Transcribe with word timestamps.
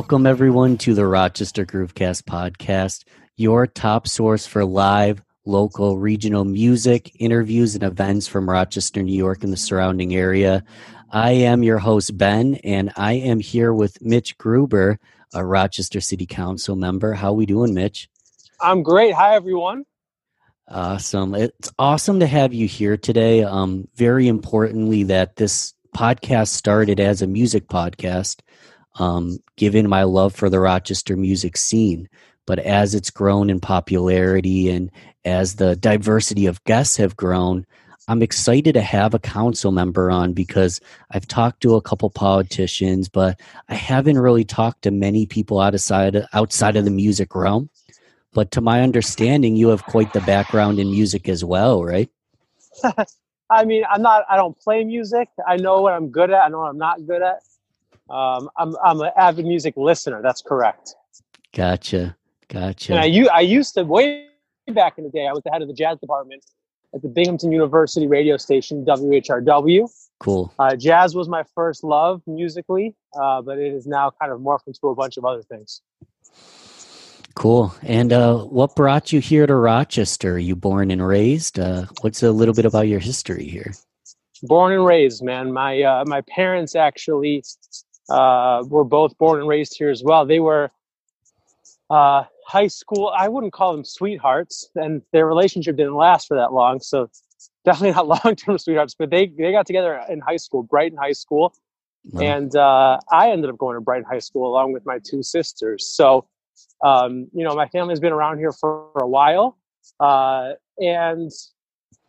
Welcome, 0.00 0.26
everyone, 0.26 0.78
to 0.78 0.94
the 0.94 1.06
Rochester 1.06 1.66
Groovecast 1.66 2.22
podcast, 2.22 3.04
your 3.36 3.66
top 3.66 4.08
source 4.08 4.46
for 4.46 4.64
live, 4.64 5.22
local, 5.44 5.98
regional 5.98 6.46
music, 6.46 7.12
interviews, 7.20 7.74
and 7.74 7.84
events 7.84 8.26
from 8.26 8.48
Rochester, 8.48 9.02
New 9.02 9.14
York, 9.14 9.44
and 9.44 9.52
the 9.52 9.58
surrounding 9.58 10.14
area. 10.14 10.64
I 11.12 11.32
am 11.32 11.62
your 11.62 11.76
host, 11.76 12.16
Ben, 12.16 12.54
and 12.64 12.90
I 12.96 13.12
am 13.12 13.40
here 13.40 13.74
with 13.74 14.00
Mitch 14.00 14.38
Gruber, 14.38 14.98
a 15.34 15.44
Rochester 15.44 16.00
City 16.00 16.24
Council 16.24 16.76
member. 16.76 17.12
How 17.12 17.28
are 17.28 17.34
we 17.34 17.44
doing, 17.44 17.74
Mitch? 17.74 18.08
I'm 18.58 18.82
great. 18.82 19.12
Hi, 19.12 19.34
everyone. 19.34 19.84
Awesome. 20.66 21.34
It's 21.34 21.70
awesome 21.78 22.20
to 22.20 22.26
have 22.26 22.54
you 22.54 22.66
here 22.66 22.96
today. 22.96 23.44
Um, 23.44 23.86
very 23.96 24.28
importantly, 24.28 25.02
that 25.02 25.36
this 25.36 25.74
podcast 25.94 26.48
started 26.48 27.00
as 27.00 27.20
a 27.20 27.26
music 27.26 27.68
podcast, 27.68 28.40
um, 28.98 29.38
given 29.56 29.88
my 29.88 30.02
love 30.02 30.34
for 30.34 30.50
the 30.50 30.60
Rochester 30.60 31.16
music 31.16 31.56
scene. 31.56 32.08
But 32.46 32.58
as 32.58 32.94
it's 32.94 33.10
grown 33.10 33.50
in 33.50 33.60
popularity 33.60 34.70
and 34.70 34.90
as 35.24 35.56
the 35.56 35.76
diversity 35.76 36.46
of 36.46 36.64
guests 36.64 36.96
have 36.96 37.16
grown, 37.16 37.66
I'm 38.08 38.22
excited 38.22 38.72
to 38.72 38.80
have 38.80 39.14
a 39.14 39.20
council 39.20 39.70
member 39.70 40.10
on 40.10 40.32
because 40.32 40.80
I've 41.12 41.28
talked 41.28 41.60
to 41.62 41.76
a 41.76 41.82
couple 41.82 42.10
politicians, 42.10 43.08
but 43.08 43.40
I 43.68 43.74
haven't 43.74 44.18
really 44.18 44.44
talked 44.44 44.82
to 44.82 44.90
many 44.90 45.26
people 45.26 45.60
outside 45.60 46.26
outside 46.32 46.76
of 46.76 46.84
the 46.84 46.90
music 46.90 47.34
realm. 47.36 47.70
But 48.32 48.50
to 48.52 48.60
my 48.60 48.82
understanding, 48.82 49.54
you 49.54 49.68
have 49.68 49.84
quite 49.84 50.12
the 50.12 50.20
background 50.22 50.80
in 50.80 50.90
music 50.90 51.28
as 51.28 51.44
well, 51.44 51.84
right? 51.84 52.10
I 53.50 53.64
mean, 53.64 53.84
I'm 53.88 54.02
not. 54.02 54.24
I 54.28 54.36
don't 54.36 54.58
play 54.58 54.82
music. 54.84 55.28
I 55.46 55.56
know 55.56 55.80
what 55.82 55.92
I'm 55.92 56.10
good 56.10 56.30
at. 56.30 56.42
I 56.42 56.48
know 56.48 56.60
what 56.60 56.70
I'm 56.70 56.78
not 56.78 57.06
good 57.06 57.22
at. 57.22 57.42
Um, 58.10 58.50
I'm 58.56 58.76
I'm 58.84 59.00
an 59.00 59.10
avid 59.16 59.46
music 59.46 59.74
listener. 59.76 60.20
That's 60.22 60.42
correct. 60.42 60.94
Gotcha, 61.54 62.16
gotcha. 62.48 62.94
And 62.94 63.00
I 63.00 63.34
I 63.34 63.40
used 63.40 63.74
to 63.74 63.84
way 63.84 64.26
back 64.68 64.98
in 64.98 65.04
the 65.04 65.10
day. 65.10 65.26
I 65.26 65.32
was 65.32 65.42
the 65.44 65.50
head 65.50 65.62
of 65.62 65.68
the 65.68 65.74
jazz 65.74 65.98
department 65.98 66.44
at 66.94 67.02
the 67.02 67.08
Binghamton 67.08 67.52
University 67.52 68.06
radio 68.06 68.36
station 68.36 68.84
WHRW. 68.84 69.88
Cool. 70.18 70.52
Uh, 70.58 70.76
jazz 70.76 71.14
was 71.14 71.28
my 71.28 71.44
first 71.54 71.82
love 71.84 72.22
musically, 72.26 72.94
uh, 73.20 73.40
but 73.42 73.58
it 73.58 73.72
is 73.72 73.86
now 73.86 74.10
kind 74.20 74.32
of 74.32 74.40
morphed 74.40 74.66
into 74.66 74.88
a 74.88 74.94
bunch 74.94 75.16
of 75.16 75.24
other 75.24 75.42
things. 75.42 75.82
Cool. 77.34 77.74
And 77.82 78.12
uh, 78.12 78.38
what 78.38 78.74
brought 78.74 79.12
you 79.12 79.20
here 79.20 79.46
to 79.46 79.54
Rochester? 79.54 80.34
Are 80.34 80.38
you 80.38 80.56
born 80.56 80.90
and 80.90 81.06
raised? 81.06 81.58
Uh, 81.58 81.86
what's 82.00 82.22
a 82.22 82.32
little 82.32 82.54
bit 82.54 82.64
about 82.64 82.88
your 82.88 82.98
history 82.98 83.46
here? 83.46 83.72
Born 84.42 84.72
and 84.72 84.84
raised, 84.84 85.22
man. 85.22 85.52
My 85.52 85.82
uh, 85.82 86.04
my 86.06 86.22
parents 86.22 86.74
actually 86.74 87.44
uh, 88.10 88.64
were 88.66 88.84
both 88.84 89.16
born 89.18 89.40
and 89.40 89.48
raised 89.48 89.76
here 89.76 89.90
as 89.90 90.02
well. 90.02 90.26
They 90.26 90.40
were 90.40 90.70
uh, 91.88 92.24
high 92.46 92.66
school. 92.66 93.12
I 93.16 93.28
wouldn't 93.28 93.52
call 93.52 93.72
them 93.72 93.84
sweethearts, 93.84 94.70
and 94.74 95.02
their 95.12 95.26
relationship 95.26 95.76
didn't 95.76 95.94
last 95.94 96.28
for 96.28 96.36
that 96.36 96.52
long. 96.52 96.80
So 96.80 97.10
definitely 97.64 97.92
not 97.92 98.08
long 98.08 98.36
term 98.36 98.58
sweethearts. 98.58 98.94
But 98.98 99.10
they 99.10 99.26
they 99.26 99.52
got 99.52 99.66
together 99.66 100.00
in 100.08 100.20
high 100.20 100.36
school, 100.36 100.62
Brighton 100.62 100.98
High 100.98 101.12
School, 101.12 101.54
wow. 102.12 102.22
and 102.22 102.56
uh, 102.56 102.98
I 103.10 103.30
ended 103.30 103.50
up 103.50 103.58
going 103.58 103.76
to 103.76 103.80
Brighton 103.80 104.06
High 104.10 104.18
School 104.18 104.46
along 104.46 104.72
with 104.72 104.84
my 104.84 104.98
two 104.98 105.22
sisters. 105.22 105.86
So 105.86 106.26
um, 106.82 107.28
you 107.32 107.44
know, 107.44 107.54
my 107.54 107.68
family's 107.68 108.00
been 108.00 108.12
around 108.12 108.38
here 108.38 108.52
for, 108.52 108.88
for 108.92 109.02
a 109.02 109.08
while, 109.08 109.58
uh, 109.98 110.52
and 110.78 111.30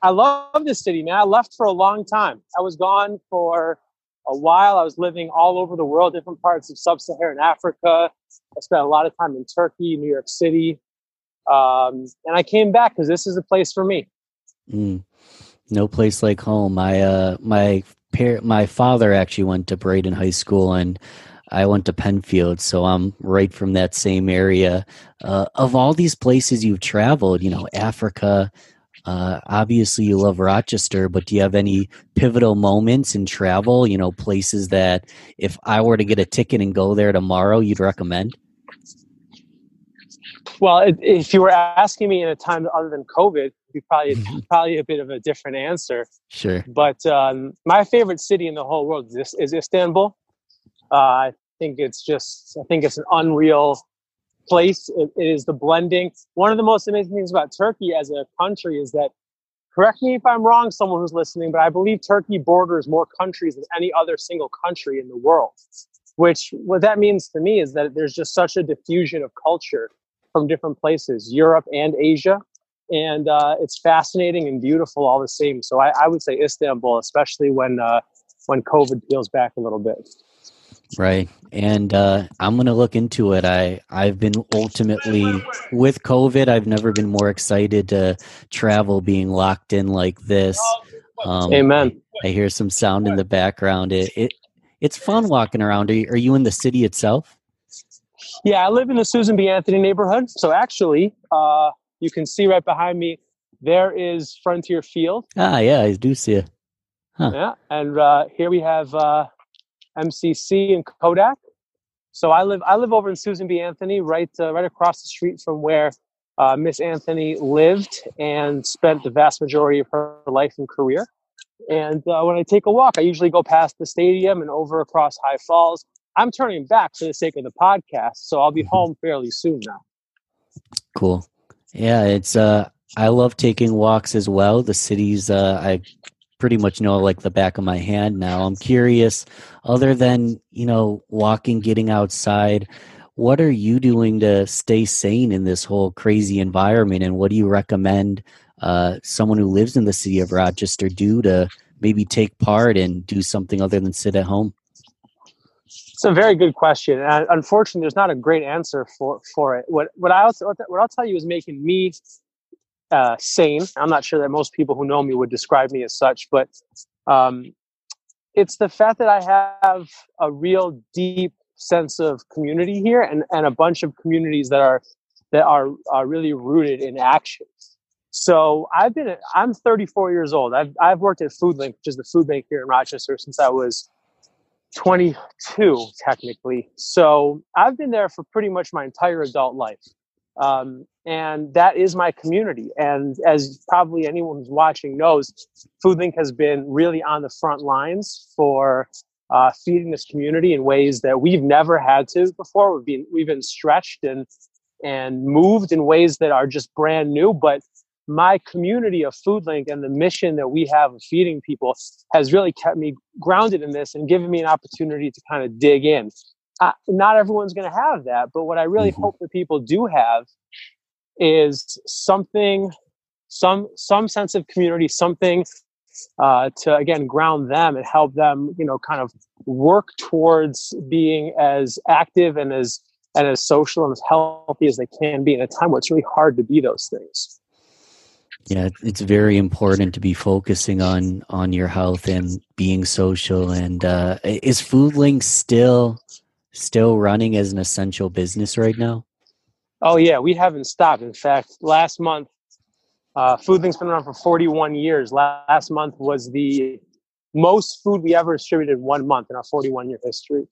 I 0.01 0.09
love 0.09 0.65
this 0.65 0.83
city, 0.83 1.03
man. 1.03 1.15
I 1.15 1.23
left 1.23 1.53
for 1.55 1.65
a 1.65 1.71
long 1.71 2.05
time. 2.05 2.41
I 2.57 2.61
was 2.61 2.75
gone 2.75 3.19
for 3.29 3.79
a 4.27 4.35
while. 4.35 4.77
I 4.77 4.83
was 4.83 4.97
living 4.97 5.29
all 5.29 5.57
over 5.57 5.75
the 5.75 5.85
world, 5.85 6.13
different 6.13 6.41
parts 6.41 6.69
of 6.69 6.77
sub-Saharan 6.77 7.39
Africa. 7.39 8.11
I 8.57 8.59
spent 8.59 8.81
a 8.81 8.85
lot 8.85 9.05
of 9.05 9.13
time 9.19 9.35
in 9.35 9.45
Turkey, 9.45 9.97
New 9.97 10.09
York 10.09 10.27
City, 10.27 10.79
um, 11.49 12.05
and 12.25 12.35
I 12.35 12.43
came 12.43 12.71
back 12.71 12.95
because 12.95 13.07
this 13.07 13.25
is 13.25 13.37
a 13.37 13.41
place 13.41 13.71
for 13.71 13.83
me. 13.83 14.07
Mm. 14.71 15.03
No 15.69 15.87
place 15.87 16.21
like 16.21 16.41
home. 16.41 16.73
My 16.73 17.01
uh, 17.01 17.37
my 17.39 17.83
par- 18.13 18.41
my 18.43 18.65
father 18.65 19.13
actually 19.13 19.45
went 19.45 19.67
to 19.67 19.77
Brighton 19.77 20.13
High 20.13 20.31
School, 20.31 20.73
and 20.73 20.99
I 21.49 21.65
went 21.65 21.85
to 21.85 21.93
Penfield, 21.93 22.59
so 22.61 22.85
I'm 22.85 23.13
right 23.19 23.53
from 23.53 23.73
that 23.73 23.95
same 23.95 24.29
area. 24.29 24.85
Uh, 25.23 25.45
of 25.55 25.75
all 25.75 25.93
these 25.93 26.15
places 26.15 26.63
you've 26.63 26.79
traveled, 26.79 27.41
you 27.41 27.49
know, 27.49 27.67
Africa, 27.73 28.51
uh, 29.05 29.39
obviously 29.47 30.05
you 30.05 30.17
love 30.17 30.39
Rochester, 30.39 31.09
but 31.09 31.25
do 31.25 31.35
you 31.35 31.41
have 31.41 31.55
any 31.55 31.89
pivotal 32.15 32.55
moments 32.55 33.15
in 33.15 33.25
travel? 33.25 33.87
You 33.87 33.97
know, 33.97 34.11
places 34.11 34.67
that 34.69 35.09
if 35.37 35.57
I 35.63 35.81
were 35.81 35.97
to 35.97 36.05
get 36.05 36.19
a 36.19 36.25
ticket 36.25 36.61
and 36.61 36.73
go 36.73 36.95
there 36.95 37.11
tomorrow, 37.11 37.59
you'd 37.59 37.79
recommend? 37.79 38.37
Well, 40.59 40.93
if 40.99 41.33
you 41.33 41.41
were 41.41 41.49
asking 41.49 42.09
me 42.09 42.21
in 42.21 42.29
a 42.29 42.35
time 42.35 42.67
other 42.75 42.89
than 42.89 43.03
COVID, 43.03 43.45
it'd 43.45 43.53
be 43.73 43.81
probably 43.81 44.15
probably 44.49 44.77
a 44.77 44.83
bit 44.83 44.99
of 44.99 45.09
a 45.09 45.19
different 45.19 45.57
answer. 45.57 46.05
Sure. 46.29 46.63
But 46.67 47.03
um, 47.05 47.53
my 47.65 47.83
favorite 47.83 48.19
city 48.19 48.47
in 48.47 48.53
the 48.53 48.63
whole 48.63 48.85
world 48.85 49.11
is, 49.15 49.33
is 49.39 49.53
Istanbul. 49.53 50.15
Uh, 50.91 50.95
I 50.95 51.33
think 51.57 51.79
it's 51.79 52.03
just, 52.03 52.57
I 52.59 52.63
think 52.67 52.83
it's 52.83 52.97
an 52.97 53.05
unreal 53.11 53.81
place. 54.47 54.89
It, 54.97 55.11
it 55.15 55.25
is 55.25 55.45
the 55.45 55.53
blending. 55.53 56.11
One 56.33 56.51
of 56.51 56.57
the 56.57 56.63
most 56.63 56.87
amazing 56.87 57.15
things 57.15 57.31
about 57.31 57.51
Turkey 57.55 57.93
as 57.99 58.09
a 58.09 58.25
country 58.39 58.79
is 58.79 58.91
that, 58.91 59.09
correct 59.73 60.01
me 60.01 60.15
if 60.15 60.25
I'm 60.25 60.43
wrong, 60.43 60.71
someone 60.71 61.01
who's 61.01 61.13
listening, 61.13 61.51
but 61.51 61.61
I 61.61 61.69
believe 61.69 61.99
Turkey 62.05 62.37
borders 62.37 62.87
more 62.87 63.07
countries 63.19 63.55
than 63.55 63.63
any 63.75 63.91
other 63.99 64.17
single 64.17 64.49
country 64.63 64.99
in 64.99 65.07
the 65.07 65.17
world. 65.17 65.53
Which, 66.17 66.53
what 66.65 66.81
that 66.81 66.99
means 66.99 67.29
to 67.29 67.39
me 67.39 67.61
is 67.61 67.73
that 67.73 67.95
there's 67.95 68.13
just 68.13 68.33
such 68.33 68.57
a 68.57 68.63
diffusion 68.63 69.23
of 69.23 69.31
culture 69.41 69.89
from 70.33 70.47
different 70.47 70.79
places, 70.79 71.33
Europe 71.33 71.65
and 71.73 71.95
Asia. 71.95 72.39
And 72.91 73.29
uh, 73.29 73.55
it's 73.61 73.79
fascinating 73.79 74.47
and 74.49 74.61
beautiful 74.61 75.05
all 75.05 75.21
the 75.21 75.27
same. 75.27 75.63
So 75.63 75.79
I, 75.79 75.93
I 76.01 76.07
would 76.09 76.21
say 76.21 76.37
Istanbul, 76.37 76.99
especially 76.99 77.49
when 77.49 77.79
uh, 77.79 78.01
when 78.47 78.61
COVID 78.61 79.01
peels 79.09 79.29
back 79.29 79.53
a 79.57 79.61
little 79.61 79.79
bit. 79.79 80.09
Right. 80.97 81.29
And 81.51 81.93
uh, 81.93 82.27
I'm 82.39 82.55
going 82.55 82.67
to 82.67 82.73
look 82.73 82.95
into 82.95 83.33
it. 83.33 83.43
I, 83.43 83.81
I've 83.89 84.19
been 84.19 84.33
ultimately, 84.53 85.25
with 85.71 86.03
COVID, 86.03 86.47
I've 86.47 86.67
never 86.67 86.91
been 86.91 87.09
more 87.09 87.29
excited 87.29 87.89
to 87.89 88.17
travel 88.49 89.01
being 89.01 89.29
locked 89.29 89.73
in 89.73 89.87
like 89.87 90.21
this. 90.21 90.59
Um, 91.25 91.53
Amen. 91.53 92.01
I, 92.23 92.27
I, 92.27 92.31
hear 92.31 92.49
some 92.49 92.69
sound 92.69 93.07
in 93.07 93.15
the 93.15 93.25
background. 93.25 93.91
It, 93.91 94.11
it 94.15 94.33
It's 94.79 94.97
fun 94.97 95.27
walking 95.27 95.61
around. 95.61 95.91
Are 95.91 95.93
you, 95.93 96.07
are 96.09 96.17
you 96.17 96.35
in 96.35 96.43
the 96.43 96.51
city 96.51 96.85
itself? 96.85 97.37
Yeah, 98.43 98.65
I 98.65 98.69
live 98.69 98.89
in 98.89 98.95
the 98.95 99.05
Susan 99.05 99.35
B. 99.35 99.49
Anthony 99.49 99.79
neighborhood. 99.79 100.29
So 100.29 100.51
actually, 100.51 101.13
uh, 101.31 101.71
you 101.99 102.09
can 102.09 102.25
see 102.25 102.47
right 102.47 102.63
behind 102.63 102.97
me, 102.97 103.19
there 103.61 103.91
is 103.95 104.39
Frontier 104.41 104.81
Field. 104.81 105.25
Ah, 105.37 105.59
yeah, 105.59 105.81
I 105.81 105.93
do 105.93 106.15
see 106.15 106.33
it. 106.33 106.49
Huh. 107.13 107.31
Yeah, 107.33 107.53
and 107.69 107.99
uh, 107.99 108.25
here 108.35 108.49
we 108.49 108.61
have 108.61 108.95
uh, 108.95 109.27
MCC 109.97 110.73
and 110.73 110.85
Kodak. 110.85 111.37
So 112.11 112.31
I 112.31 112.43
live 112.43 112.61
I 112.65 112.75
live 112.75 112.93
over 112.93 113.09
in 113.09 113.15
Susan 113.15 113.47
B. 113.47 113.59
Anthony, 113.59 114.01
right 114.01 114.29
uh, 114.39 114.53
right 114.53 114.65
across 114.65 115.01
the 115.01 115.07
street 115.07 115.41
from 115.43 115.61
where 115.61 115.91
uh, 116.37 116.57
Miss 116.57 116.79
Anthony 116.79 117.35
lived 117.39 118.01
and 118.19 118.65
spent 118.65 119.03
the 119.03 119.09
vast 119.09 119.41
majority 119.41 119.79
of 119.79 119.87
her 119.91 120.17
life 120.27 120.55
and 120.57 120.67
career. 120.67 121.05
And 121.69 122.05
uh, 122.07 122.23
when 122.23 122.35
I 122.35 122.43
take 122.43 122.65
a 122.65 122.71
walk, 122.71 122.95
I 122.97 123.01
usually 123.01 123.29
go 123.29 123.43
past 123.43 123.77
the 123.79 123.85
stadium 123.85 124.41
and 124.41 124.49
over 124.49 124.81
across 124.81 125.17
High 125.23 125.37
Falls. 125.47 125.85
I'm 126.17 126.31
turning 126.31 126.65
back 126.65 126.95
for 126.97 127.05
the 127.05 127.13
sake 127.13 127.35
of 127.37 127.43
the 127.43 127.51
podcast, 127.51 128.15
so 128.15 128.41
I'll 128.41 128.51
be 128.51 128.63
mm-hmm. 128.63 128.69
home 128.75 128.97
fairly 129.01 129.31
soon 129.31 129.61
now. 129.65 129.81
Cool. 130.97 131.25
Yeah, 131.73 132.03
it's 132.05 132.35
uh 132.35 132.69
I 132.97 133.07
love 133.07 133.37
taking 133.37 133.73
walks 133.73 134.15
as 134.15 134.27
well. 134.27 134.63
The 134.63 134.73
city's 134.73 135.29
uh 135.29 135.61
I 135.63 135.81
pretty 136.41 136.57
much 136.57 136.81
know 136.81 136.97
like 136.97 137.21
the 137.21 137.31
back 137.31 137.57
of 137.57 137.63
my 137.63 137.77
hand 137.77 138.19
now. 138.19 138.43
I'm 138.43 138.55
curious, 138.55 139.25
other 139.63 139.95
than, 139.95 140.41
you 140.51 140.65
know, 140.65 141.03
walking, 141.07 141.61
getting 141.61 141.89
outside, 141.89 142.67
what 143.13 143.39
are 143.39 143.51
you 143.51 143.79
doing 143.79 144.19
to 144.21 144.47
stay 144.47 144.83
sane 144.85 145.31
in 145.31 145.43
this 145.43 145.63
whole 145.63 145.91
crazy 145.91 146.39
environment? 146.39 147.03
And 147.03 147.15
what 147.15 147.29
do 147.29 147.37
you 147.37 147.47
recommend 147.47 148.23
uh, 148.61 148.97
someone 149.03 149.37
who 149.37 149.45
lives 149.45 149.77
in 149.77 149.85
the 149.85 149.93
city 149.93 150.19
of 150.19 150.31
Rochester 150.31 150.89
do 150.89 151.21
to 151.21 151.47
maybe 151.79 152.05
take 152.05 152.37
part 152.39 152.75
and 152.75 153.05
do 153.05 153.21
something 153.21 153.61
other 153.61 153.79
than 153.79 153.93
sit 153.93 154.15
at 154.15 154.25
home? 154.25 154.53
It's 155.65 156.03
a 156.03 156.11
very 156.11 156.33
good 156.33 156.55
question. 156.55 156.99
And 156.99 157.27
unfortunately, 157.29 157.81
there's 157.81 157.95
not 157.95 158.09
a 158.09 158.15
great 158.15 158.41
answer 158.41 158.87
for, 158.97 159.21
for 159.35 159.55
it. 159.57 159.65
What, 159.67 159.89
what, 159.93 160.11
I 160.11 160.23
also, 160.23 160.51
what 160.67 160.81
I'll 160.81 160.87
tell 160.87 161.05
you 161.05 161.15
is 161.15 161.25
making 161.25 161.63
me 161.63 161.91
uh, 162.91 163.15
sane. 163.19 163.65
I'm 163.77 163.89
not 163.89 164.03
sure 164.03 164.19
that 164.19 164.29
most 164.29 164.53
people 164.53 164.75
who 164.75 164.85
know 164.85 165.01
me 165.01 165.13
would 165.13 165.29
describe 165.29 165.71
me 165.71 165.83
as 165.83 165.97
such, 165.97 166.29
but 166.29 166.49
um, 167.07 167.53
it's 168.35 168.57
the 168.57 168.69
fact 168.69 168.99
that 168.99 169.07
I 169.07 169.21
have 169.63 169.89
a 170.19 170.31
real 170.31 170.81
deep 170.93 171.33
sense 171.55 171.99
of 171.99 172.27
community 172.29 172.81
here 172.81 173.01
and, 173.01 173.23
and 173.31 173.45
a 173.45 173.51
bunch 173.51 173.83
of 173.83 173.95
communities 173.95 174.49
that 174.49 174.61
are 174.61 174.81
that 175.31 175.43
are, 175.43 175.69
are 175.93 176.05
really 176.05 176.33
rooted 176.33 176.81
in 176.81 176.97
action. 176.97 177.45
So 178.09 178.67
I've 178.75 178.93
been 178.93 179.15
I'm 179.33 179.53
34 179.53 180.11
years 180.11 180.33
old. 180.33 180.53
I've 180.53 180.75
I've 180.81 180.99
worked 180.99 181.21
at 181.21 181.31
FoodLink, 181.31 181.73
which 181.73 181.87
is 181.87 181.95
the 181.95 182.03
food 182.03 182.27
bank 182.27 182.45
here 182.49 182.61
in 182.61 182.67
Rochester, 182.67 183.17
since 183.17 183.39
I 183.39 183.47
was 183.47 183.89
22 184.75 185.87
technically. 185.99 186.69
So 186.75 187.41
I've 187.55 187.77
been 187.77 187.91
there 187.91 188.09
for 188.09 188.23
pretty 188.23 188.49
much 188.49 188.73
my 188.73 188.83
entire 188.83 189.21
adult 189.21 189.55
life. 189.55 189.79
Um, 190.41 190.85
and 191.05 191.53
that 191.53 191.77
is 191.77 191.95
my 191.95 192.11
community. 192.11 192.69
And 192.75 193.15
as 193.25 193.63
probably 193.69 194.07
anyone 194.07 194.37
who's 194.37 194.49
watching 194.49 194.97
knows, 194.97 195.31
FoodLink 195.83 196.13
has 196.17 196.31
been 196.31 196.69
really 196.69 197.01
on 197.01 197.21
the 197.21 197.29
front 197.29 197.61
lines 197.61 198.27
for 198.35 198.89
uh, 199.29 199.51
feeding 199.63 199.91
this 199.91 200.05
community 200.05 200.53
in 200.53 200.63
ways 200.63 201.01
that 201.01 201.21
we've 201.21 201.43
never 201.43 201.79
had 201.79 202.07
to 202.09 202.33
before. 202.33 202.75
We've 202.75 202.85
been 202.85 203.05
we've 203.13 203.27
been 203.27 203.41
stretched 203.41 204.03
and 204.03 204.27
and 204.83 205.23
moved 205.25 205.71
in 205.71 205.85
ways 205.85 206.17
that 206.17 206.31
are 206.31 206.47
just 206.47 206.73
brand 206.73 207.13
new, 207.13 207.33
but 207.33 207.61
my 208.07 208.39
community 208.49 209.05
of 209.05 209.13
FoodLink 209.13 209.71
and 209.71 209.83
the 209.83 209.89
mission 209.89 210.35
that 210.37 210.49
we 210.49 210.67
have 210.73 210.93
of 210.93 211.01
feeding 211.03 211.39
people 211.41 211.75
has 212.13 212.33
really 212.33 212.51
kept 212.51 212.77
me 212.77 212.95
grounded 213.19 213.61
in 213.61 213.71
this 213.71 213.93
and 213.95 214.09
given 214.09 214.29
me 214.29 214.39
an 214.39 214.47
opportunity 214.47 215.11
to 215.11 215.21
kind 215.29 215.43
of 215.43 215.59
dig 215.59 215.85
in. 215.85 216.09
Uh, 216.61 216.71
not 216.87 217.17
everyone's 217.17 217.53
going 217.53 217.69
to 217.69 217.75
have 217.75 218.03
that, 218.03 218.29
but 218.33 218.43
what 218.43 218.59
I 218.59 218.63
really 218.63 218.91
mm-hmm. 218.91 219.01
hope 219.01 219.17
that 219.19 219.31
people 219.31 219.59
do 219.59 219.87
have 219.87 220.27
is 221.17 221.79
something, 221.87 222.71
some 223.27 223.67
some 223.75 224.07
sense 224.07 224.35
of 224.35 224.45
community, 224.47 224.87
something 224.87 225.43
uh, 226.19 226.51
to 226.57 226.75
again 226.75 227.07
ground 227.07 227.49
them 227.49 227.75
and 227.75 227.85
help 227.85 228.13
them, 228.13 228.55
you 228.57 228.65
know, 228.65 228.77
kind 228.77 229.01
of 229.01 229.11
work 229.45 229.89
towards 229.97 230.73
being 230.87 231.33
as 231.39 231.79
active 231.89 232.37
and 232.37 232.53
as 232.53 232.79
and 233.15 233.27
as 233.27 233.43
social 233.43 233.83
and 233.83 233.91
as 233.91 234.01
healthy 234.07 234.67
as 234.67 234.77
they 234.77 234.87
can 235.01 235.23
be 235.23 235.33
in 235.33 235.41
a 235.41 235.47
time 235.47 235.71
where 235.71 235.79
it's 235.79 235.91
really 235.91 236.05
hard 236.13 236.37
to 236.37 236.43
be 236.43 236.61
those 236.61 236.87
things. 236.87 237.39
Yeah, 238.47 238.69
it's 238.83 239.01
very 239.01 239.37
important 239.37 239.93
to 239.95 239.99
be 239.99 240.13
focusing 240.13 240.81
on 240.81 241.23
on 241.29 241.53
your 241.53 241.67
health 241.67 242.07
and 242.07 242.41
being 242.55 242.85
social. 242.85 243.51
And 243.51 243.83
uh, 243.83 244.19
is 244.23 244.61
FoodLink 244.61 245.23
still 245.23 245.99
still 246.53 246.97
running 246.97 247.35
as 247.35 247.51
an 247.51 247.57
essential 247.57 248.09
business 248.09 248.57
right 248.57 248.77
now? 248.77 249.05
Oh 249.81 249.97
yeah, 249.97 250.19
we 250.19 250.33
haven't 250.33 250.65
stopped. 250.65 251.01
In 251.01 251.13
fact, 251.13 251.57
last 251.61 251.99
month, 251.99 252.27
uh, 253.15 253.37
FoodLink's 253.37 253.77
been 253.77 253.87
around 253.87 254.03
for 254.03 254.13
41 254.13 254.75
years. 254.75 255.11
Last 255.11 255.71
month 255.71 255.95
was 255.97 256.31
the 256.31 256.79
most 257.33 257.81
food 257.83 258.01
we 258.01 258.15
ever 258.15 258.35
distributed 258.35 258.79
one 258.79 259.07
month 259.07 259.27
in 259.29 259.35
our 259.35 259.43
41 259.43 259.89
year 259.89 259.99
history. 260.03 260.47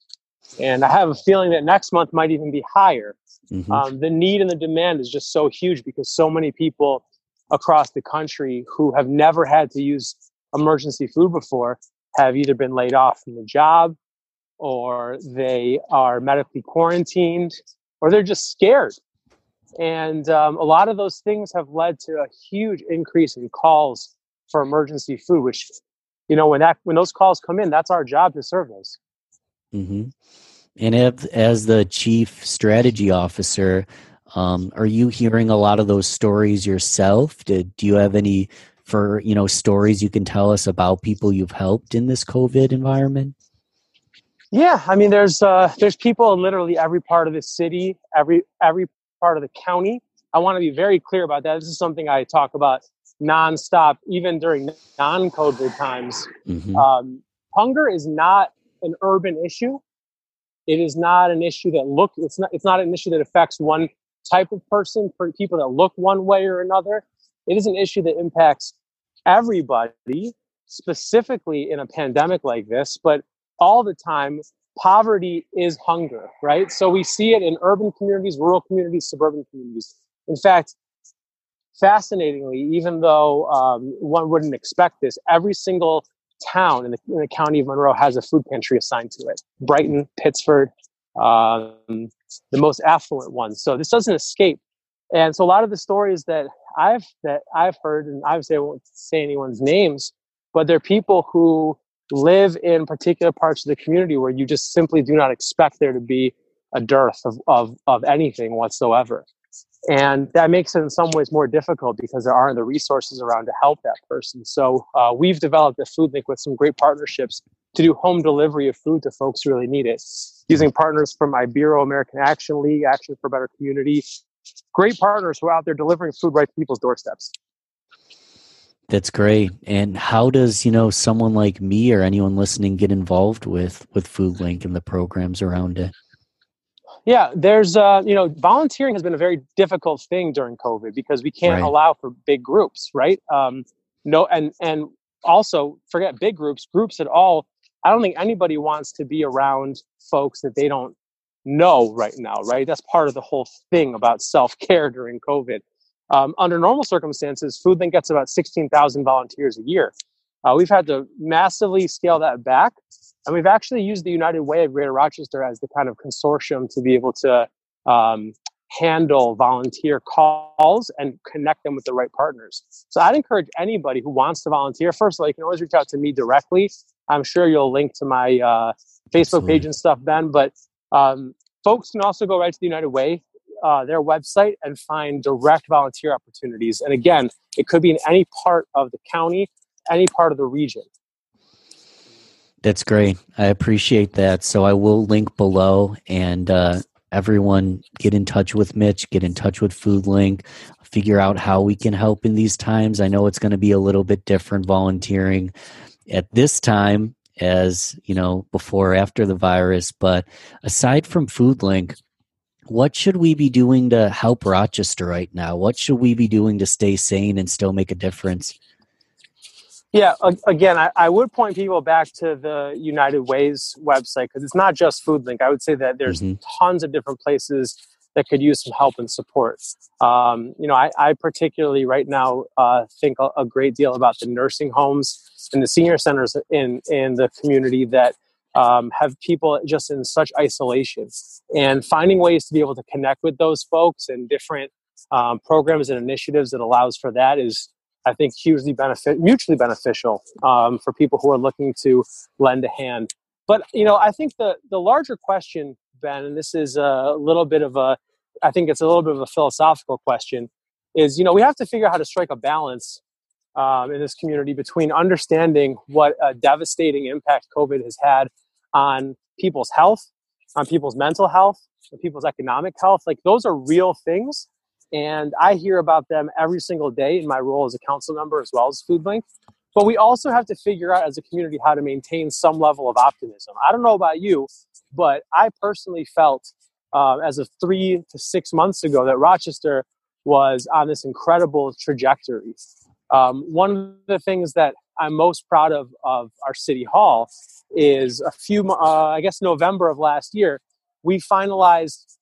And 0.60 0.84
I 0.84 0.92
have 0.92 1.10
a 1.10 1.16
feeling 1.16 1.52
that 1.52 1.64
next 1.64 1.92
month 1.92 2.12
might 2.12 2.32
even 2.32 2.52
be 2.52 2.64
higher. 2.74 3.16
Mm-hmm. 3.52 3.72
Um, 3.72 4.00
the 4.00 4.10
need 4.10 4.42
and 4.42 4.50
the 4.50 4.56
demand 4.56 5.00
is 5.00 5.10
just 5.10 5.32
so 5.32 5.50
huge 5.50 5.84
because 5.84 6.12
so 6.12 6.30
many 6.30 6.52
people 6.52 7.06
across 7.52 7.92
the 7.92 8.02
country 8.02 8.66
who 8.68 8.94
have 8.96 9.08
never 9.08 9.46
had 9.46 9.70
to 9.72 9.82
use 9.82 10.16
emergency 10.56 11.08
food 11.08 11.32
before 11.32 11.80
have 12.18 12.36
either 12.36 12.56
been 12.56 12.74
laid 12.74 12.94
off 12.94 13.22
from 13.24 13.36
the 13.36 13.44
job 13.44 13.96
or 14.60 15.18
they 15.26 15.80
are 15.90 16.20
medically 16.20 16.62
quarantined 16.62 17.54
or 18.02 18.12
they're 18.12 18.24
just 18.24 18.52
scared. 18.52 18.94
And 19.80 20.30
um, 20.30 20.58
a 20.58 20.64
lot 20.64 20.90
of 20.90 20.98
those 20.98 21.20
things 21.20 21.52
have 21.54 21.70
led 21.70 22.00
to 22.02 22.14
a 22.14 22.28
huge 22.50 22.82
increase 22.90 23.38
in 23.38 23.50
calls 23.50 24.16
for 24.50 24.62
emergency 24.62 25.18
food, 25.18 25.42
which, 25.42 25.70
you 26.28 26.36
know, 26.36 26.48
when 26.48 26.60
that 26.60 26.78
when 26.84 26.96
those 26.96 27.12
calls 27.12 27.40
come 27.40 27.60
in, 27.60 27.70
that's 27.70 27.92
our 27.92 28.04
job 28.04 28.34
to 28.34 28.44
serve 28.44 28.70
those. 28.70 28.98
Mm-hmm. 29.74 30.10
And 30.78 30.96
as, 30.96 31.26
as 31.26 31.66
the 31.66 31.86
chief 31.86 32.44
strategy 32.46 33.12
officer, 33.12 33.86
um, 34.36 34.72
are 34.76 34.86
you 34.86 35.10
hearing 35.10 35.50
a 35.50 35.58
lot 35.58 35.80
of 35.80 35.88
those 35.88 36.08
stories 36.08 36.66
yourself? 36.66 37.44
Did, 37.46 37.76
do 37.76 37.86
you 37.86 37.96
have 37.96 38.16
any 38.16 38.50
for 38.84 39.20
you 39.20 39.36
know 39.36 39.46
stories 39.46 40.02
you 40.02 40.10
can 40.10 40.26
tell 40.26 40.52
us 40.52 40.66
about 40.66 41.04
people 41.04 41.32
you've 41.32 41.52
helped 41.52 41.94
in 41.94 42.08
this 42.08 42.24
COVID 42.24 42.72
environment? 42.72 43.36
Yeah, 44.52 44.82
I 44.88 44.96
mean, 44.96 45.12
there's 45.12 45.42
uh, 45.42 45.72
there's 45.80 45.96
people 45.96 46.34
in 46.34 46.42
literally 46.42 46.78
every 46.78 47.02
part 47.02 47.28
of 47.28 47.34
the 47.34 47.42
city, 47.42 47.98
every 48.16 48.42
every 48.62 48.88
part 49.20 49.38
of 49.38 49.44
the 49.44 49.50
county. 49.66 50.02
I 50.34 50.40
want 50.40 50.56
to 50.56 50.60
be 50.60 50.72
very 50.72 51.00
clear 51.00 51.24
about 51.24 51.44
that. 51.44 51.60
This 51.60 51.70
is 51.70 51.78
something 51.78 52.10
I 52.10 52.24
talk 52.24 52.54
about 52.54 52.82
nonstop, 53.22 53.98
even 54.08 54.40
during 54.40 54.70
non-COVID 54.98 55.76
times. 55.78 56.28
Mm-hmm. 56.48 56.76
Um, 56.76 57.22
hunger 57.54 57.88
is 57.90 58.08
not 58.08 58.54
an 58.82 58.96
urban 59.02 59.42
issue. 59.46 59.80
It 60.68 60.80
is 60.80 60.96
not 60.96 61.32
an 61.32 61.44
issue 61.44 61.72
that 61.72 61.86
look. 61.86 62.14
It's 62.18 62.40
not. 62.40 62.50
It's 62.52 62.66
not 62.66 62.80
an 62.80 62.92
issue 62.94 63.12
that 63.12 63.22
affects 63.22 63.60
one 63.60 63.90
type 64.30 64.52
of 64.52 64.68
person, 64.70 65.12
for 65.16 65.32
people 65.32 65.60
that 65.60 65.68
look 65.68 65.94
one 65.96 66.26
way 66.26 66.46
or 66.46 66.60
another. 66.60 67.04
It 67.48 67.56
is 67.56 67.66
an 67.68 67.76
issue 67.76 68.02
that 68.04 68.18
impacts 68.20 68.74
everybody, 69.26 70.34
specifically 70.66 71.70
in 71.70 71.80
a 71.80 71.86
pandemic 71.86 72.44
like 72.44 72.68
this, 72.68 72.98
but 73.02 73.24
all 73.60 73.84
the 73.84 73.94
time, 73.94 74.40
poverty 74.78 75.48
is 75.54 75.78
hunger, 75.86 76.30
right? 76.42 76.72
So 76.72 76.90
we 76.90 77.04
see 77.04 77.34
it 77.34 77.42
in 77.42 77.58
urban 77.62 77.92
communities, 77.98 78.38
rural 78.40 78.62
communities, 78.62 79.10
suburban 79.10 79.46
communities. 79.52 79.96
In 80.28 80.36
fact, 80.36 80.76
fascinatingly, 81.80 82.60
even 82.74 83.02
though 83.02 83.48
um, 83.48 83.96
one 84.00 84.30
wouldn't 84.30 84.54
expect 84.54 85.02
this, 85.02 85.18
every 85.30 85.54
single 85.54 86.06
town 86.52 86.86
in 86.86 86.92
the, 86.92 86.98
in 87.10 87.20
the, 87.20 87.28
county 87.28 87.60
of 87.60 87.68
Monroe 87.68 87.94
has 87.94 88.16
a 88.16 88.22
food 88.22 88.44
pantry 88.50 88.78
assigned 88.78 89.12
to 89.12 89.28
it. 89.28 89.42
Brighton, 89.60 90.08
Pittsford, 90.18 90.70
um, 91.20 91.76
the 92.52 92.58
most 92.58 92.80
affluent 92.86 93.34
ones. 93.34 93.62
So 93.62 93.78
this 93.78 93.90
doesn't 93.90 94.14
escape. 94.14 94.60
And 95.14 95.36
so 95.36 95.44
a 95.44 95.48
lot 95.48 95.64
of 95.64 95.70
the 95.70 95.78
stories 95.78 96.24
that 96.26 96.46
I've 96.78 97.04
that 97.24 97.42
I've 97.56 97.76
heard, 97.84 98.06
and 98.06 98.22
obviously 98.26 98.56
I 98.56 98.60
won't 98.60 98.82
say 98.94 99.24
anyone's 99.24 99.60
names, 99.60 100.14
but 100.54 100.68
they're 100.68 100.80
people 100.80 101.28
who 101.34 101.78
live 102.12 102.58
in 102.64 102.86
particular 102.86 103.32
parts 103.32 103.66
of 103.66 103.70
the 103.70 103.76
community 103.76 104.18
where 104.18 104.32
you 104.32 104.46
just 104.46 104.74
simply 104.74 105.02
do 105.02 105.14
not 105.14 105.32
expect 105.32 105.80
there 105.80 105.94
to 105.94 106.00
be 106.00 106.34
a 106.74 106.82
dearth 106.82 107.22
of, 107.26 107.40
of, 107.48 107.76
of 107.88 108.04
anything 108.04 108.56
whatsoever. 108.56 109.26
And 109.90 110.28
that 110.34 110.50
makes 110.50 110.76
it 110.76 110.82
in 110.82 110.90
some 110.90 111.10
ways 111.12 111.32
more 111.32 111.48
difficult 111.48 111.98
because 111.98 112.26
there 112.26 112.34
aren't 112.34 112.58
the 112.58 112.64
resources 112.64 113.22
around 113.22 113.46
to 113.46 113.54
help 113.62 113.82
that 113.84 113.96
person. 114.10 114.44
So 114.44 114.86
uh, 114.94 115.14
we've 115.16 115.40
developed 115.40 115.80
a 115.80 115.86
food 115.86 116.12
link 116.14 116.28
with 116.28 116.40
some 116.40 116.56
great 116.56 116.78
partnerships 116.78 117.42
to 117.76 117.84
do 117.84 117.94
home 117.94 118.22
delivery 118.22 118.68
of 118.68 118.76
food 118.76 119.04
to 119.04 119.12
folks 119.12 119.42
who 119.42 119.54
really 119.54 119.68
need 119.68 119.86
it, 119.86 120.02
using 120.50 120.72
partners 120.72 121.16
from 121.18 121.34
Ibero 121.34 121.82
American 121.82 122.20
Action 122.20 122.62
League, 122.62 122.84
Action 122.84 123.16
for 123.22 123.30
Better 123.30 123.50
Community, 123.56 124.04
great 124.74 124.98
partners 124.98 125.40
who 125.40 125.48
are 125.48 125.54
out 125.54 125.66
there 125.66 125.74
delivering 125.74 126.12
food 126.12 126.34
right 126.34 126.48
to 126.48 126.54
people's 126.56 126.80
doorsteps. 126.80 127.32
That's 128.90 129.12
great. 129.12 129.52
And 129.68 129.96
how 129.96 130.32
does, 130.32 130.66
you 130.66 130.72
know, 130.72 130.90
someone 130.90 131.36
like 131.36 131.62
me 131.62 131.94
or 131.94 132.02
anyone 132.02 132.36
listening 132.36 132.76
get 132.76 132.92
involved 132.92 133.46
with 133.46 133.86
with 133.94 134.12
FoodLink 134.12 134.66
and 134.66 134.76
the 134.76 134.82
programs 134.82 135.42
around 135.42 135.78
it? 135.78 135.92
Yeah, 137.06 137.32
there's 137.36 137.78
uh, 137.78 138.02
you 138.06 138.16
know, 138.16 138.30
volunteering 138.38 138.96
has 138.96 139.04
been 139.04 139.14
a 139.14 139.18
very 139.18 139.42
difficult 139.56 140.02
thing 140.10 140.34
during 140.34 140.58
COVID 140.58 140.94
because 140.96 141.24
we 141.24 141.32
can't 141.32 141.62
right. 141.62 141.68
allow 141.68 141.94
for 141.94 142.10
big 142.26 142.44
groups, 142.44 142.90
right? 142.94 143.22
Um, 143.32 143.64
no, 144.06 144.26
and 144.28 144.54
and 144.62 144.90
also 145.24 145.78
forget 145.92 146.20
big 146.20 146.36
groups, 146.36 146.68
groups 146.74 147.00
at 147.00 147.08
all. 147.08 147.46
I 147.86 147.92
don't 147.92 148.02
think 148.02 148.16
anybody 148.18 148.58
wants 148.58 148.92
to 148.94 149.06
be 149.06 149.24
around 149.24 149.82
folks 150.12 150.42
that 150.42 150.56
they 150.56 150.68
don't 150.68 150.96
know 151.46 151.94
right 151.94 152.14
now, 152.18 152.36
right? 152.44 152.68
That's 152.68 152.82
part 152.82 153.08
of 153.08 153.14
the 153.14 153.22
whole 153.22 153.48
thing 153.70 153.94
about 153.94 154.22
self 154.22 154.58
care 154.60 154.90
during 154.90 155.20
COVID. 155.20 155.60
Um, 156.12 156.34
under 156.38 156.60
normal 156.60 156.84
circumstances, 156.84 157.62
FoodLink 157.64 157.92
gets 157.92 158.10
about 158.10 158.30
16,000 158.30 159.04
volunteers 159.04 159.58
a 159.58 159.62
year. 159.64 159.94
Uh, 160.44 160.54
we've 160.56 160.70
had 160.70 160.88
to 160.88 161.08
massively 161.20 161.88
scale 161.88 162.20
that 162.20 162.44
back. 162.44 162.74
And 163.26 163.36
we've 163.36 163.46
actually 163.46 163.84
used 163.84 164.06
the 164.06 164.12
United 164.12 164.42
Way 164.42 164.64
of 164.64 164.74
Greater 164.74 164.94
Rochester 164.94 165.44
as 165.44 165.60
the 165.60 165.68
kind 165.76 165.90
of 165.90 165.98
consortium 165.98 166.68
to 166.74 166.82
be 166.82 166.96
able 166.96 167.14
to 167.14 167.48
um, 167.86 168.34
handle 168.70 169.36
volunteer 169.36 170.00
calls 170.00 170.92
and 170.98 171.20
connect 171.30 171.64
them 171.64 171.76
with 171.76 171.86
the 171.86 171.94
right 171.94 172.12
partners. 172.14 172.64
So 172.90 173.02
I'd 173.02 173.16
encourage 173.16 173.48
anybody 173.58 174.02
who 174.02 174.10
wants 174.10 174.44
to 174.44 174.50
volunteer. 174.50 174.92
First 174.92 175.20
of 175.20 175.24
all, 175.24 175.28
you 175.28 175.34
can 175.34 175.44
always 175.44 175.62
reach 175.62 175.74
out 175.74 175.88
to 175.90 175.98
me 175.98 176.12
directly. 176.12 176.72
I'm 177.10 177.24
sure 177.24 177.48
you'll 177.48 177.72
link 177.72 177.94
to 177.96 178.06
my 178.06 178.40
uh, 178.40 178.74
Facebook 179.12 179.20
Absolutely. 179.20 179.54
page 179.54 179.66
and 179.66 179.76
stuff, 179.76 180.00
Ben. 180.02 180.32
But 180.32 180.54
um, 180.92 181.36
folks 181.64 181.92
can 181.92 182.02
also 182.02 182.26
go 182.26 182.40
right 182.40 182.54
to 182.54 182.60
the 182.60 182.68
United 182.68 182.90
Way 182.90 183.24
uh, 183.64 183.86
their 183.86 184.02
website 184.02 184.54
and 184.64 184.78
find 184.78 185.24
direct 185.24 185.68
volunteer 185.68 186.14
opportunities. 186.14 186.82
And 186.82 186.94
again, 186.94 187.30
it 187.58 187.68
could 187.68 187.82
be 187.82 187.92
in 187.92 187.98
any 188.08 188.26
part 188.44 188.68
of 188.76 188.92
the 188.92 189.00
county, 189.12 189.50
any 189.90 190.06
part 190.08 190.32
of 190.32 190.38
the 190.38 190.46
region. 190.46 190.84
That's 192.62 192.84
great. 192.84 193.18
I 193.38 193.46
appreciate 193.46 194.14
that. 194.14 194.44
So 194.44 194.66
I 194.66 194.74
will 194.74 195.06
link 195.06 195.36
below 195.38 195.96
and 196.08 196.52
uh, 196.52 196.80
everyone 197.12 197.82
get 197.98 198.14
in 198.14 198.26
touch 198.26 198.54
with 198.54 198.76
Mitch, 198.76 199.10
get 199.10 199.24
in 199.24 199.34
touch 199.34 199.62
with 199.62 199.74
FoodLink, 199.74 200.46
figure 200.84 201.20
out 201.20 201.38
how 201.38 201.62
we 201.62 201.76
can 201.76 201.94
help 201.94 202.26
in 202.26 202.36
these 202.36 202.58
times. 202.58 203.00
I 203.00 203.08
know 203.08 203.28
it's 203.28 203.40
going 203.40 203.52
to 203.52 203.58
be 203.58 203.72
a 203.72 203.80
little 203.80 204.04
bit 204.04 204.26
different 204.26 204.66
volunteering 204.66 205.54
at 206.12 206.28
this 206.34 206.60
time 206.60 207.16
as, 207.40 207.98
you 208.04 208.16
know, 208.16 208.46
before 208.52 208.94
after 208.94 209.26
the 209.26 209.36
virus, 209.36 209.92
but 209.94 210.28
aside 210.64 211.08
from 211.08 211.28
FoodLink, 211.28 211.96
what 212.70 212.96
should 212.96 213.18
we 213.18 213.36
be 213.36 213.50
doing 213.50 213.90
to 213.90 214.10
help 214.10 214.46
Rochester 214.46 215.06
right 215.06 215.30
now? 215.34 215.56
What 215.56 215.78
should 215.78 215.96
we 215.96 216.14
be 216.14 216.28
doing 216.28 216.60
to 216.60 216.66
stay 216.66 216.96
sane 216.96 217.38
and 217.38 217.50
still 217.50 217.74
make 217.74 217.92
a 217.92 217.96
difference? 217.96 218.60
Yeah, 219.92 220.14
again, 220.46 220.78
I, 220.78 220.92
I, 220.96 221.10
would 221.10 221.32
point 221.32 221.56
people 221.56 221.82
back 221.82 222.12
to 222.18 222.36
the 222.36 222.76
United 222.78 223.22
Ways 223.22 223.76
website 223.84 224.26
because 224.26 224.44
it's 224.44 224.54
not 224.54 224.76
just 224.76 225.04
FoodLink. 225.04 225.42
I 225.42 225.50
would 225.50 225.64
say 225.64 225.74
that 225.76 225.98
there's 225.98 226.22
mm-hmm. 226.22 226.40
tons 226.60 226.84
of 226.84 226.92
different 226.92 227.20
places 227.20 227.76
that 228.16 228.28
could 228.28 228.40
use 228.40 228.64
some 228.64 228.74
help 228.74 228.96
and 229.00 229.10
support. 229.10 229.60
Um, 230.00 230.54
you 230.60 230.68
know, 230.68 230.76
I, 230.76 230.92
I, 230.98 231.14
particularly 231.14 231.86
right 231.86 232.08
now 232.08 232.46
uh, 232.56 232.86
think 233.02 233.18
a, 233.20 233.30
a, 233.38 233.46
great 233.46 233.76
deal 233.76 233.96
about 233.96 234.20
the 234.20 234.28
nursing 234.28 234.70
homes 234.70 235.50
and 235.54 235.64
the 235.64 235.68
senior 235.68 235.98
centers 235.98 236.36
in 236.52 236.82
in 236.90 237.16
the 237.16 237.30
community 237.42 237.86
that 237.86 238.16
um, 238.56 238.92
have 239.00 239.20
people 239.20 239.60
just 239.66 239.92
in 239.92 240.04
such 240.04 240.32
isolation, 240.40 241.10
and 241.56 241.86
finding 241.86 242.20
ways 242.20 242.46
to 242.48 242.54
be 242.54 242.60
able 242.60 242.76
to 242.76 242.84
connect 242.92 243.22
with 243.24 243.38
those 243.38 243.64
folks 243.64 244.10
and 244.10 244.28
different 244.30 244.72
um, 245.12 245.40
programs 245.40 245.90
and 245.90 245.98
initiatives 245.98 246.52
that 246.52 246.62
allows 246.62 246.98
for 246.98 247.12
that 247.12 247.40
is 247.40 247.70
I 248.06 248.14
think 248.14 248.34
hugely 248.36 248.74
benefit, 248.74 249.20
mutually 249.20 249.58
beneficial 249.58 250.24
um, 250.44 250.80
for 250.80 250.94
people 250.94 251.20
who 251.22 251.32
are 251.32 251.38
looking 251.38 251.74
to 251.82 252.04
lend 252.38 252.66
a 252.66 252.70
hand. 252.70 253.14
But 253.48 253.64
you 253.74 253.84
know, 253.84 253.96
I 253.96 254.12
think 254.12 254.36
the 254.38 254.58
the 254.70 254.80
larger 254.80 255.18
question, 255.18 255.78
Ben, 256.02 256.26
and 256.26 256.38
this 256.38 256.56
is 256.56 256.78
a 256.78 257.16
little 257.18 257.46
bit 257.46 257.62
of 257.62 257.76
a, 257.76 257.98
I 258.42 258.52
think 258.52 258.70
it's 258.70 258.82
a 258.82 258.88
little 258.88 259.04
bit 259.04 259.16
of 259.16 259.22
a 259.22 259.28
philosophical 259.28 259.98
question, 260.00 260.50
is 260.96 261.18
you 261.18 261.26
know 261.26 261.34
we 261.34 261.42
have 261.42 261.56
to 261.56 261.66
figure 261.66 261.88
out 261.88 261.94
how 261.94 261.98
to 261.98 262.06
strike 262.06 262.30
a 262.32 262.36
balance 262.36 263.02
um, 263.56 263.92
in 263.92 264.00
this 264.00 264.14
community 264.14 264.54
between 264.54 264.92
understanding 264.92 265.76
what 265.88 266.16
a 266.22 266.34
devastating 266.34 267.08
impact 267.08 267.48
COVID 267.56 267.84
has 267.84 267.98
had 268.02 268.30
on 268.74 269.16
people's 269.40 269.70
health, 269.76 270.12
on 270.56 270.66
people's 270.66 270.96
mental 270.96 271.28
health, 271.28 271.58
on 271.92 272.00
people's 272.00 272.26
economic 272.26 272.76
health. 272.82 273.02
Like 273.06 273.20
those 273.24 273.46
are 273.46 273.56
real 273.56 273.94
things 274.06 274.48
and 274.92 275.34
I 275.40 275.56
hear 275.56 275.78
about 275.78 276.08
them 276.08 276.30
every 276.38 276.60
single 276.60 276.90
day 276.90 277.20
in 277.20 277.28
my 277.28 277.40
role 277.40 277.66
as 277.66 277.76
a 277.76 277.80
council 277.80 278.16
member 278.16 278.42
as 278.42 278.50
well 278.52 278.68
as 278.68 278.84
FoodLink. 278.90 279.22
But 279.76 279.86
we 279.86 279.98
also 279.98 280.32
have 280.32 280.46
to 280.48 280.56
figure 280.56 280.94
out 280.94 281.08
as 281.08 281.18
a 281.18 281.22
community 281.22 281.60
how 281.64 281.76
to 281.76 281.82
maintain 281.82 282.32
some 282.32 282.58
level 282.58 282.90
of 282.90 282.98
optimism. 282.98 283.54
I 283.68 283.72
don't 283.72 283.84
know 283.84 283.94
about 283.94 284.20
you, 284.20 284.48
but 284.94 285.24
I 285.34 285.50
personally 285.62 286.06
felt 286.06 286.52
uh, 286.92 287.18
as 287.18 287.38
of 287.38 287.50
three 287.62 288.04
to 288.10 288.18
six 288.18 288.52
months 288.52 288.84
ago 288.84 289.06
that 289.06 289.18
Rochester 289.18 289.86
was 290.26 290.68
on 290.74 290.88
this 290.88 291.06
incredible 291.06 291.74
trajectory. 291.80 292.56
Um, 293.12 293.44
one 293.52 293.72
of 293.72 293.94
the 294.08 294.20
things 294.20 294.54
that 294.54 294.76
I'm 295.00 295.14
most 295.14 295.48
proud 295.48 295.72
of 295.72 295.90
of 296.04 296.32
our 296.46 296.54
city 296.54 296.84
hall 296.84 297.30
is 297.72 298.22
a 298.22 298.32
few, 298.32 298.70
uh, 298.70 299.08
I 299.08 299.22
guess, 299.22 299.42
November 299.42 299.90
of 299.90 299.98
last 299.98 300.36
year, 300.36 300.62
we 301.04 301.20
finalized 301.20 302.18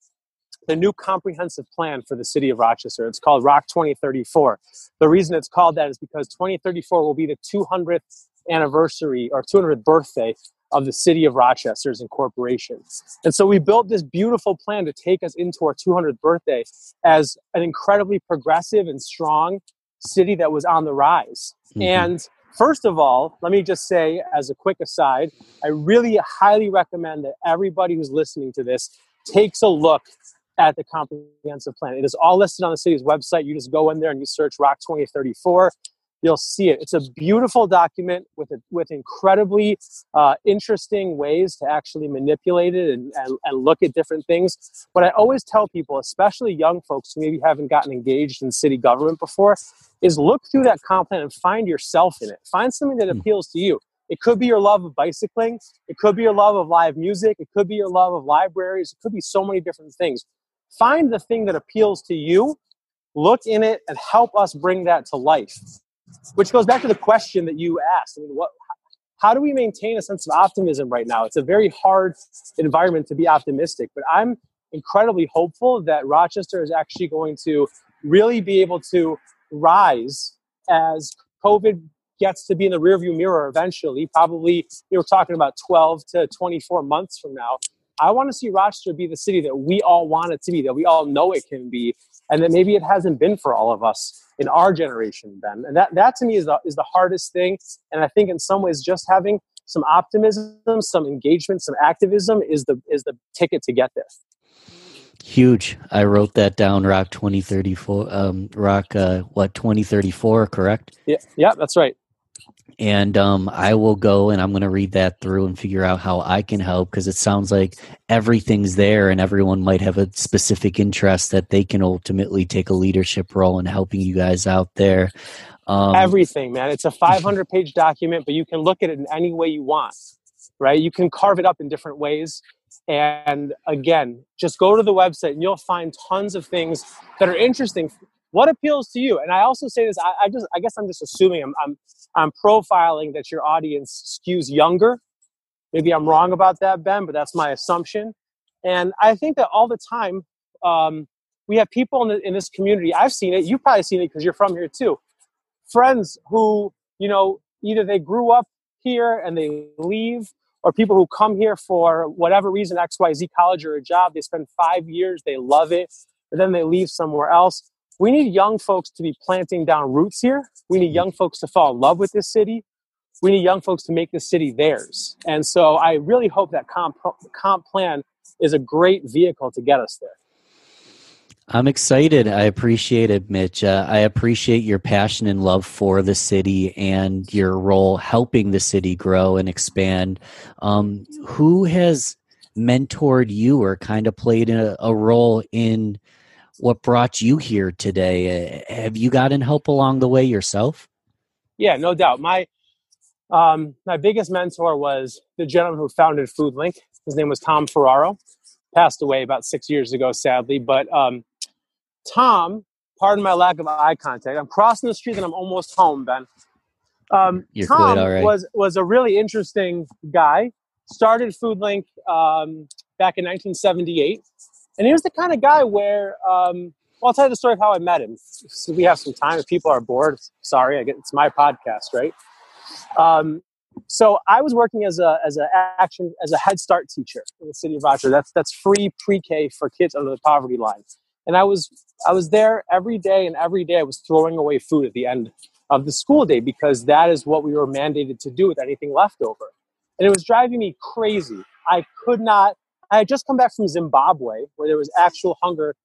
the 0.68 0.76
new 0.76 0.92
comprehensive 0.94 1.66
plan 1.74 2.02
for 2.02 2.16
the 2.16 2.26
city 2.26 2.50
of 2.50 2.60
Rochester. 2.60 3.08
It's 3.08 3.20
called 3.20 3.44
Rock 3.44 3.68
2034. 3.68 4.60
The 5.00 5.10
reason 5.10 5.36
it's 5.36 5.48
called 5.48 5.76
that 5.76 5.90
is 5.90 5.98
because 5.98 6.28
2034 6.28 7.02
will 7.02 7.14
be 7.14 7.26
the 7.26 7.38
200th 7.38 8.28
anniversary 8.50 9.30
or 9.32 9.44
200th 9.44 9.84
birthday 9.84 10.36
of 10.74 10.86
the 10.86 10.92
city 10.92 11.24
of 11.24 11.36
Rochester's 11.36 12.02
incorporation. 12.02 12.84
And 13.24 13.34
so 13.34 13.46
we 13.46 13.60
built 13.60 13.88
this 13.88 14.04
beautiful 14.04 14.58
plan 14.58 14.84
to 14.86 14.94
take 14.94 15.24
us 15.24 15.34
into 15.36 15.60
our 15.62 15.74
200th 15.74 16.20
birthday 16.20 16.66
as 17.06 17.38
an 17.54 17.64
incredibly 17.64 18.20
progressive 18.20 18.88
and 18.88 19.02
strong 19.02 19.60
city 20.00 20.36
that 20.36 20.52
was 20.52 20.66
on 20.66 20.86
the 20.86 20.94
rise. 20.94 21.54
Mm-hmm. 21.72 21.82
And 21.82 22.30
first 22.58 22.86
of 22.86 23.00
all, 23.00 23.38
let 23.42 23.52
me 23.52 23.62
just 23.62 23.88
say, 23.88 24.22
as 24.36 24.50
a 24.50 24.56
quick 24.56 24.78
aside, 24.82 25.32
I 25.64 25.68
really 25.70 26.20
highly 26.40 26.70
recommend 26.70 27.26
that 27.26 27.34
everybody 27.46 27.96
who's 27.96 28.12
listening 28.12 28.52
to 28.54 28.64
this 28.64 28.90
takes 29.26 29.62
a 29.62 29.68
look 29.68 30.04
at 30.60 30.76
the 30.76 30.84
comprehensive 30.84 31.76
plan. 31.76 31.94
It 31.94 32.06
is 32.06 32.16
all 32.16 32.38
listed 32.38 32.64
on 32.64 32.72
the 32.72 32.78
city's 32.78 33.04
website. 33.04 33.46
You 33.46 33.54
just 33.54 33.72
go 33.72 33.90
in 33.90 34.00
there 34.00 34.10
and 34.10 34.20
you 34.20 34.26
search 34.26 34.56
Rock 34.60 34.80
2034. 34.80 35.72
You'll 36.22 36.38
see 36.38 36.70
it. 36.70 36.80
It's 36.82 36.94
a 36.94 37.02
beautiful 37.16 37.68
document 37.68 38.26
with 38.38 38.50
a, 38.52 38.62
with 38.72 38.90
incredibly 38.90 39.78
uh, 40.14 40.36
interesting 40.46 41.18
ways 41.18 41.56
to 41.58 41.70
actually 41.70 42.08
manipulate 42.08 42.74
it 42.74 42.90
and, 42.90 43.14
and, 43.16 43.38
and 43.44 43.64
look 43.64 43.84
at 43.84 43.94
different 43.94 44.26
things. 44.26 44.58
What 44.94 45.04
I 45.04 45.10
always 45.10 45.44
tell 45.44 45.68
people, 45.68 46.00
especially 46.00 46.54
young 46.54 46.82
folks 46.82 47.14
who 47.14 47.22
maybe 47.22 47.40
haven't 47.44 47.68
gotten 47.68 47.92
engaged 47.92 48.42
in 48.42 48.52
city 48.52 48.78
government 48.78 49.20
before, 49.20 49.56
is 50.02 50.18
look 50.18 50.44
through 50.52 50.64
that 50.64 50.82
comp 50.82 51.10
plan 51.10 51.22
and 51.22 51.32
find 51.34 51.68
yourself 51.68 52.18
in 52.22 52.30
it. 52.30 52.40
Find 52.52 52.74
something 52.74 52.98
that 52.98 53.10
hmm. 53.10 53.20
appeals 53.20 53.48
to 53.50 53.60
you. 53.60 53.80
It 54.10 54.20
could 54.20 54.40
be 54.40 54.48
your 54.48 54.60
love 54.60 54.86
of 54.86 54.96
bicycling. 54.96 55.60
It 55.88 55.98
could 55.98 56.16
be 56.16 56.24
your 56.24 56.34
love 56.34 56.56
of 56.56 56.68
live 56.68 56.98
music. 56.98 57.38
It 57.40 57.50
could 57.56 57.68
be 57.68 57.76
your 57.76 57.90
love 57.90 58.14
of 58.14 58.24
libraries. 58.24 58.94
It 58.94 59.02
could 59.04 59.14
be 59.14 59.22
so 59.22 59.44
many 59.46 59.60
different 59.60 59.94
things. 59.94 60.26
Find 60.80 61.12
the 61.12 61.20
thing 61.20 61.46
that 61.46 61.56
appeals 61.56 62.02
to 62.04 62.16
you, 62.16 62.58
look 63.16 63.42
in 63.46 63.64
it, 63.64 63.82
and 63.88 63.98
help 63.98 64.32
us 64.36 64.54
bring 64.54 64.86
that 64.86 65.06
to 65.08 65.18
life. 65.18 65.58
Which 66.36 66.52
goes 66.52 66.66
back 66.66 66.82
to 66.82 66.88
the 66.88 66.96
question 66.96 67.46
that 67.46 67.60
you 67.60 67.80
asked. 68.00 68.18
I 68.18 68.22
mean, 68.22 68.32
what, 68.32 68.50
how 69.20 69.34
do 69.34 69.42
we 69.42 69.54
maintain 69.54 69.98
a 69.98 70.02
sense 70.02 70.28
of 70.28 70.38
optimism 70.38 70.90
right 70.90 71.08
now? 71.08 71.26
It's 71.26 71.36
a 71.36 71.42
very 71.42 71.70
hard 71.70 72.16
environment 72.58 73.08
to 73.08 73.16
be 73.16 73.28
optimistic, 73.28 73.90
but 73.96 74.04
I'm 74.12 74.38
incredibly 74.72 75.30
hopeful 75.34 75.82
that 75.84 76.06
Rochester 76.06 76.62
is 76.62 76.72
actually 76.72 77.08
going 77.08 77.38
to 77.46 77.68
really 78.04 78.42
be 78.42 78.62
able 78.62 78.80
to 78.92 79.18
rise 79.52 80.36
as 80.70 81.16
COVID 81.44 81.82
gets 82.20 82.46
to 82.48 82.56
be 82.56 82.66
in 82.66 82.72
the 82.72 82.80
rearview 82.80 83.16
mirror 83.16 83.48
eventually. 83.48 84.10
Probably, 84.14 84.68
you 84.90 85.00
are 85.00 85.04
talking 85.04 85.36
about 85.36 85.54
12 85.68 86.06
to 86.10 86.28
24 86.28 86.84
months 86.84 87.20
from 87.20 87.34
now. 87.34 87.58
I 88.00 88.12
want 88.12 88.30
to 88.30 88.34
see 88.34 88.50
Rochester 88.50 88.94
be 88.94 89.08
the 89.08 89.18
city 89.18 89.42
that 89.42 89.56
we 89.56 89.82
all 89.82 90.08
want 90.08 90.32
it 90.32 90.42
to 90.44 90.52
be, 90.52 90.62
that 90.64 90.74
we 90.74 90.86
all 90.86 91.06
know 91.06 91.32
it 91.32 91.46
can 91.50 91.70
be, 91.70 91.96
and 92.30 92.44
that 92.44 92.52
maybe 92.52 92.76
it 92.76 92.84
hasn't 92.84 93.20
been 93.20 93.38
for 93.38 93.56
all 93.56 93.72
of 93.72 93.84
us 93.84 94.24
in 94.40 94.48
our 94.48 94.74
generation, 94.74 95.40
Ben. 95.42 95.64
And 95.68 95.76
that, 95.76 95.94
that 95.96 96.16
to 96.18 96.26
me 96.26 96.36
is 96.36 96.46
the, 96.46 96.60
is 96.66 96.76
the 96.76 96.86
hardest 96.94 97.34
thing. 97.34 97.58
And 97.92 98.04
I 98.04 98.08
think 98.08 98.30
in 98.30 98.40
some 98.40 98.62
ways, 98.62 98.82
just 98.82 99.06
having 99.10 99.40
some 99.66 99.84
optimism, 99.84 100.82
some 100.82 101.06
engagement, 101.06 101.62
some 101.62 101.76
activism 101.84 102.42
is 102.42 102.66
the 102.66 102.82
is 102.90 103.04
the 103.04 103.18
ticket 103.36 103.62
to 103.64 103.74
get 103.74 103.92
there. 103.96 104.06
Huge. 105.24 105.78
I 105.92 106.06
wrote 106.06 106.36
that 106.36 106.56
down. 106.56 106.86
Rock 106.86 107.10
twenty 107.10 107.42
thirty 107.42 107.76
four. 107.76 108.08
Um, 108.10 108.50
rock 108.56 108.96
uh, 108.96 109.24
what 109.34 109.54
twenty 109.54 109.84
thirty 109.84 110.12
four? 110.12 110.48
Correct. 110.48 110.98
Yeah. 111.06 111.18
Yeah. 111.36 111.54
That's 111.58 111.76
right 111.76 111.98
and 112.80 113.18
um, 113.18 113.50
I 113.50 113.74
will 113.74 113.96
go 113.96 114.30
and 114.30 114.42
I'm 114.42 114.52
going 114.52 114.62
to 114.62 114.70
read 114.70 114.92
that 114.92 115.20
through 115.20 115.48
and 115.48 115.58
figure 115.58 115.84
out 115.84 116.00
how 116.00 116.22
I 116.22 116.42
can 116.42 116.60
help 116.60 116.92
because 116.92 117.08
it 117.08 117.16
sounds 117.16 117.52
like 117.52 117.76
everything's 118.08 118.76
there 118.76 119.10
and 119.10 119.20
everyone 119.20 119.64
might 119.64 119.82
have 119.82 119.98
a 119.98 120.10
specific 120.14 120.80
interest 120.80 121.32
that 121.32 121.50
they 121.50 121.64
can 121.64 121.82
ultimately 121.82 122.46
take 122.46 122.70
a 122.70 122.74
leadership 122.74 123.36
role 123.36 123.60
in 123.60 123.66
helping 123.66 124.02
you 124.02 124.14
guys 124.14 124.46
out 124.46 124.70
there. 124.76 125.12
Um, 125.66 125.96
Everything, 125.96 126.54
man. 126.54 126.70
It's 126.70 126.86
a 126.86 126.92
500 127.08 127.50
page 127.50 127.74
document, 127.74 128.26
but 128.26 128.36
you 128.36 128.46
can 128.46 128.60
look 128.60 128.84
at 128.84 128.90
it 128.90 129.00
in 129.00 129.08
any 129.12 129.34
way 129.34 129.48
you 129.48 129.64
want, 129.64 129.96
right? 130.60 130.80
You 130.80 130.92
can 130.92 131.10
carve 131.10 131.40
it 131.40 131.46
up 131.46 131.60
in 131.60 131.70
different 131.70 131.98
ways. 131.98 132.42
And 132.88 133.54
again, 133.66 134.24
just 134.40 134.58
go 134.58 134.76
to 134.76 134.84
the 134.84 134.94
website 134.94 135.32
and 135.32 135.42
you'll 135.42 135.58
find 135.58 135.94
tons 136.08 136.36
of 136.36 136.46
things 136.46 136.86
that 137.20 137.28
are 137.28 137.36
interesting 137.36 137.92
what 138.32 138.50
appeals 138.50 138.90
to 138.90 139.00
you? 139.00 139.20
And 139.20 139.32
i 139.32 139.42
also 139.42 139.68
say 139.68 139.86
this 139.86 139.98
i, 139.98 140.26
I 140.26 140.30
just 140.30 140.48
i 140.56 140.60
guess 140.60 140.76
i'm 140.78 140.88
just 140.88 141.02
assuming 141.02 141.44
I'm, 141.44 141.54
I'm 141.64 141.78
i'm 142.16 142.32
profiling 142.44 143.14
that 143.14 143.32
your 143.32 143.46
audience 143.46 144.20
skews 144.20 144.46
younger. 144.50 145.00
Maybe 145.74 145.92
i'm 145.92 146.08
wrong 146.08 146.32
about 146.32 146.60
that 146.60 146.84
ben 146.84 147.06
but 147.06 147.14
that's 147.14 147.36
my 147.36 147.52
assumption. 147.52 148.14
And 148.64 148.94
i 149.02 149.16
think 149.16 149.38
that 149.38 149.48
all 149.54 149.68
the 149.68 149.78
time 149.90 150.26
um, 150.64 151.08
we 151.48 151.58
have 151.58 151.70
people 151.70 152.02
in, 152.02 152.08
the, 152.10 152.28
in 152.28 152.34
this 152.34 152.50
community 152.50 152.94
i've 152.94 153.14
seen 153.14 153.34
it 153.34 153.46
you've 153.46 153.64
probably 153.64 153.84
seen 153.84 154.02
it 154.02 154.08
because 154.08 154.24
you're 154.24 154.34
from 154.34 154.54
here 154.54 154.68
too. 154.68 155.00
Friends 155.72 156.18
who 156.28 156.74
you 157.00 157.08
know 157.08 157.40
either 157.64 157.84
they 157.84 158.00
grew 158.00 158.32
up 158.32 158.48
here 158.82 159.20
and 159.20 159.38
they 159.38 159.68
leave 159.78 160.32
or 160.64 160.72
people 160.72 160.96
who 160.96 161.08
come 161.08 161.38
here 161.38 161.56
for 161.56 162.08
whatever 162.10 162.52
reason 162.52 162.78
xyz 162.78 163.28
college 163.38 163.66
or 163.66 163.76
a 163.76 163.82
job 163.82 164.14
they 164.14 164.22
spend 164.22 164.48
five 164.56 164.90
years 164.90 165.22
they 165.26 165.38
love 165.38 165.72
it 165.72 165.94
but 166.30 166.38
then 166.38 166.52
they 166.52 166.64
leave 166.64 166.90
somewhere 166.90 167.30
else 167.30 167.72
we 168.00 168.12
need 168.12 168.34
young 168.34 168.60
folks 168.60 168.90
to 168.92 169.04
be 169.04 169.16
planting 169.22 169.66
down 169.66 169.92
roots 169.92 170.20
here. 170.22 170.50
We 170.70 170.80
need 170.80 170.94
young 170.94 171.12
folks 171.12 171.40
to 171.40 171.48
fall 171.48 171.74
in 171.74 171.80
love 171.80 171.98
with 171.98 172.12
this 172.12 172.32
city. 172.32 172.64
We 173.22 173.32
need 173.32 173.44
young 173.44 173.62
folks 173.62 173.84
to 173.84 173.94
make 173.94 174.12
this 174.12 174.30
city 174.30 174.52
theirs. 174.52 175.18
And 175.26 175.46
so 175.46 175.76
I 175.76 175.94
really 175.94 176.28
hope 176.28 176.52
that 176.52 176.68
comp, 176.68 176.98
comp 177.36 177.66
plan 177.66 178.04
is 178.40 178.54
a 178.54 178.60
great 178.60 179.04
vehicle 179.06 179.52
to 179.52 179.62
get 179.62 179.80
us 179.80 179.98
there. 180.00 180.12
I'm 181.50 181.68
excited. 181.68 182.28
I 182.28 182.42
appreciate 182.42 183.10
it, 183.10 183.30
Mitch. 183.30 183.64
Uh, 183.64 183.86
I 183.88 184.00
appreciate 184.00 184.64
your 184.64 184.80
passion 184.80 185.28
and 185.28 185.42
love 185.42 185.66
for 185.66 186.02
the 186.02 186.14
city 186.14 186.76
and 186.76 187.34
your 187.34 187.58
role 187.58 187.96
helping 187.96 188.52
the 188.52 188.60
city 188.60 188.98
grow 188.98 189.38
and 189.38 189.48
expand. 189.48 190.20
Um, 190.62 191.06
who 191.26 191.64
has 191.64 192.18
mentored 192.58 193.30
you 193.30 193.64
or 193.64 193.78
kind 193.78 194.08
of 194.08 194.16
played 194.16 194.50
a, 194.50 194.76
a 194.84 194.94
role 194.94 195.42
in 195.54 195.98
what 196.60 196.82
brought 196.82 197.22
you 197.22 197.38
here 197.38 197.72
today. 197.72 198.64
Uh, 198.70 198.74
have 198.74 198.98
you 198.98 199.10
gotten 199.10 199.42
help 199.42 199.68
along 199.68 200.00
the 200.00 200.08
way 200.08 200.24
yourself? 200.24 200.88
Yeah, 201.58 201.78
no 201.78 201.94
doubt. 201.94 202.20
My 202.20 202.48
um, 203.30 203.76
my 203.86 203.98
biggest 203.98 204.32
mentor 204.32 204.78
was 204.78 205.20
the 205.38 205.46
gentleman 205.46 205.80
who 205.80 205.90
founded 205.90 206.30
FoodLink. 206.30 206.78
His 207.06 207.16
name 207.16 207.30
was 207.30 207.40
Tom 207.40 207.68
Ferraro. 207.68 208.18
Passed 208.76 209.02
away 209.02 209.24
about 209.24 209.44
six 209.44 209.70
years 209.70 209.94
ago, 209.94 210.12
sadly. 210.12 210.60
But 210.60 210.92
um, 210.94 211.24
Tom, 212.14 212.66
pardon 213.00 213.24
my 213.24 213.34
lack 213.34 213.60
of 213.60 213.68
eye 213.68 213.96
contact. 213.96 214.38
I'm 214.38 214.48
crossing 214.48 214.88
the 214.88 214.94
street 214.94 215.18
and 215.18 215.26
I'm 215.26 215.34
almost 215.34 215.76
home, 215.76 216.06
Ben. 216.06 216.28
Um, 217.12 217.46
You're 217.54 217.68
Tom 217.68 217.78
quite 217.78 217.98
all 217.98 218.10
right. 218.10 218.24
was 218.24 218.48
was 218.54 218.76
a 218.76 218.84
really 218.84 219.18
interesting 219.18 219.88
guy. 220.12 220.52
Started 220.92 221.34
FoodLink 221.34 221.86
um, 222.08 222.68
back 222.98 223.18
in 223.18 223.26
1978, 223.26 224.22
and 224.78 224.88
he 224.88 224.94
was 224.94 225.02
the 225.02 225.12
kind 225.12 225.34
of 225.34 225.42
guy 225.42 225.64
where. 225.64 226.16
Um, 226.28 226.74
well, 227.00 227.10
I'll 227.10 227.14
tell 227.14 227.26
you 227.26 227.30
the 227.30 227.36
story 227.36 227.54
of 227.54 227.60
how 227.60 227.76
I 227.76 227.78
met 227.78 228.02
him. 228.02 228.18
So 228.18 228.74
we 228.74 228.82
have 228.84 228.98
some 228.98 229.14
time. 229.14 229.38
If 229.38 229.46
people 229.46 229.70
are 229.70 229.80
bored, 229.80 230.18
sorry, 230.42 230.80
I 230.80 230.84
get 230.84 230.96
it's 230.98 231.14
my 231.14 231.30
podcast, 231.30 231.94
right? 231.94 232.12
Um, 232.98 233.44
so 233.86 234.18
I 234.28 234.42
was 234.42 234.56
working 234.56 234.84
as 234.84 234.98
a 234.98 235.20
as 235.26 235.38
a 235.38 235.48
action 235.80 236.14
as 236.24 236.32
a 236.32 236.38
Head 236.38 236.60
Start 236.60 236.90
teacher 236.90 237.22
in 237.40 237.48
the 237.48 237.54
city 237.54 237.76
of 237.76 237.84
Rochester. 237.84 238.10
That's 238.10 238.32
that's 238.32 238.52
free 238.52 238.92
pre-K 239.00 239.50
for 239.50 239.70
kids 239.70 239.94
under 239.94 240.10
the 240.10 240.18
poverty 240.26 240.58
line. 240.58 240.84
And 241.28 241.38
I 241.38 241.44
was 241.44 241.70
I 242.08 242.14
was 242.14 242.30
there 242.30 242.64
every 242.72 242.98
day, 242.98 243.28
and 243.28 243.36
every 243.36 243.64
day 243.64 243.78
I 243.78 243.84
was 243.84 244.00
throwing 244.00 244.38
away 244.38 244.58
food 244.60 244.86
at 244.86 244.94
the 244.94 245.06
end 245.06 245.32
of 245.70 245.86
the 245.86 245.92
school 245.92 246.26
day 246.26 246.40
because 246.40 246.86
that 246.86 247.10
is 247.10 247.26
what 247.26 247.44
we 247.44 247.54
were 247.54 247.68
mandated 247.68 248.20
to 248.20 248.32
do 248.32 248.48
with 248.48 248.60
anything 248.60 248.94
left 248.94 249.22
over. 249.22 249.46
And 250.00 250.08
it 250.08 250.10
was 250.10 250.24
driving 250.24 250.60
me 250.60 250.76
crazy. 250.82 251.44
I 251.68 251.86
could 252.06 252.22
not. 252.22 252.56
I 252.92 253.00
had 253.00 253.08
just 253.08 253.26
come 253.28 253.38
back 253.38 253.54
from 253.56 253.68
Zimbabwe 253.68 254.46
where 254.56 254.68
there 254.68 254.78
was 254.78 254.90
actual 254.98 255.38
hunger 255.42 255.76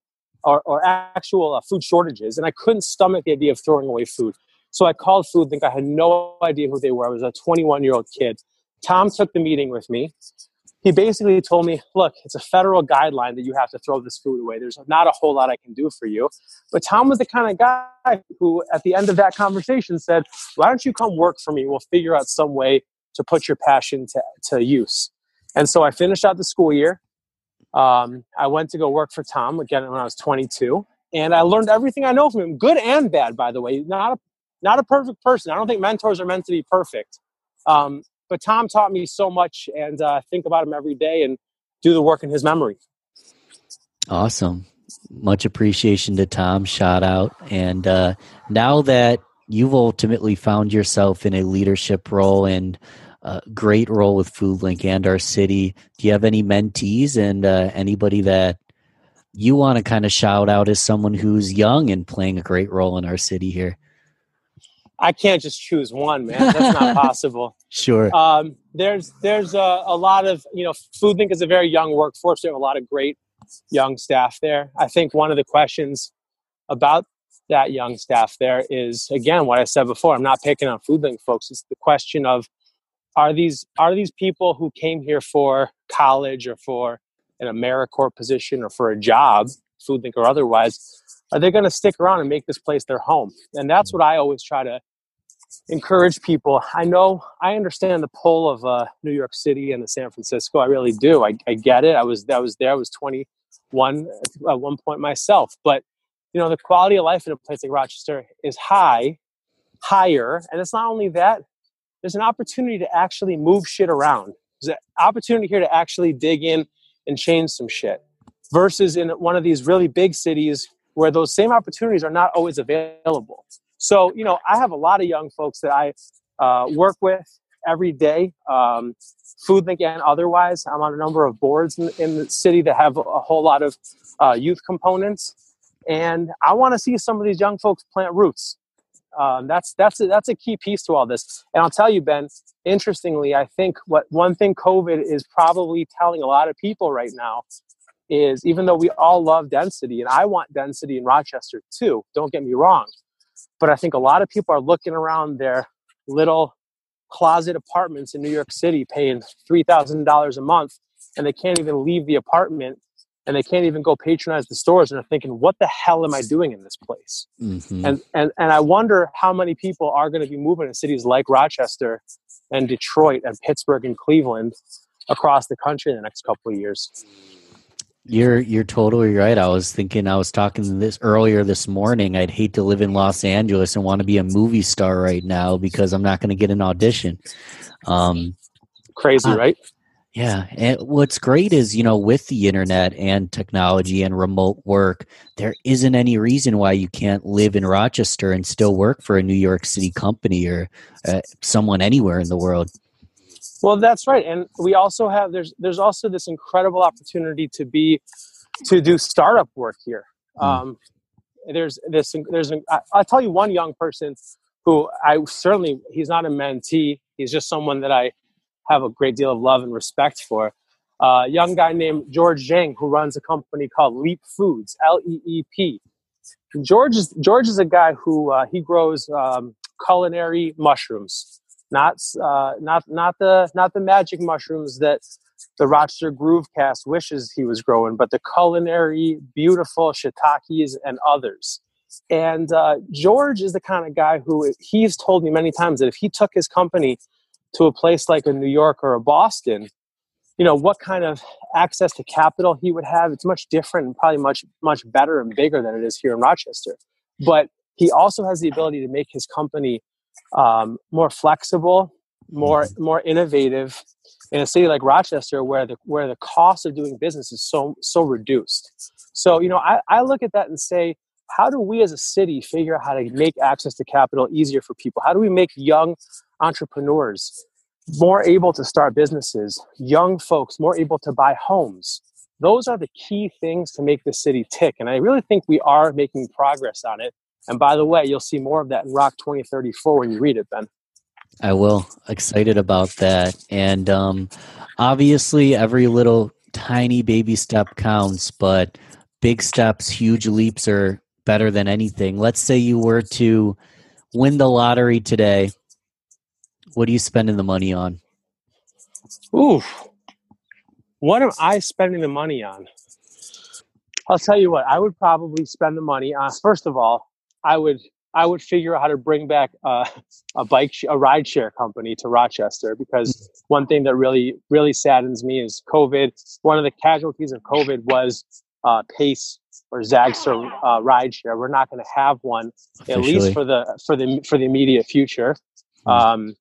or, 0.45 0.63
or 0.63 0.85
actual 0.85 1.55
uh, 1.55 1.61
food 1.61 1.85
shortages, 1.85 2.37
and 2.37 2.47
I 2.47 2.51
couldn't 2.51 2.83
stomach 2.83 3.25
the 3.25 3.33
idea 3.33 3.53
of 3.53 3.61
throwing 3.65 3.89
away 3.89 4.05
food. 4.05 4.35
So 4.71 4.87
I 4.87 4.93
called 4.93 5.27
FoodLink. 5.35 5.63
I 5.63 5.71
had 5.71 5.85
no 5.85 6.37
idea 6.43 6.69
who 6.69 6.81
they 6.81 6.91
were. 6.91 7.07
I 7.07 7.11
was 7.11 7.23
a 7.23 7.33
21 7.45 7.85
year 7.85 7.95
old 7.95 8.07
kid. 8.19 8.41
Tom 8.85 9.11
took 9.11 9.33
the 9.33 9.41
meeting 9.41 9.69
with 9.69 9.89
me. 9.89 10.15
He 10.83 10.91
basically 10.91 11.41
told 11.41 11.67
me, 11.67 11.81
look, 11.95 12.15
it's 12.25 12.35
a 12.35 12.41
federal 12.41 12.85
guideline 12.85 13.37
that 13.37 13.45
you 13.45 13.55
have 13.57 13.71
to 13.71 13.79
throw 13.79 14.01
this 14.01 14.19
food 14.19 14.41
away. 14.41 14.59
There's 14.59 14.79
not 14.89 15.07
a 15.07 15.13
whole 15.15 15.33
lot 15.35 15.49
I 15.49 15.57
can 15.63 15.75
do 15.75 15.91
for 15.97 16.07
you. 16.07 16.29
But 16.73 16.83
Tom 16.83 17.09
was 17.09 17.19
the 17.19 17.27
kind 17.27 17.49
of 17.53 17.59
guy 17.59 18.23
who, 18.41 18.65
at 18.73 18.83
the 18.83 18.97
end 18.97 19.09
of 19.09 19.15
that 19.17 19.37
conversation, 19.37 20.01
said, 20.01 20.25
why 20.57 20.67
don't 20.67 20.85
you 20.85 20.93
come 20.93 21.17
work 21.17 21.37
for 21.39 21.53
me? 21.53 21.67
We'll 21.67 21.79
figure 21.93 22.17
out 22.17 22.27
some 22.27 22.55
way 22.55 22.83
to 23.15 23.23
put 23.23 23.47
your 23.47 23.57
passion 23.65 24.07
to, 24.13 24.23
to 24.49 24.65
use. 24.65 25.11
And 25.55 25.69
so 25.69 25.83
I 25.83 25.91
finished 25.91 26.25
out 26.25 26.37
the 26.37 26.45
school 26.45 26.73
year. 26.73 27.01
Um, 27.75 28.25
I 28.39 28.47
went 28.49 28.71
to 28.71 28.79
go 28.79 28.89
work 28.91 29.13
for 29.13 29.23
Tom 29.23 29.61
again 29.61 29.89
when 29.91 30.01
I 30.01 30.05
was 30.05 30.15
22, 30.15 30.87
and 31.15 31.35
I 31.35 31.41
learned 31.41 31.69
everything 31.69 32.05
I 32.05 32.13
know 32.13 32.31
from 32.31 32.43
him, 32.43 32.59
good 32.59 32.79
and 32.79 33.11
bad, 33.11 33.37
by 33.37 33.53
the 33.53 33.61
way. 33.61 33.81
Not 33.81 34.13
a 34.13 34.21
not 34.63 34.79
a 34.79 34.85
perfect 34.85 35.21
person. 35.23 35.51
I 35.51 35.57
don't 35.57 35.67
think 35.67 35.81
mentors 35.81 36.21
are 36.21 36.25
meant 36.25 36.45
to 36.45 36.53
be 36.53 36.63
perfect. 36.63 37.19
Um, 37.67 38.05
but 38.29 38.41
Tom 38.41 38.69
taught 38.69 38.93
me 38.93 39.07
so 39.07 39.29
much, 39.29 39.69
and 39.77 40.01
uh, 40.01 40.21
think 40.31 40.47
about 40.47 40.67
him 40.67 40.73
every 40.73 40.95
day 40.95 41.23
and 41.23 41.37
do 41.83 41.93
the 41.93 42.03
work 42.03 42.23
in 42.23 42.31
his 42.31 42.45
memory. 42.45 42.77
Awesome. 44.09 44.67
Much 45.11 45.45
appreciation 45.45 46.17
to 46.17 46.27
Tom. 46.27 46.65
Shout 46.65 47.03
out. 47.03 47.35
And 47.51 47.87
uh, 47.87 48.15
now 48.49 48.83
that 48.83 49.21
you've 49.49 49.75
ultimately 49.75 50.35
found 50.35 50.73
yourself 50.73 51.27
in 51.27 51.35
a 51.35 51.43
leadership 51.43 52.11
role 52.11 52.47
and 52.47 52.79
a 53.23 53.41
great 53.55 53.89
role 53.89 54.17
with 54.17 54.33
FoodLink 54.33 54.85
and 54.85 55.07
our 55.07 55.19
city, 55.19 55.75
do 55.99 56.07
you 56.07 56.13
have 56.13 56.25
any 56.25 56.43
mentees 56.43 57.17
and 57.17 57.45
uh, 57.45 57.71
anybody 57.73 58.23
that 58.23 58.59
you 59.33 59.57
want 59.57 59.79
to 59.79 59.85
kind 59.85 60.05
of 60.05 60.13
shout 60.13 60.49
out 60.49 60.69
as 60.69 60.81
someone 60.81 61.15
who's 61.15 61.53
young 61.53 61.91
and 61.91 62.07
playing 62.07 62.39
a 62.39 62.43
great 62.43 62.71
role 62.71 62.99
in 62.99 63.05
our 63.05 63.17
city 63.17 63.51
here? 63.51 63.79
I 64.99 65.13
can't 65.13 65.43
just 65.43 65.61
choose 65.61 65.93
one, 65.93 66.27
man. 66.27 66.53
That's 66.53 66.81
not 66.81 66.97
possible. 67.03 67.57
Sure. 67.69 68.15
Um, 68.15 68.57
there's 68.73 69.13
there's 69.21 69.55
a, 69.55 69.83
a, 69.87 69.97
lot 69.97 70.27
of 70.27 70.47
you 70.55 70.65
know, 70.65 70.73
FoodLink 70.73 71.33
is 71.33 71.43
a 71.43 71.47
very 71.47 71.69
young 71.69 71.93
workforce. 71.93 72.43
We 72.45 72.49
have 72.49 72.55
a 72.55 72.59
lot 72.61 72.77
of 72.77 72.89
great 72.89 73.19
young 73.71 73.97
staff 73.97 74.39
there. 74.41 74.71
I 74.79 74.87
think 74.87 75.13
one 75.13 75.31
of 75.31 75.37
the 75.37 75.45
questions 75.45 76.13
about 76.69 77.07
that 77.49 77.73
young 77.73 77.99
staff 77.99 78.37
there 78.39 78.65
is 78.71 79.09
again 79.11 79.47
what 79.47 79.59
I 79.59 79.65
said 79.65 79.85
before. 79.89 80.15
I'm 80.15 80.23
not 80.23 80.41
picking 80.43 80.69
on 80.69 80.79
FoodLink 80.79 81.21
folks. 81.21 81.51
It's 81.51 81.65
the 81.69 81.77
question 81.81 82.25
of 82.25 82.47
are 83.17 83.33
these 83.33 83.67
are 83.79 83.95
these 83.95 84.11
people 84.11 84.55
who 84.55 84.71
came 84.75 85.03
here 85.03 85.21
for 85.21 85.71
college 85.91 86.47
or 86.47 86.57
for 86.57 87.01
an 87.41 87.49
AmeriCorps 87.49 88.15
position 88.15 88.63
or 88.63 88.71
for 88.71 88.91
a 88.91 88.99
job, 88.99 89.49
food 89.85 90.03
FoodLink 90.03 90.13
or 90.17 90.27
otherwise, 90.27 91.03
are 91.33 91.41
they 91.41 91.51
going 91.51 91.65
to 91.65 91.71
stick 91.71 91.97
around 91.99 92.21
and 92.21 92.29
make 92.29 92.47
this 92.47 92.59
place 92.59 92.85
their 92.85 92.99
home? 92.99 93.33
And 93.55 93.69
that's 93.69 93.93
what 93.93 94.03
I 94.03 94.17
always 94.17 94.43
try 94.43 94.63
to 94.63 94.81
encourage 95.69 96.21
people. 96.23 96.63
I 96.75 96.85
know 96.85 97.23
I 97.41 97.57
understand 97.57 98.03
the 98.03 98.09
pull 98.09 98.49
of 98.49 98.65
uh, 98.65 98.87
New 99.03 99.13
York 99.13 99.35
City 99.35 99.73
and 99.73 99.83
the 99.83 99.89
San 99.89 100.11
Francisco. 100.11 100.59
I 100.59 100.67
really 100.67 100.93
do. 100.93 101.25
I, 101.25 101.37
I 101.47 101.55
get 101.55 101.85
it. 101.85 101.97
I 101.97 102.03
was 102.05 102.25
I 102.31 102.39
was 102.39 102.57
there. 102.57 102.71
I 102.71 102.75
was 102.75 102.91
21 102.91 104.09
at 104.49 104.61
one 104.61 104.77
point 104.77 105.01
myself. 105.01 105.57
But 105.65 105.83
you 106.33 106.41
know, 106.41 106.49
the 106.49 106.57
quality 106.57 106.97
of 106.97 107.05
life 107.05 107.27
in 107.27 107.33
a 107.33 107.37
place 107.37 107.63
like 107.63 107.73
Rochester 107.73 108.27
is 108.43 108.57
high, 108.57 109.19
higher, 109.83 110.43
and 110.51 110.61
it's 110.61 110.73
not 110.73 110.87
only 110.87 111.09
that. 111.11 111.43
There's 112.03 112.15
an 112.15 112.23
opportunity 112.23 112.79
to 112.79 112.97
actually 112.97 113.37
move 113.37 113.67
shit 113.67 113.89
around. 113.89 114.35
There's 114.61 114.77
an 114.77 115.05
opportunity 115.05 115.47
here 115.47 115.61
to 115.61 115.75
actually 115.75 116.13
dig 116.13 116.45
in 116.45 116.67
and 117.07 117.17
change 117.17 117.51
some 117.51 117.69
shit. 117.69 118.03
Versus 118.53 118.97
in 118.97 119.09
one 119.11 119.35
of 119.37 119.45
these 119.45 119.67
really 119.67 119.89
big 119.89 120.15
cities 120.15 120.69
where 120.95 121.11
those 121.11 121.35
same 121.35 121.53
opportunities 121.53 122.05
are 122.05 122.11
not 122.11 122.31
always 122.35 122.59
available. 122.59 123.47
So, 123.79 124.13
you 124.15 124.25
know, 124.25 124.39
I 124.49 124.59
have 124.59 124.71
a 124.71 124.77
lot 124.77 125.01
of 125.01 125.07
young 125.07 125.31
folks 125.31 125.61
that 125.61 125.73
I 125.73 125.95
uh, 126.39 126.67
work 126.69 126.97
with 127.01 127.27
every 127.67 127.93
day, 127.93 128.33
um, 128.49 128.95
FoodLink 129.49 129.81
and 129.81 130.03
otherwise. 130.03 130.65
I'm 130.67 130.83
on 130.83 130.93
a 130.93 130.97
number 130.97 131.25
of 131.25 131.41
boards 131.41 131.79
in, 131.79 131.91
in 131.99 132.19
the 132.19 132.29
city 132.29 132.63
that 132.63 132.77
have 132.77 132.97
a 132.97 133.03
whole 133.03 133.43
lot 133.43 133.63
of 133.63 133.77
uh, 134.21 134.37
youth 134.39 134.59
components. 134.67 135.35
And 135.89 136.31
I 136.45 136.53
want 136.53 136.75
to 136.75 136.79
see 136.79 136.97
some 136.99 137.21
of 137.21 137.27
these 137.27 137.41
young 137.41 137.59
folks 137.59 137.85
plant 137.93 138.13
roots. 138.15 138.57
Um, 139.19 139.47
that's 139.47 139.75
that's 139.75 140.01
a, 140.01 140.07
that's 140.07 140.29
a 140.29 140.35
key 140.35 140.57
piece 140.57 140.83
to 140.85 140.95
all 140.95 141.07
this. 141.07 141.45
And 141.55 141.63
I'll 141.63 141.71
tell 141.71 141.91
you, 141.91 142.01
Ben. 142.01 142.29
Interestingly, 142.65 143.35
I 143.35 143.47
think 143.57 143.77
what 143.87 144.05
one 144.11 144.35
thing 144.35 144.55
COVID 144.55 145.03
is 145.03 145.25
probably 145.25 145.87
telling 145.99 146.23
a 146.23 146.27
lot 146.27 146.49
of 146.49 146.57
people 146.57 146.93
right 146.93 147.11
now 147.15 147.43
is 148.09 148.45
even 148.45 148.67
though 148.67 148.77
we 148.77 148.91
all 148.91 149.23
love 149.23 149.51
density, 149.51 150.01
and 150.01 150.09
I 150.09 150.25
want 150.27 150.53
density 150.53 150.99
in 150.99 151.05
Rochester 151.05 151.63
too. 151.71 152.05
Don't 152.15 152.33
get 152.33 152.45
me 152.45 152.55
wrong, 152.55 152.87
but 153.61 153.71
I 153.71 153.77
think 153.77 153.95
a 153.95 153.99
lot 153.99 154.23
of 154.23 154.29
people 154.29 154.55
are 154.55 154.61
looking 154.61 154.93
around 154.93 155.39
their 155.39 155.67
little 156.09 156.55
closet 157.11 157.57
apartments 157.57 158.15
in 158.15 158.23
New 158.23 158.31
York 158.31 158.51
City, 158.51 158.87
paying 158.91 159.23
three 159.47 159.63
thousand 159.63 160.05
dollars 160.05 160.39
a 160.39 160.43
month, 160.43 160.79
and 161.17 161.27
they 161.27 161.33
can't 161.33 161.59
even 161.59 161.85
leave 161.85 162.07
the 162.07 162.15
apartment 162.15 162.79
and 163.27 163.37
they 163.37 163.43
can't 163.43 163.65
even 163.65 163.83
go 163.83 163.97
patronize 163.97 164.47
the 164.47 164.55
stores 164.55 164.91
and 164.91 164.99
are 164.99 165.07
thinking 165.09 165.41
what 165.41 165.57
the 165.61 165.67
hell 165.67 166.05
am 166.05 166.15
i 166.15 166.23
doing 166.23 166.53
in 166.53 166.63
this 166.65 166.77
place 166.77 167.27
mm-hmm. 167.41 167.85
and, 167.85 168.01
and 168.15 168.33
and 168.39 168.53
i 168.53 168.61
wonder 168.61 169.09
how 169.15 169.33
many 169.33 169.55
people 169.55 169.91
are 169.91 170.11
going 170.11 170.23
to 170.23 170.29
be 170.29 170.37
moving 170.37 170.67
to 170.67 170.75
cities 170.75 171.05
like 171.05 171.29
rochester 171.29 172.03
and 172.51 172.69
detroit 172.69 173.23
and 173.25 173.39
pittsburgh 173.45 173.85
and 173.85 173.97
cleveland 173.97 174.53
across 175.09 175.47
the 175.47 175.57
country 175.57 175.91
in 175.93 175.97
the 175.97 176.03
next 176.03 176.23
couple 176.23 176.53
of 176.53 176.59
years 176.59 176.91
you're 178.05 178.41
you're 178.41 178.65
totally 178.65 179.15
right. 179.15 179.39
I 179.39 179.47
was 179.47 179.71
thinking 179.71 180.09
I 180.09 180.17
was 180.17 180.33
talking 180.33 180.81
this 180.81 180.99
earlier 181.03 181.45
this 181.45 181.69
morning. 181.69 182.17
I'd 182.17 182.31
hate 182.31 182.55
to 182.55 182.63
live 182.65 182.81
in 182.81 182.93
Los 182.93 183.23
Angeles 183.23 183.77
and 183.77 183.85
want 183.85 184.01
to 184.01 184.05
be 184.05 184.19
a 184.19 184.25
movie 184.25 184.63
star 184.63 185.01
right 185.01 185.23
now 185.23 185.57
because 185.57 185.93
I'm 185.93 186.03
not 186.03 186.21
going 186.21 186.31
to 186.31 186.35
get 186.35 186.51
an 186.51 186.61
audition. 186.61 187.21
Um, 187.87 188.37
Crazy, 188.97 189.31
uh, 189.31 189.37
right? 189.37 189.57
Yeah. 190.15 190.47
And 190.57 190.79
what's 190.83 191.19
great 191.19 191.55
is, 191.55 191.75
you 191.75 191.83
know, 191.83 191.97
with 191.97 192.27
the 192.27 192.47
internet 192.47 192.93
and 192.95 193.33
technology 193.33 194.03
and 194.03 194.17
remote 194.17 194.61
work, 194.65 195.07
there 195.39 195.55
isn't 195.65 195.95
any 195.95 196.19
reason 196.19 196.59
why 196.59 196.73
you 196.73 196.89
can't 196.89 197.25
live 197.25 197.57
in 197.57 197.65
Rochester 197.65 198.31
and 198.31 198.47
still 198.47 198.77
work 198.77 199.03
for 199.03 199.17
a 199.17 199.23
New 199.23 199.35
York 199.35 199.65
City 199.65 199.91
company 199.91 200.47
or 200.47 200.69
uh, 201.09 201.23
someone 201.41 201.81
anywhere 201.81 202.21
in 202.21 202.29
the 202.29 202.37
world. 202.37 202.71
Well, 203.63 203.79
that's 203.79 204.07
right. 204.07 204.27
And 204.27 204.47
we 204.59 204.75
also 204.75 205.09
have 205.09 205.33
there's 205.33 205.55
there's 205.59 205.79
also 205.79 206.09
this 206.09 206.27
incredible 206.27 206.83
opportunity 206.83 207.49
to 207.55 207.65
be 207.65 208.03
to 208.67 208.81
do 208.81 208.99
startup 208.99 209.49
work 209.55 209.77
here. 209.85 210.05
Mm. 210.37 210.45
Um, 210.45 210.79
there's 211.53 211.79
this 211.89 212.15
there's 212.31 212.51
an, 212.51 212.63
I'll 212.93 213.05
tell 213.05 213.21
you 213.21 213.31
one 213.31 213.51
young 213.51 213.73
person 213.75 214.15
who 214.65 214.91
I 215.05 215.19
certainly 215.27 215.81
he's 215.91 216.09
not 216.09 216.27
a 216.27 216.29
mentee. 216.29 217.01
He's 217.17 217.33
just 217.33 217.49
someone 217.49 217.81
that 217.81 217.93
I 217.93 218.13
have 218.69 218.83
a 218.83 218.89
great 218.89 219.17
deal 219.17 219.33
of 219.33 219.41
love 219.41 219.63
and 219.63 219.73
respect 219.73 220.25
for. 220.29 220.53
A 221.01 221.05
uh, 221.05 221.25
young 221.25 221.55
guy 221.55 221.73
named 221.73 222.05
George 222.11 222.49
Zhang 222.49 222.75
who 222.79 222.87
runs 222.87 223.17
a 223.17 223.21
company 223.21 223.69
called 223.69 223.97
Leep 223.97 224.21
Foods, 224.25 224.77
L 224.87 225.01
E 225.05 225.21
E 225.27 225.43
P. 225.55 225.81
George 226.63 226.97
is 226.97 227.15
George 227.21 227.49
is 227.49 227.59
a 227.59 227.65
guy 227.65 227.95
who 227.95 228.31
uh, 228.31 228.47
he 228.53 228.61
grows 228.61 229.09
um, 229.09 229.55
culinary 229.85 230.55
mushrooms, 230.59 231.41
not 231.71 231.97
uh, 232.23 232.53
not 232.61 232.85
not 232.87 233.17
the 233.19 233.51
not 233.55 233.73
the 233.73 233.81
magic 233.81 234.21
mushrooms 234.21 234.79
that 234.79 235.01
the 235.59 235.67
Rochester 235.67 236.13
Groovecast 236.13 236.87
wishes 236.87 237.33
he 237.35 237.45
was 237.45 237.63
growing, 237.63 237.97
but 237.97 238.11
the 238.11 238.21
culinary, 238.35 239.19
beautiful 239.35 239.93
shiitakes 239.93 240.77
and 240.85 240.99
others. 241.07 241.61
And 242.09 242.53
uh, 242.53 242.77
George 242.91 243.43
is 243.43 243.53
the 243.53 243.61
kind 243.61 243.87
of 243.87 243.95
guy 243.95 244.19
who 244.19 244.53
he's 244.61 244.97
told 244.97 245.25
me 245.25 245.31
many 245.31 245.53
times 245.53 245.81
that 245.81 245.89
if 245.89 245.97
he 245.97 246.09
took 246.09 246.31
his 246.35 246.49
company 246.49 246.99
to 247.57 247.65
a 247.65 247.73
place 247.73 248.09
like 248.09 248.27
a 248.27 248.33
New 248.33 248.49
York 248.49 248.79
or 248.83 248.95
a 248.95 249.01
Boston, 249.01 249.69
you 250.39 250.45
know, 250.45 250.55
what 250.55 250.79
kind 250.79 251.05
of 251.05 251.23
access 251.55 251.93
to 251.93 252.05
capital 252.05 252.59
he 252.61 252.73
would 252.73 252.85
have. 252.85 253.13
It's 253.13 253.25
much 253.25 253.47
different 253.51 253.87
and 253.87 253.97
probably 253.97 254.19
much, 254.19 254.45
much 254.63 254.83
better 254.91 255.21
and 255.21 255.35
bigger 255.35 255.63
than 255.63 255.75
it 255.75 255.85
is 255.85 255.99
here 255.99 256.13
in 256.13 256.21
Rochester. 256.21 256.77
But 257.25 257.49
he 257.77 257.91
also 257.91 258.27
has 258.27 258.41
the 258.41 258.49
ability 258.49 258.81
to 258.81 258.89
make 258.89 259.09
his 259.11 259.27
company 259.27 259.81
um, 260.37 260.79
more 260.91 261.11
flexible, 261.11 261.95
more 262.31 262.67
more 262.79 263.01
innovative 263.03 263.83
in 264.31 264.41
a 264.41 264.47
city 264.47 264.67
like 264.67 264.83
Rochester, 264.83 265.45
where 265.45 265.67
the 265.67 265.77
where 265.85 266.09
the 266.09 266.17
cost 266.17 266.67
of 266.67 266.75
doing 266.75 266.97
business 266.99 267.33
is 267.33 267.43
so 267.43 267.75
so 267.81 268.03
reduced. 268.03 268.73
So 269.13 269.41
you 269.41 269.49
know, 269.49 269.59
I, 269.59 269.81
I 269.89 270.03
look 270.03 270.23
at 270.23 270.33
that 270.33 270.49
and 270.49 270.59
say, 270.59 270.97
how 271.37 271.49
do 271.49 271.59
we 271.59 271.83
as 271.83 271.93
a 271.93 271.97
city 271.97 272.41
figure 272.41 272.77
out 272.77 272.85
how 272.85 272.95
to 272.95 273.11
make 273.11 273.35
access 273.43 273.75
to 273.75 273.85
capital 273.85 274.29
easier 274.31 274.61
for 274.61 274.75
people? 274.75 275.03
How 275.05 275.13
do 275.13 275.19
we 275.19 275.29
make 275.29 275.51
young 275.57 275.97
entrepreneurs 276.41 277.45
more 277.99 278.23
able 278.23 278.53
to 278.53 278.65
start 278.65 278.95
businesses, 278.95 279.61
young 279.79 280.19
folks 280.19 280.61
more 280.61 280.79
able 280.79 280.99
to 281.01 281.13
buy 281.13 281.35
homes? 281.35 282.03
Those 282.41 282.67
are 282.67 282.77
the 282.77 282.89
key 282.89 283.31
things 283.41 283.71
to 283.73 283.83
make 283.83 284.05
the 284.05 284.13
city 284.13 284.45
tick. 284.51 284.77
And 284.79 284.91
I 284.91 284.97
really 284.97 285.21
think 285.21 285.45
we 285.47 285.61
are 285.61 285.93
making 285.93 286.29
progress 286.29 286.85
on 286.85 287.01
it. 287.01 287.15
And 287.49 287.59
by 287.59 287.77
the 287.77 287.85
way, 287.85 288.05
you'll 288.05 288.21
see 288.21 288.39
more 288.39 288.61
of 288.61 288.69
that 288.69 288.85
in 288.85 288.93
Rock 288.93 289.15
2034 289.19 289.99
when 290.01 290.11
you 290.11 290.19
read 290.19 290.37
it, 290.37 290.49
Ben. 290.51 290.69
I 291.41 291.53
will. 291.55 291.89
Excited 292.09 292.59
about 292.59 292.91
that. 292.97 293.37
And 293.49 293.89
um, 293.89 294.29
obviously, 294.79 295.57
every 295.57 295.87
little 295.87 296.31
tiny 296.53 297.03
baby 297.03 297.37
step 297.37 297.77
counts, 297.77 298.31
but 298.31 298.77
big 299.21 299.41
steps, 299.41 299.89
huge 299.89 300.27
leaps 300.27 300.69
are 300.69 301.01
better 301.25 301.51
than 301.51 301.69
anything. 301.69 302.19
Let's 302.19 302.41
say 302.41 302.59
you 302.59 302.79
were 302.79 303.03
to 303.03 303.57
win 304.15 304.39
the 304.39 304.49
lottery 304.49 305.01
today. 305.01 305.51
What 306.75 306.89
are 306.89 306.93
you 306.93 306.99
spending 306.99 307.37
the 307.37 307.43
money 307.45 307.73
on? 307.73 308.01
Ooh, 309.35 309.63
what 311.01 311.23
am 311.23 311.31
I 311.39 311.59
spending 311.59 312.01
the 312.01 312.09
money 312.09 312.43
on? 312.43 312.67
I'll 314.09 314.19
tell 314.19 314.39
you 314.39 314.51
what, 314.51 314.65
I 314.67 314.79
would 314.79 314.99
probably 314.99 315.45
spend 315.45 315.77
the 315.77 315.83
money 315.83 316.15
on, 316.15 316.31
first 316.41 316.67
of 316.67 316.77
all, 316.77 317.11
I 317.45 317.57
would 317.57 317.81
I 318.15 318.27
would 318.27 318.43
figure 318.43 318.77
out 318.77 318.83
how 318.83 318.89
to 318.89 318.97
bring 318.97 319.27
back 319.27 319.53
uh, 319.65 319.87
a 320.37 320.45
bike, 320.45 320.73
sh- 320.73 320.85
a 320.89 320.99
ride 320.99 321.27
share 321.27 321.51
company 321.51 321.97
to 321.97 322.09
Rochester 322.09 322.77
because 322.77 323.31
one 323.49 323.67
thing 323.67 323.85
that 323.85 323.95
really, 323.97 324.35
really 324.51 324.73
saddens 324.73 325.25
me 325.25 325.41
is 325.43 325.63
COVID. 325.73 326.13
One 326.43 326.59
of 326.59 326.65
the 326.65 326.71
casualties 326.71 327.33
of 327.33 327.41
COVID 327.43 327.85
was 327.85 328.25
uh, 328.65 328.83
Pace 328.99 329.39
or 329.73 329.81
Zagster 329.81 330.49
uh, 330.63 330.81
rideshare. 330.81 331.37
We're 331.37 331.49
not 331.49 331.71
going 331.71 331.83
to 331.83 331.91
have 331.97 332.19
one 332.21 332.53
Officially. 332.81 333.17
at 333.17 333.23
least 333.23 333.33
for 333.33 333.45
the 333.45 333.81
for 333.85 333.97
the 333.97 334.23
for 334.29 334.39
the 334.39 334.45
immediate 334.45 334.87
future. 334.87 335.35
Mm. 335.87 336.01
Um, 336.01 336.35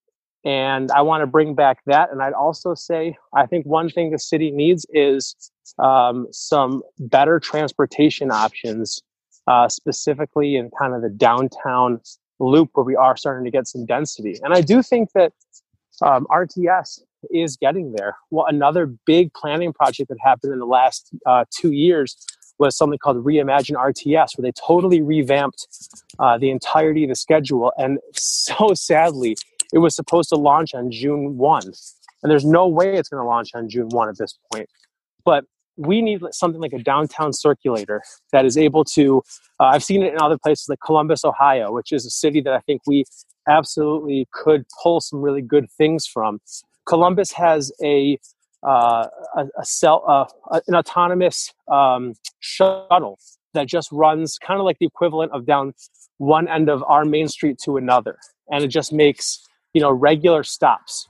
and 0.43 0.91
I 0.91 1.01
want 1.01 1.21
to 1.21 1.27
bring 1.27 1.55
back 1.55 1.79
that. 1.85 2.11
And 2.11 2.21
I'd 2.21 2.33
also 2.33 2.73
say 2.75 3.17
I 3.33 3.45
think 3.45 3.65
one 3.65 3.89
thing 3.89 4.11
the 4.11 4.19
city 4.19 4.51
needs 4.51 4.85
is 4.89 5.35
um, 5.79 6.27
some 6.31 6.83
better 6.99 7.39
transportation 7.39 8.31
options 8.31 9.01
uh, 9.47 9.69
specifically 9.69 10.55
in 10.55 10.69
kind 10.77 10.93
of 10.93 11.01
the 11.01 11.09
downtown 11.09 12.01
loop 12.39 12.71
where 12.73 12.83
we 12.83 12.95
are 12.95 13.15
starting 13.15 13.45
to 13.45 13.51
get 13.51 13.67
some 13.67 13.85
density. 13.85 14.39
And 14.43 14.53
I 14.53 14.61
do 14.61 14.83
think 14.83 15.09
that 15.13 15.31
um, 16.01 16.25
RTS 16.29 17.01
is 17.29 17.55
getting 17.55 17.93
there. 17.93 18.17
Well, 18.31 18.47
another 18.47 18.87
big 19.05 19.31
planning 19.33 19.73
project 19.73 20.09
that 20.09 20.17
happened 20.23 20.53
in 20.53 20.59
the 20.59 20.65
last 20.65 21.11
uh, 21.25 21.45
two 21.55 21.71
years 21.71 22.17
was 22.59 22.77
something 22.77 22.99
called 22.99 23.23
Reimagine 23.23 23.75
RTS, 23.75 24.37
where 24.37 24.43
they 24.43 24.51
totally 24.51 25.01
revamped 25.01 25.67
uh, 26.19 26.37
the 26.37 26.49
entirety 26.49 27.03
of 27.03 27.09
the 27.09 27.15
schedule. 27.15 27.71
And 27.77 27.99
so 28.13 28.73
sadly, 28.73 29.35
it 29.73 29.79
was 29.79 29.95
supposed 29.95 30.29
to 30.29 30.35
launch 30.35 30.73
on 30.73 30.91
June 30.91 31.37
1. 31.37 31.63
And 32.23 32.31
there's 32.31 32.45
no 32.45 32.67
way 32.67 32.97
it's 32.97 33.09
going 33.09 33.21
to 33.21 33.27
launch 33.27 33.49
on 33.55 33.67
June 33.67 33.89
1 33.89 34.09
at 34.09 34.17
this 34.17 34.37
point. 34.51 34.69
But 35.25 35.45
we 35.77 36.01
need 36.01 36.21
something 36.31 36.61
like 36.61 36.73
a 36.73 36.79
downtown 36.79 37.33
circulator 37.33 38.01
that 38.31 38.45
is 38.45 38.57
able 38.57 38.83
to 38.83 39.21
uh, 39.59 39.65
i've 39.65 39.83
seen 39.83 40.03
it 40.03 40.13
in 40.13 40.21
other 40.21 40.37
places 40.37 40.67
like 40.67 40.79
columbus 40.85 41.23
ohio 41.23 41.71
which 41.71 41.91
is 41.91 42.05
a 42.05 42.09
city 42.09 42.41
that 42.41 42.53
i 42.53 42.59
think 42.59 42.81
we 42.85 43.05
absolutely 43.47 44.27
could 44.33 44.65
pull 44.83 44.99
some 44.99 45.21
really 45.21 45.41
good 45.41 45.69
things 45.77 46.05
from 46.05 46.39
columbus 46.85 47.31
has 47.31 47.71
a 47.83 48.17
uh, 48.63 49.07
a, 49.35 49.45
a 49.59 49.65
cell, 49.65 50.03
uh, 50.07 50.59
an 50.67 50.75
autonomous 50.75 51.53
um, 51.71 52.13
shuttle 52.39 53.19
that 53.53 53.67
just 53.67 53.91
runs 53.91 54.37
kind 54.37 54.59
of 54.59 54.65
like 54.65 54.77
the 54.79 54.85
equivalent 54.85 55.31
of 55.31 55.45
down 55.45 55.73
one 56.17 56.47
end 56.47 56.69
of 56.69 56.83
our 56.83 57.03
main 57.03 57.27
street 57.27 57.57
to 57.63 57.77
another 57.77 58.17
and 58.51 58.63
it 58.63 58.67
just 58.67 58.93
makes 58.93 59.43
you 59.73 59.81
know 59.81 59.91
regular 59.91 60.43
stops 60.43 61.07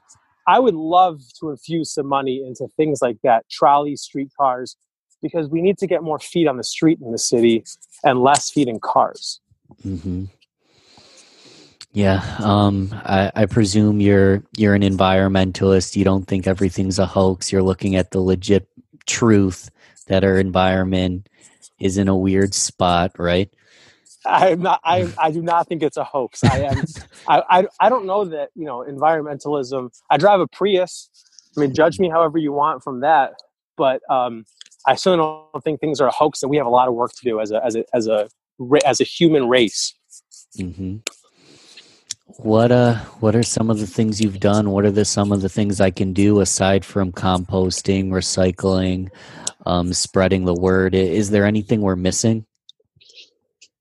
I 0.47 0.59
would 0.59 0.75
love 0.75 1.21
to 1.39 1.49
infuse 1.49 1.93
some 1.93 2.07
money 2.07 2.43
into 2.45 2.67
things 2.75 2.99
like 3.01 3.17
that, 3.23 3.49
trolleys, 3.49 4.01
streetcars, 4.01 4.75
because 5.21 5.47
we 5.47 5.61
need 5.61 5.77
to 5.79 5.87
get 5.87 6.03
more 6.03 6.19
feet 6.19 6.47
on 6.47 6.57
the 6.57 6.63
street 6.63 6.99
in 7.01 7.11
the 7.11 7.17
city 7.17 7.63
and 8.03 8.21
less 8.21 8.49
feet 8.49 8.67
in 8.67 8.79
cars. 8.79 9.39
Mm-hmm. 9.85 10.25
Yeah, 11.93 12.23
um, 12.39 12.89
I, 12.93 13.31
I, 13.35 13.45
presume 13.47 13.99
you're 13.99 14.43
you're 14.57 14.75
an 14.75 14.81
environmentalist. 14.81 15.97
You 15.97 16.05
don't 16.05 16.25
think 16.25 16.47
everything's 16.47 16.99
a 16.99 17.05
hoax. 17.05 17.51
You're 17.51 17.63
looking 17.63 17.97
at 17.97 18.11
the 18.11 18.21
legit 18.21 18.67
truth 19.07 19.69
that 20.07 20.23
our 20.23 20.37
environment 20.37 21.27
is 21.79 21.97
in 21.97 22.07
a 22.07 22.15
weird 22.15 22.53
spot, 22.53 23.11
right? 23.19 23.53
I'm 24.25 24.61
not. 24.61 24.79
I 24.85 25.11
I 25.17 25.31
do 25.31 25.41
not 25.41 25.67
think 25.67 25.83
it's 25.83 25.97
a 25.97 26.03
hoax. 26.03 26.43
I 26.43 26.59
am. 26.61 26.85
I, 27.27 27.43
I 27.49 27.67
I 27.81 27.89
don't 27.89 28.05
know 28.05 28.23
that 28.25 28.49
you 28.55 28.65
know 28.65 28.85
environmentalism. 28.87 29.89
I 30.09 30.17
drive 30.17 30.39
a 30.39 30.47
Prius. 30.47 31.09
I 31.57 31.59
mean, 31.59 31.73
judge 31.73 31.99
me 31.99 32.09
however 32.09 32.37
you 32.37 32.53
want 32.53 32.83
from 32.83 33.01
that, 33.01 33.33
but 33.75 34.01
um, 34.09 34.45
I 34.87 34.95
certainly 34.95 35.25
don't 35.51 35.63
think 35.63 35.81
things 35.81 35.99
are 35.99 36.07
a 36.07 36.11
hoax, 36.11 36.41
and 36.41 36.49
we 36.49 36.55
have 36.55 36.65
a 36.65 36.69
lot 36.69 36.87
of 36.87 36.93
work 36.93 37.11
to 37.11 37.23
do 37.23 37.41
as 37.41 37.51
a 37.51 37.63
as 37.65 37.75
a 37.75 37.83
as 37.93 38.07
a 38.07 38.29
as 38.85 39.01
a 39.01 39.03
human 39.03 39.49
race. 39.49 39.93
Mm-hmm. 40.57 40.97
What 42.37 42.71
uh 42.71 42.95
what 43.19 43.35
are 43.35 43.43
some 43.43 43.69
of 43.69 43.79
the 43.79 43.87
things 43.87 44.21
you've 44.21 44.39
done? 44.39 44.71
What 44.71 44.85
are 44.85 44.91
the 44.91 45.05
some 45.05 45.31
of 45.31 45.41
the 45.41 45.49
things 45.49 45.81
I 45.81 45.91
can 45.91 46.13
do 46.13 46.39
aside 46.39 46.85
from 46.85 47.11
composting, 47.11 48.09
recycling, 48.09 49.09
um, 49.65 49.93
spreading 49.93 50.45
the 50.45 50.53
word? 50.53 50.95
Is 50.95 51.29
there 51.29 51.45
anything 51.45 51.81
we're 51.81 51.95
missing? 51.95 52.45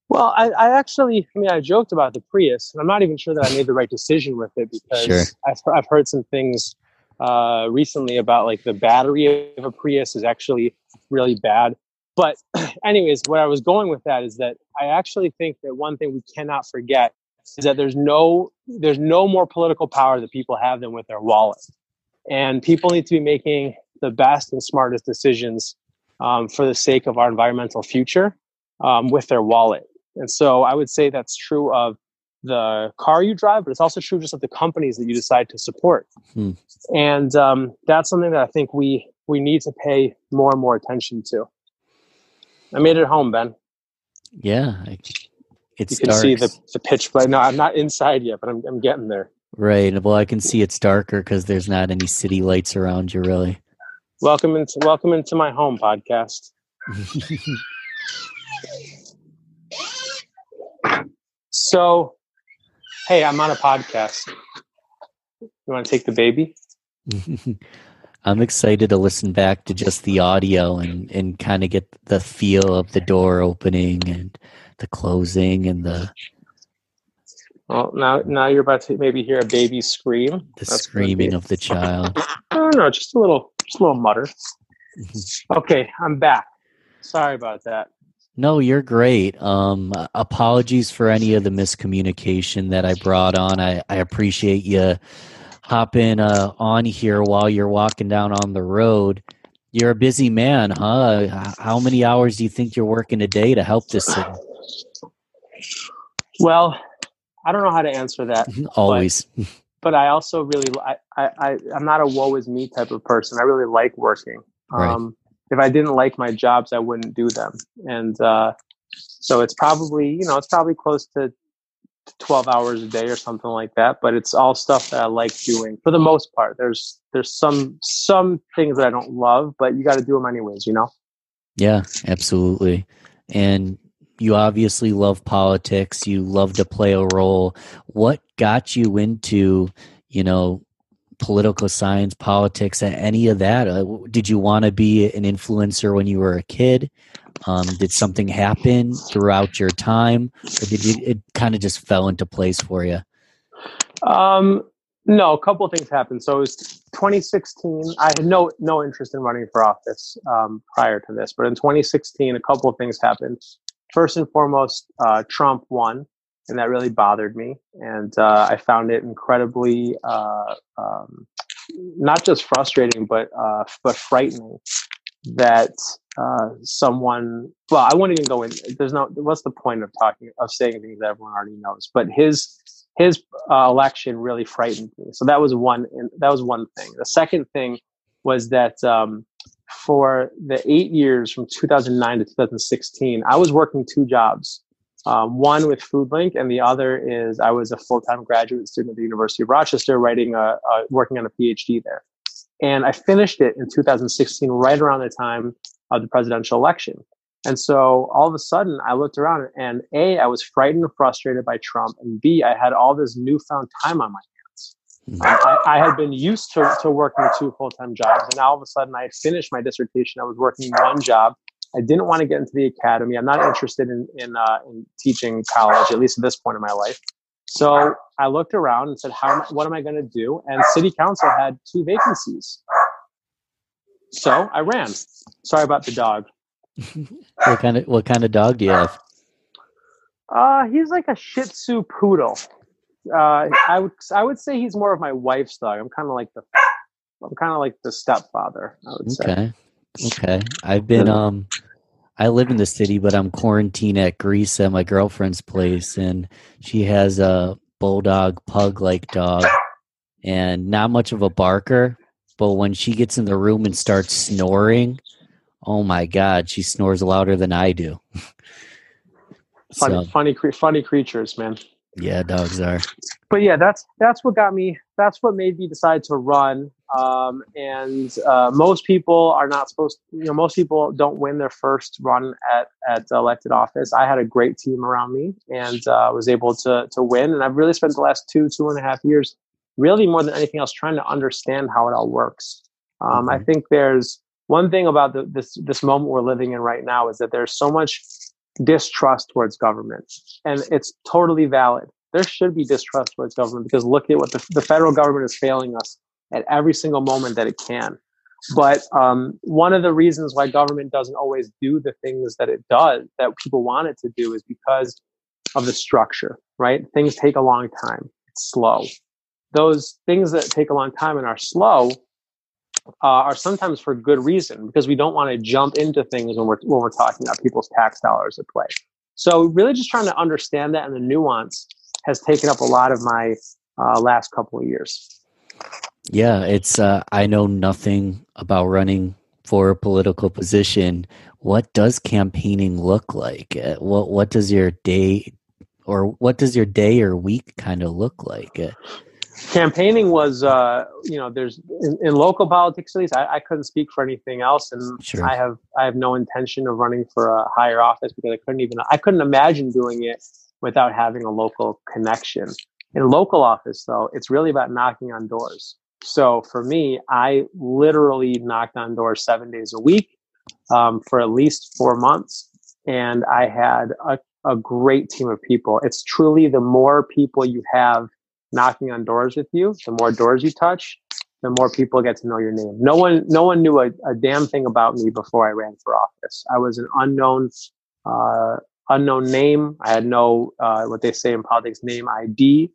Well, 0.09 0.35
I, 0.37 0.51
I, 0.51 0.77
actually, 0.77 1.29
I 1.37 1.39
mean, 1.39 1.51
I 1.51 1.61
joked 1.61 1.93
about 1.93 2.15
the 2.15 2.21
Prius, 2.21 2.75
and 2.75 2.81
I'm 2.81 2.89
not 2.89 3.03
even 3.03 3.17
sure 3.17 3.33
that 3.33 3.47
I 3.49 3.55
made 3.55 3.67
the 3.67 3.73
right 3.73 3.89
decision 3.89 4.37
with 4.37 4.51
it 4.57 4.69
because 4.73 5.05
sure. 5.05 5.23
I've, 5.47 5.61
I've 5.73 5.87
heard 5.89 6.09
some 6.09 6.25
things 6.25 6.75
uh, 7.21 7.69
recently 7.71 8.17
about 8.17 8.45
like 8.45 8.65
the 8.65 8.73
battery 8.73 9.53
of 9.57 9.65
a 9.65 9.71
Prius 9.71 10.17
is 10.17 10.25
actually 10.25 10.75
really 11.11 11.37
bad. 11.37 11.77
But, 12.17 12.35
anyways, 12.85 13.23
where 13.29 13.41
I 13.41 13.47
was 13.47 13.61
going 13.61 13.89
with 13.89 14.03
that 14.03 14.25
is 14.25 14.39
that 14.39 14.57
I 14.81 14.87
actually 14.87 15.33
think 15.39 15.59
that 15.63 15.77
one 15.77 15.97
thing 15.97 16.13
we 16.13 16.23
cannot 16.35 16.67
forget 16.67 17.15
is 17.57 17.65
that 17.65 17.77
there's 17.77 17.97
no 17.97 18.51
there's 18.67 18.99
no 18.99 19.27
more 19.27 19.47
political 19.47 19.89
power 19.89 20.21
that 20.21 20.31
people 20.31 20.57
have 20.57 20.81
than 20.81 20.93
with 20.93 21.07
their 21.07 21.21
wallet, 21.21 21.61
and 22.31 22.63
people 22.63 22.91
need 22.91 23.07
to 23.07 23.15
be 23.15 23.21
making 23.21 23.75
the 24.01 24.11
best 24.11 24.53
and 24.53 24.63
smartest 24.63 25.05
decisions 25.05 25.77
um, 26.21 26.49
for 26.49 26.67
the 26.67 26.75
sake 26.75 27.07
of 27.07 27.19
our 27.19 27.29
environmental 27.29 27.83
future 27.83 28.37
um, 28.81 29.09
with 29.09 29.27
their 29.29 29.43
wallet. 29.43 29.87
And 30.17 30.31
so 30.31 30.63
I 30.63 30.75
would 30.75 30.91
say 30.91 31.11
that's 31.11 31.37
true 31.37 31.75
of 31.75 31.97
the 32.43 32.93
car 32.99 33.23
you 33.23 33.35
drive, 33.35 33.65
but 33.65 33.71
it's 33.71 33.81
also 33.81 34.01
true 34.01 34.19
just 34.19 34.33
of 34.33 34.41
the 34.41 34.49
companies 34.49 34.97
that 34.97 35.07
you 35.07 35.15
decide 35.15 35.49
to 35.51 35.59
support. 35.59 36.07
Hmm. 36.35 36.53
And 36.95 37.35
um, 37.37 37.75
that's 37.87 38.09
something 38.09 38.31
that 38.31 38.41
I 38.41 38.47
think 38.47 38.73
we 38.73 39.09
we 39.27 39.41
need 39.41 39.63
to 39.63 39.73
pay 39.85 40.15
more 40.33 40.51
and 40.53 40.61
more 40.61 40.75
attention 40.75 41.23
to. 41.27 41.49
I 42.75 42.79
made 42.81 42.97
it 42.97 43.07
home, 43.07 43.31
Ben. 43.31 43.55
Yeah, 44.33 44.85
it's 45.81 45.93
you 45.93 45.99
can 45.99 46.09
dark. 46.11 46.23
see 46.23 46.35
the 46.35 46.57
the 46.73 46.79
pitch 46.79 47.13
black. 47.13 47.29
No, 47.29 47.39
I'm 47.39 47.57
not 47.57 47.75
inside 47.75 48.23
yet, 48.23 48.41
but 48.41 48.51
I'm 48.51 48.63
I'm 48.67 48.81
getting 48.81 49.09
there. 49.09 49.31
Right. 49.57 50.01
Well, 50.01 50.15
I 50.15 50.25
can 50.25 50.41
see 50.41 50.63
it's 50.63 50.79
darker 50.79 51.21
because 51.21 51.47
there's 51.47 51.69
not 51.69 51.91
any 51.91 52.07
city 52.07 52.43
lights 52.43 52.77
around 52.77 53.13
you, 53.13 53.21
really. 53.21 53.59
Welcome 54.21 54.55
into 54.57 54.79
welcome 54.83 55.13
into 55.13 55.35
my 55.35 55.51
home 55.51 55.79
podcast. 55.79 56.53
So, 61.71 62.15
hey, 63.09 63.25
I'm 63.25 63.41
on 63.41 63.51
a 63.51 63.55
podcast. 63.55 64.29
You 65.41 65.49
want 65.67 65.85
to 65.85 65.91
take 65.91 66.05
the 66.05 66.13
baby? 66.13 66.55
I'm 68.25 68.43
excited 68.43 68.91
to 68.91 68.97
listen 68.97 69.33
back 69.33 69.65
to 69.65 69.75
just 69.75 70.05
the 70.05 70.21
audio 70.21 70.79
and, 70.79 71.11
and 71.11 71.39
kind 71.39 71.65
of 71.65 71.71
get 71.71 71.89
the 72.05 72.21
feel 72.21 72.75
of 72.75 72.93
the 72.93 73.01
door 73.01 73.41
opening 73.41 74.09
and 74.09 74.39
the 74.81 74.89
closing 74.89 75.67
and 75.67 75.85
the. 75.85 76.11
Well, 77.69 77.93
now 77.95 78.23
now 78.27 78.49
you're 78.49 78.63
about 78.63 78.81
to 78.83 78.99
maybe 78.99 79.23
hear 79.23 79.39
a 79.39 79.45
baby 79.45 79.81
scream. 79.81 80.31
The 80.31 80.65
That's 80.65 80.83
screaming 80.83 81.35
of 81.35 81.47
the 81.49 81.57
child. 81.57 82.19
Oh 82.53 82.69
no, 82.75 82.91
just 82.91 83.15
a 83.15 83.19
little, 83.19 83.53
just 83.65 83.79
a 83.79 83.85
little 83.85 84.01
mutter. 84.01 84.27
okay, 85.57 85.89
I'm 86.01 86.19
back. 86.19 86.47
Sorry 87.01 87.37
about 87.37 87.63
that. 87.63 87.91
No, 88.37 88.59
you're 88.59 88.83
great. 88.83 89.41
Um, 89.41 89.93
apologies 90.15 90.91
for 90.91 91.09
any 91.09 91.35
of 91.35 91.45
the 91.45 91.51
miscommunication 91.51 92.71
that 92.71 92.85
I 92.85 92.95
brought 92.95 93.39
on. 93.39 93.61
I, 93.61 93.83
I 93.89 93.97
appreciate 93.97 94.65
you 94.65 94.97
hopping 95.63 96.19
uh, 96.19 96.53
on 96.59 96.85
here 96.85 97.23
while 97.23 97.49
you're 97.49 97.69
walking 97.69 98.09
down 98.09 98.33
on 98.33 98.53
the 98.53 98.63
road. 98.63 99.23
You're 99.71 99.91
a 99.91 99.95
busy 99.95 100.29
man, 100.29 100.73
huh? 100.73 101.53
How 101.59 101.79
many 101.79 102.05
hours 102.05 102.37
do 102.37 102.43
you 102.43 102.51
think 102.51 102.75
you're 102.75 102.85
working 102.85 103.23
a 103.23 103.29
day 103.29 103.55
to 103.55 103.63
help 103.63 103.89
this 103.89 104.07
city? 104.07 104.29
Well, 106.39 106.81
I 107.45 107.53
don't 107.53 107.63
know 107.63 107.71
how 107.71 107.83
to 107.83 107.91
answer 107.91 108.27
that. 108.27 108.49
Always. 108.77 109.23
But, 109.37 109.47
but 109.83 109.95
I 109.95 110.09
also 110.09 110.43
really, 110.43 110.73
I, 110.85 110.97
I, 111.17 111.59
I'm 111.75 111.85
not 111.85 112.01
a 112.01 112.07
woe 112.07 112.35
is 112.37 112.49
me 112.49 112.69
type 112.69 112.91
of 112.91 113.03
person. 113.05 113.39
I 113.41 113.45
really 113.45 113.67
like 113.67 113.97
working. 113.97 114.43
Right. 114.71 114.91
Um, 114.91 115.17
if 115.51 115.59
I 115.59 115.69
didn't 115.69 115.95
like 115.95 116.19
my 116.19 116.31
jobs, 116.31 116.73
I 116.73 116.79
wouldn't 116.79 117.15
do 117.15 117.29
them. 117.29 117.53
And 117.87 118.21
uh, 118.21 118.53
so 118.95 119.41
it's 119.41 119.55
probably, 119.55 120.11
you 120.11 120.25
know, 120.27 120.37
it's 120.37 120.47
probably 120.47 120.75
close 120.75 121.07
to 121.17 121.33
12 122.19 122.49
hours 122.49 122.83
a 122.83 122.87
day 122.87 123.09
or 123.09 123.15
something 123.15 123.51
like 123.51 123.75
that 123.77 123.99
but 124.03 124.15
it's 124.15 124.35
all 124.35 124.55
stuff 124.55 124.91
that 124.91 125.03
i 125.03 125.07
like 125.07 125.37
doing 125.43 125.79
for 125.83 125.93
the 125.93 125.99
most 125.99 126.33
part 126.35 126.57
there's 126.59 126.99
there's 127.13 127.33
some 127.33 127.79
some 127.83 128.41
things 128.57 128.77
that 128.77 128.87
i 128.87 128.91
don't 128.91 129.13
love 129.13 129.55
but 129.59 129.77
you 129.77 129.85
got 129.85 129.99
to 129.99 130.05
do 130.05 130.15
them 130.15 130.27
anyways 130.27 130.67
you 130.67 130.73
know 130.73 130.89
yeah 131.57 131.83
absolutely 132.09 132.85
and 133.29 133.79
you 134.21 134.35
obviously 134.35 134.93
love 134.93 135.25
politics 135.25 136.07
you 136.07 136.23
love 136.23 136.53
to 136.53 136.65
play 136.65 136.93
a 136.93 137.07
role 137.15 137.55
what 137.87 138.21
got 138.37 138.77
you 138.77 138.97
into 138.97 139.69
you 140.09 140.23
know 140.23 140.63
political 141.19 141.69
science 141.69 142.15
politics 142.15 142.83
and 142.83 142.95
any 142.95 143.29
of 143.29 143.39
that 143.39 143.69
uh, 143.69 143.85
did 144.11 144.29
you 144.29 144.39
want 144.39 144.65
to 144.65 144.73
be 144.73 145.13
an 145.13 145.25
influencer 145.25 145.95
when 145.95 146.07
you 146.07 146.19
were 146.19 146.37
a 146.37 146.43
kid 146.45 146.91
um, 147.47 147.67
did 147.79 147.93
something 147.93 148.29
happen 148.29 148.95
throughout 148.95 149.59
your 149.59 149.71
time, 149.71 150.31
or 150.45 150.67
did 150.67 150.85
you, 150.85 150.95
it 151.03 151.19
kind 151.35 151.55
of 151.55 151.61
just 151.61 151.87
fell 151.87 152.09
into 152.09 152.27
place 152.27 152.61
for 152.61 152.85
you? 152.85 152.99
Um, 154.03 154.63
no, 155.07 155.33
a 155.33 155.39
couple 155.39 155.65
of 155.65 155.73
things 155.73 155.89
happened. 155.89 156.23
So 156.23 156.37
it 156.37 156.41
was 156.41 156.57
2016. 156.93 157.95
I 157.99 158.07
had 158.07 158.25
no 158.25 158.51
no 158.59 158.85
interest 158.85 159.15
in 159.15 159.21
running 159.21 159.47
for 159.51 159.65
office 159.65 160.19
um, 160.27 160.63
prior 160.75 161.01
to 161.01 161.13
this, 161.13 161.33
but 161.33 161.47
in 161.47 161.55
2016, 161.55 162.37
a 162.37 162.41
couple 162.41 162.71
of 162.71 162.77
things 162.77 162.99
happened. 163.01 163.41
First 163.93 164.17
and 164.17 164.31
foremost, 164.31 164.87
uh, 165.05 165.25
Trump 165.29 165.65
won, 165.69 166.07
and 166.49 166.59
that 166.59 166.69
really 166.69 166.91
bothered 166.91 167.37
me, 167.37 167.57
and 167.75 168.13
uh, 168.19 168.49
I 168.51 168.57
found 168.57 168.91
it 168.91 169.03
incredibly 169.03 169.97
uh, 170.05 170.55
um, 170.79 171.27
not 171.97 172.25
just 172.25 172.45
frustrating, 172.45 173.07
but 173.07 173.31
uh, 173.37 173.65
but 173.83 173.97
frightening 173.97 174.59
that 175.37 175.73
uh, 176.19 176.49
someone 176.63 177.51
well 177.71 177.87
i 177.91 177.95
won't 177.95 178.13
even 178.13 178.25
go 178.25 178.43
in 178.43 178.51
there's 178.79 178.93
no 178.93 179.07
what's 179.15 179.43
the 179.43 179.51
point 179.51 179.83
of 179.83 179.91
talking 180.01 180.31
of 180.39 180.51
saying 180.51 180.81
things 180.81 180.99
that 180.99 181.11
everyone 181.11 181.33
already 181.33 181.57
knows? 181.61 181.91
But 181.93 182.09
his 182.11 182.57
his 182.99 183.23
uh, 183.51 183.69
election 183.69 184.17
really 184.17 184.45
frightened 184.45 184.91
me. 184.99 185.07
So 185.13 185.25
that 185.27 185.41
was 185.41 185.55
one 185.55 185.87
that 186.19 186.31
was 186.31 186.43
one 186.43 186.67
thing. 186.77 186.91
The 186.99 187.05
second 187.05 187.47
thing 187.53 187.79
was 188.25 188.49
that 188.51 188.83
um, 188.85 189.25
for 189.71 190.31
the 190.47 190.63
eight 190.71 190.91
years 190.91 191.33
from 191.33 191.47
2009 191.51 192.19
to 192.19 192.25
2016 192.25 193.23
i 193.29 193.37
was 193.37 193.53
working 193.53 193.85
two 193.85 194.05
jobs 194.07 194.63
um, 195.07 195.39
one 195.39 195.67
with 195.67 195.81
foodlink 195.81 196.35
and 196.35 196.51
the 196.51 196.61
other 196.61 196.99
is 196.99 197.41
i 197.41 197.51
was 197.51 197.73
a 197.73 197.77
full-time 197.77 198.23
graduate 198.25 198.69
student 198.69 198.93
at 198.93 198.97
the 198.97 199.03
university 199.03 199.43
of 199.43 199.49
rochester 199.49 199.99
writing 199.99 200.35
a, 200.35 200.39
a 200.39 200.85
working 200.91 201.19
on 201.19 201.27
a 201.27 201.31
phd 201.31 201.83
there 201.85 202.03
and 202.63 202.85
I 202.85 202.93
finished 202.93 203.41
it 203.41 203.55
in 203.57 203.69
2016, 203.73 204.51
right 204.51 204.79
around 204.79 205.01
the 205.01 205.11
time 205.11 205.55
of 205.91 206.03
the 206.03 206.09
presidential 206.09 206.59
election. 206.59 207.03
And 207.47 207.59
so 207.59 208.11
all 208.13 208.29
of 208.29 208.35
a 208.35 208.39
sudden, 208.39 208.79
I 208.87 208.93
looked 208.95 209.17
around 209.17 209.49
and 209.57 209.81
A, 209.95 210.19
I 210.19 210.27
was 210.27 210.43
frightened 210.43 210.85
and 210.85 210.93
frustrated 210.95 211.45
by 211.45 211.59
Trump. 211.63 211.97
And 212.03 212.21
B, 212.21 212.43
I 212.43 212.55
had 212.57 212.75
all 212.75 212.95
this 212.95 213.17
newfound 213.17 213.71
time 213.83 214.03
on 214.03 214.13
my 214.13 214.19
hands. 214.19 214.27
I, 215.23 215.57
I, 215.67 215.79
had 215.79 215.97
been 215.97 216.13
used 216.13 216.53
to, 216.53 216.77
to 216.83 216.91
working 216.91 217.29
two 217.39 217.55
full 217.59 217.71
time 217.71 217.95
jobs. 217.95 218.23
And 218.25 218.37
now 218.37 218.51
all 218.51 218.57
of 218.57 218.63
a 218.63 218.67
sudden, 218.67 218.95
I 218.95 219.03
had 219.03 219.15
finished 219.15 219.51
my 219.51 219.61
dissertation. 219.61 220.21
I 220.21 220.25
was 220.25 220.37
working 220.37 220.71
one 220.81 221.01
job. 221.01 221.35
I 221.77 221.81
didn't 221.81 222.07
want 222.07 222.21
to 222.21 222.27
get 222.27 222.39
into 222.39 222.53
the 222.55 222.67
academy. 222.67 223.17
I'm 223.17 223.25
not 223.25 223.45
interested 223.45 223.89
in, 223.89 224.07
in, 224.17 224.37
uh, 224.37 224.59
in 224.69 224.87
teaching 224.99 225.45
college, 225.53 225.91
at 225.91 225.99
least 225.99 226.19
at 226.19 226.23
this 226.23 226.37
point 226.37 226.57
in 226.57 226.61
my 226.61 226.73
life. 226.73 226.99
So 227.47 227.95
I 228.19 228.29
looked 228.29 228.55
around 228.55 228.89
and 228.89 229.01
said, 229.01 229.11
"How? 229.11 229.45
What 229.51 229.67
am 229.67 229.73
I 229.73 229.83
going 229.83 229.97
to 229.97 230.03
do?" 230.03 230.41
And 230.47 230.65
city 230.67 230.93
council 230.93 231.29
had 231.37 231.59
two 231.71 231.85
vacancies. 231.85 232.61
So 234.13 234.49
I 234.55 234.61
ran. 234.61 234.89
Sorry 235.45 235.65
about 235.65 235.85
the 235.85 235.91
dog. 235.91 236.27
what 237.45 237.59
kind 237.59 237.77
of 237.77 237.89
what 237.89 238.05
kind 238.05 238.23
of 238.23 238.31
dog 238.31 238.59
do 238.59 238.67
you 238.67 238.71
have? 238.71 238.97
Uh, 240.29 240.67
he's 240.67 240.91
like 240.91 241.09
a 241.09 241.17
Shih 241.17 241.43
Tzu 241.43 241.83
poodle. 241.83 242.39
Uh, 243.09 243.49
I 243.69 243.79
would 243.81 243.93
I 244.15 244.23
would 244.23 244.39
say 244.39 244.61
he's 244.61 244.77
more 244.77 244.93
of 244.93 245.01
my 245.01 245.13
wife's 245.13 245.57
dog. 245.59 245.79
I'm 245.79 245.89
kind 245.89 246.09
of 246.09 246.15
like 246.15 246.29
the 246.35 246.43
I'm 247.23 247.35
kind 247.35 247.53
of 247.53 247.59
like 247.59 247.77
the 247.83 247.93
stepfather. 247.93 248.79
I 248.87 248.91
would 248.99 249.13
say. 249.13 249.25
Okay. 249.25 249.53
Okay. 250.07 250.41
I've 250.63 250.87
been 250.87 251.09
um 251.09 251.47
I 252.19 252.29
live 252.29 252.51
in 252.51 252.59
the 252.59 252.67
city, 252.67 252.99
but 252.99 253.15
I'm 253.15 253.31
quarantined 253.31 253.99
at 253.99 254.19
Greece 254.19 254.61
at 254.61 254.71
my 254.71 254.85
girlfriend's 254.85 255.41
place, 255.41 255.97
and 255.97 256.29
she 256.61 256.83
has 256.85 257.19
a 257.19 257.59
bulldog 257.79 258.45
pug 258.45 258.83
like 258.83 259.11
dog, 259.11 259.47
and 260.23 260.69
not 260.69 260.91
much 260.91 261.13
of 261.13 261.23
a 261.23 261.31
barker. 261.31 261.97
But 262.37 262.53
when 262.53 262.75
she 262.75 262.93
gets 262.93 263.17
in 263.17 263.25
the 263.25 263.37
room 263.37 263.65
and 263.65 263.77
starts 263.77 264.13
snoring, 264.13 265.01
oh 265.65 265.83
my 265.83 266.05
god, 266.05 266.51
she 266.51 266.63
snores 266.63 267.03
louder 267.03 267.37
than 267.37 267.53
I 267.53 267.73
do. 267.73 268.01
funny, 269.75 270.05
so, 270.05 270.05
funny, 270.05 270.37
funny 270.53 270.83
creatures, 270.83 271.39
man. 271.39 271.57
Yeah, 271.97 272.23
dogs 272.23 272.61
are. 272.61 272.81
But 273.31 273.43
yeah, 273.43 273.57
that's 273.57 273.85
that's 273.99 274.23
what 274.23 274.37
got 274.37 274.55
me. 274.55 274.79
That's 274.97 275.23
what 275.23 275.35
made 275.35 275.59
me 275.59 275.67
decide 275.67 276.05
to 276.05 276.15
run. 276.17 276.71
Um, 276.97 277.45
and 277.57 278.17
uh, 278.27 278.51
most 278.53 278.85
people 278.85 279.33
are 279.33 279.49
not 279.49 279.69
supposed. 279.69 279.99
To, 280.11 280.17
you 280.17 280.25
know, 280.25 280.33
most 280.33 280.55
people 280.55 280.93
don't 280.93 281.19
win 281.19 281.39
their 281.39 281.51
first 281.51 281.99
run 282.01 282.35
at 282.53 282.69
at 282.89 283.07
elected 283.11 283.53
office. 283.53 283.93
I 283.93 284.07
had 284.07 284.19
a 284.19 284.25
great 284.25 284.57
team 284.57 284.85
around 284.85 285.13
me 285.13 285.35
and 285.49 285.87
uh, 285.89 286.11
was 286.15 286.29
able 286.29 286.55
to 286.57 286.89
to 286.93 287.03
win. 287.03 287.33
And 287.33 287.43
I've 287.43 287.57
really 287.57 287.73
spent 287.73 287.95
the 287.95 288.01
last 288.01 288.29
two 288.29 288.49
two 288.49 288.69
and 288.69 288.79
a 288.79 288.83
half 288.83 289.01
years, 289.05 289.37
really 289.77 290.07
more 290.07 290.23
than 290.23 290.35
anything 290.35 290.61
else, 290.61 290.73
trying 290.73 290.97
to 290.97 291.07
understand 291.07 291.71
how 291.75 291.89
it 291.89 291.93
all 291.93 292.09
works. 292.09 292.63
Um, 293.01 293.11
mm-hmm. 293.11 293.31
I 293.31 293.39
think 293.41 293.65
there's 293.71 294.21
one 294.47 294.71
thing 294.71 294.87
about 294.87 295.13
the, 295.13 295.25
this 295.29 295.57
this 295.65 295.83
moment 295.83 296.11
we're 296.11 296.23
living 296.23 296.53
in 296.53 296.61
right 296.61 296.85
now 296.85 297.09
is 297.09 297.19
that 297.19 297.31
there's 297.33 297.53
so 297.53 297.71
much 297.71 298.03
distrust 298.63 299.31
towards 299.33 299.57
government. 299.57 300.13
And 300.45 300.63
it's 300.71 300.93
totally 301.11 301.47
valid. 301.47 301.89
There 302.13 302.25
should 302.25 302.55
be 302.55 302.65
distrust 302.65 303.15
towards 303.15 303.35
government 303.35 303.67
because 303.67 303.85
look 303.85 304.11
at 304.11 304.19
what 304.19 304.33
the, 304.33 304.45
the 304.51 304.63
federal 304.63 304.93
government 304.93 305.25
is 305.25 305.37
failing 305.37 305.77
us 305.77 305.99
at 306.33 306.45
every 306.51 306.75
single 306.75 307.01
moment 307.01 307.37
that 307.37 307.47
it 307.47 307.59
can. 307.59 307.99
But 308.55 308.81
um, 308.93 309.39
one 309.43 309.73
of 309.73 309.83
the 309.83 309.93
reasons 309.93 310.35
why 310.35 310.49
government 310.49 310.93
doesn't 310.93 311.15
always 311.15 311.51
do 311.61 311.79
the 311.79 311.93
things 312.03 312.37
that 312.39 312.49
it 312.49 312.65
does, 312.71 313.07
that 313.19 313.37
people 313.43 313.63
want 313.63 313.89
it 313.89 313.99
to 313.99 314.11
do, 314.17 314.33
is 314.33 314.43
because 314.43 315.01
of 315.55 315.67
the 315.67 315.73
structure, 315.73 316.39
right? 316.59 316.85
Things 316.95 317.15
take 317.15 317.37
a 317.37 317.43
long 317.43 317.69
time, 317.85 318.09
it's 318.29 318.51
slow. 318.51 318.85
Those 319.53 319.99
things 320.07 320.33
that 320.33 320.45
take 320.45 320.71
a 320.71 320.75
long 320.75 320.93
time 320.93 321.19
and 321.19 321.27
are 321.27 321.37
slow 321.37 321.91
uh, 323.03 323.07
are 323.07 323.35
sometimes 323.35 323.81
for 323.81 323.95
good 323.95 324.19
reason 324.25 324.67
because 324.67 324.89
we 324.89 324.95
don't 324.95 325.15
want 325.15 325.31
to 325.31 325.39
jump 325.39 325.77
into 325.77 326.05
things 326.05 326.37
when 326.37 326.47
we're 326.47 326.59
when 326.63 326.81
we're 326.81 326.91
talking 326.91 327.27
about 327.27 327.43
people's 327.43 327.69
tax 327.75 328.01
dollars 328.01 328.39
at 328.39 328.47
play. 328.49 328.67
So 329.15 329.45
really, 329.45 329.73
just 329.73 329.91
trying 329.91 330.07
to 330.07 330.17
understand 330.17 330.75
that 330.75 330.87
and 330.87 330.95
the 330.95 331.01
nuance 331.01 331.67
has 332.05 332.21
taken 332.21 332.49
up 332.49 332.61
a 332.61 332.65
lot 332.65 332.93
of 332.93 333.03
my 333.03 333.35
uh, 333.79 334.01
last 334.01 334.31
couple 334.31 334.59
of 334.59 334.67
years. 334.67 335.21
Yeah, 336.11 336.45
it's 336.45 336.79
uh, 336.79 337.03
I 337.13 337.27
know 337.27 337.47
nothing 337.47 338.25
about 338.37 338.67
running 338.67 339.15
for 339.45 339.71
a 339.71 339.77
political 339.77 340.31
position. 340.31 341.07
What 341.41 341.73
does 341.73 341.99
campaigning 341.99 342.81
look 342.81 343.15
like? 343.15 343.57
Uh, 343.57 343.77
what 343.77 344.11
what 344.11 344.31
does 344.31 344.51
your 344.51 344.71
day 344.71 345.33
or 345.85 346.07
what 346.19 346.39
does 346.39 346.57
your 346.57 346.67
day 346.67 347.03
or 347.03 347.17
week 347.17 347.55
kind 347.57 347.83
of 347.83 347.93
look 347.93 348.25
like? 348.25 348.59
Campaigning 349.49 350.11
was 350.11 350.45
uh, 350.45 350.85
you 351.05 351.17
know 351.17 351.31
there's 351.31 351.61
in, 351.81 351.99
in, 352.03 352.15
local 352.15 352.49
politics 352.49 352.95
at 352.95 353.01
least 353.01 353.17
I, 353.17 353.27
I, 353.37 353.41
couldn't 353.41 353.65
speak 353.65 353.89
for 353.93 354.05
anything 354.05 354.43
else 354.43 354.71
and 354.71 355.03
sure. 355.03 355.25
i 355.25 355.35
have 355.35 355.57
i 355.79 355.85
have 355.85 355.97
no 355.97 356.15
intention 356.15 356.69
of 356.69 356.77
running 356.77 357.05
for 357.13 357.35
a 357.35 357.49
higher 357.57 357.81
office 357.81 358.13
because 358.13 358.33
i 358.33 358.39
couldn't 358.45 358.61
even 358.61 358.79
i 358.91 358.97
couldn't 358.97 359.21
imagine 359.21 359.71
doing 359.73 360.05
it 360.05 360.23
without 360.61 360.93
having 360.93 361.25
a 361.25 361.31
local 361.31 361.81
connection. 361.91 362.49
In 362.95 363.09
local 363.09 363.43
office 363.43 363.85
though 363.87 364.11
it's 364.13 364.31
really 364.31 364.51
about 364.51 364.71
knocking 364.71 365.13
on 365.13 365.27
doors. 365.27 365.77
So 366.03 366.43
for 366.43 366.63
me 366.63 367.01
i 367.09 367.45
literally 367.55 368.35
knocked 368.41 368.77
on 368.77 368.95
doors 368.95 369.25
seven 369.25 369.51
days 369.51 369.73
a 369.73 369.81
week 369.81 370.17
um, 370.71 371.01
for 371.09 371.21
at 371.21 371.31
least 371.31 371.75
four 371.77 371.97
months 371.97 372.49
and 372.87 373.25
i 373.25 373.49
had 373.49 373.93
a, 374.07 374.19
a 374.45 374.57
great 374.57 375.09
team 375.09 375.29
of 375.29 375.41
people. 375.43 375.81
It's 375.83 376.03
truly 376.03 376.49
the 376.49 376.61
more 376.61 377.03
people 377.03 377.45
you 377.45 377.63
have 377.73 378.09
knocking 378.53 378.91
on 378.91 379.05
doors 379.05 379.37
with 379.37 379.49
you, 379.53 379.75
the 379.87 379.93
more 379.93 380.13
doors 380.13 380.43
you 380.43 380.51
touch, 380.51 380.99
the 381.43 381.51
more 381.59 381.71
people 381.71 382.03
get 382.03 382.17
to 382.17 382.29
know 382.29 382.39
your 382.39 382.53
name. 382.53 382.77
No 382.79 382.97
one, 382.97 383.25
no 383.29 383.45
one 383.45 383.63
knew 383.63 383.81
a, 383.81 383.87
a 384.09 384.15
damn 384.21 384.47
thing 384.47 384.67
about 384.67 384.97
me 384.97 385.11
before 385.11 385.49
I 385.49 385.53
ran 385.53 385.77
for 385.83 385.97
office. 385.97 386.45
I 386.53 386.59
was 386.59 386.79
an 386.79 386.89
unknown, 386.99 387.51
uh, 388.05 388.57
unknown 388.89 389.31
name. 389.31 389.77
I 389.83 389.91
had 389.91 390.05
no, 390.05 390.53
uh, 390.59 390.85
what 390.85 391.03
they 391.03 391.13
say 391.13 391.33
in 391.33 391.43
politics, 391.43 391.81
name 391.83 392.09
ID. 392.09 392.71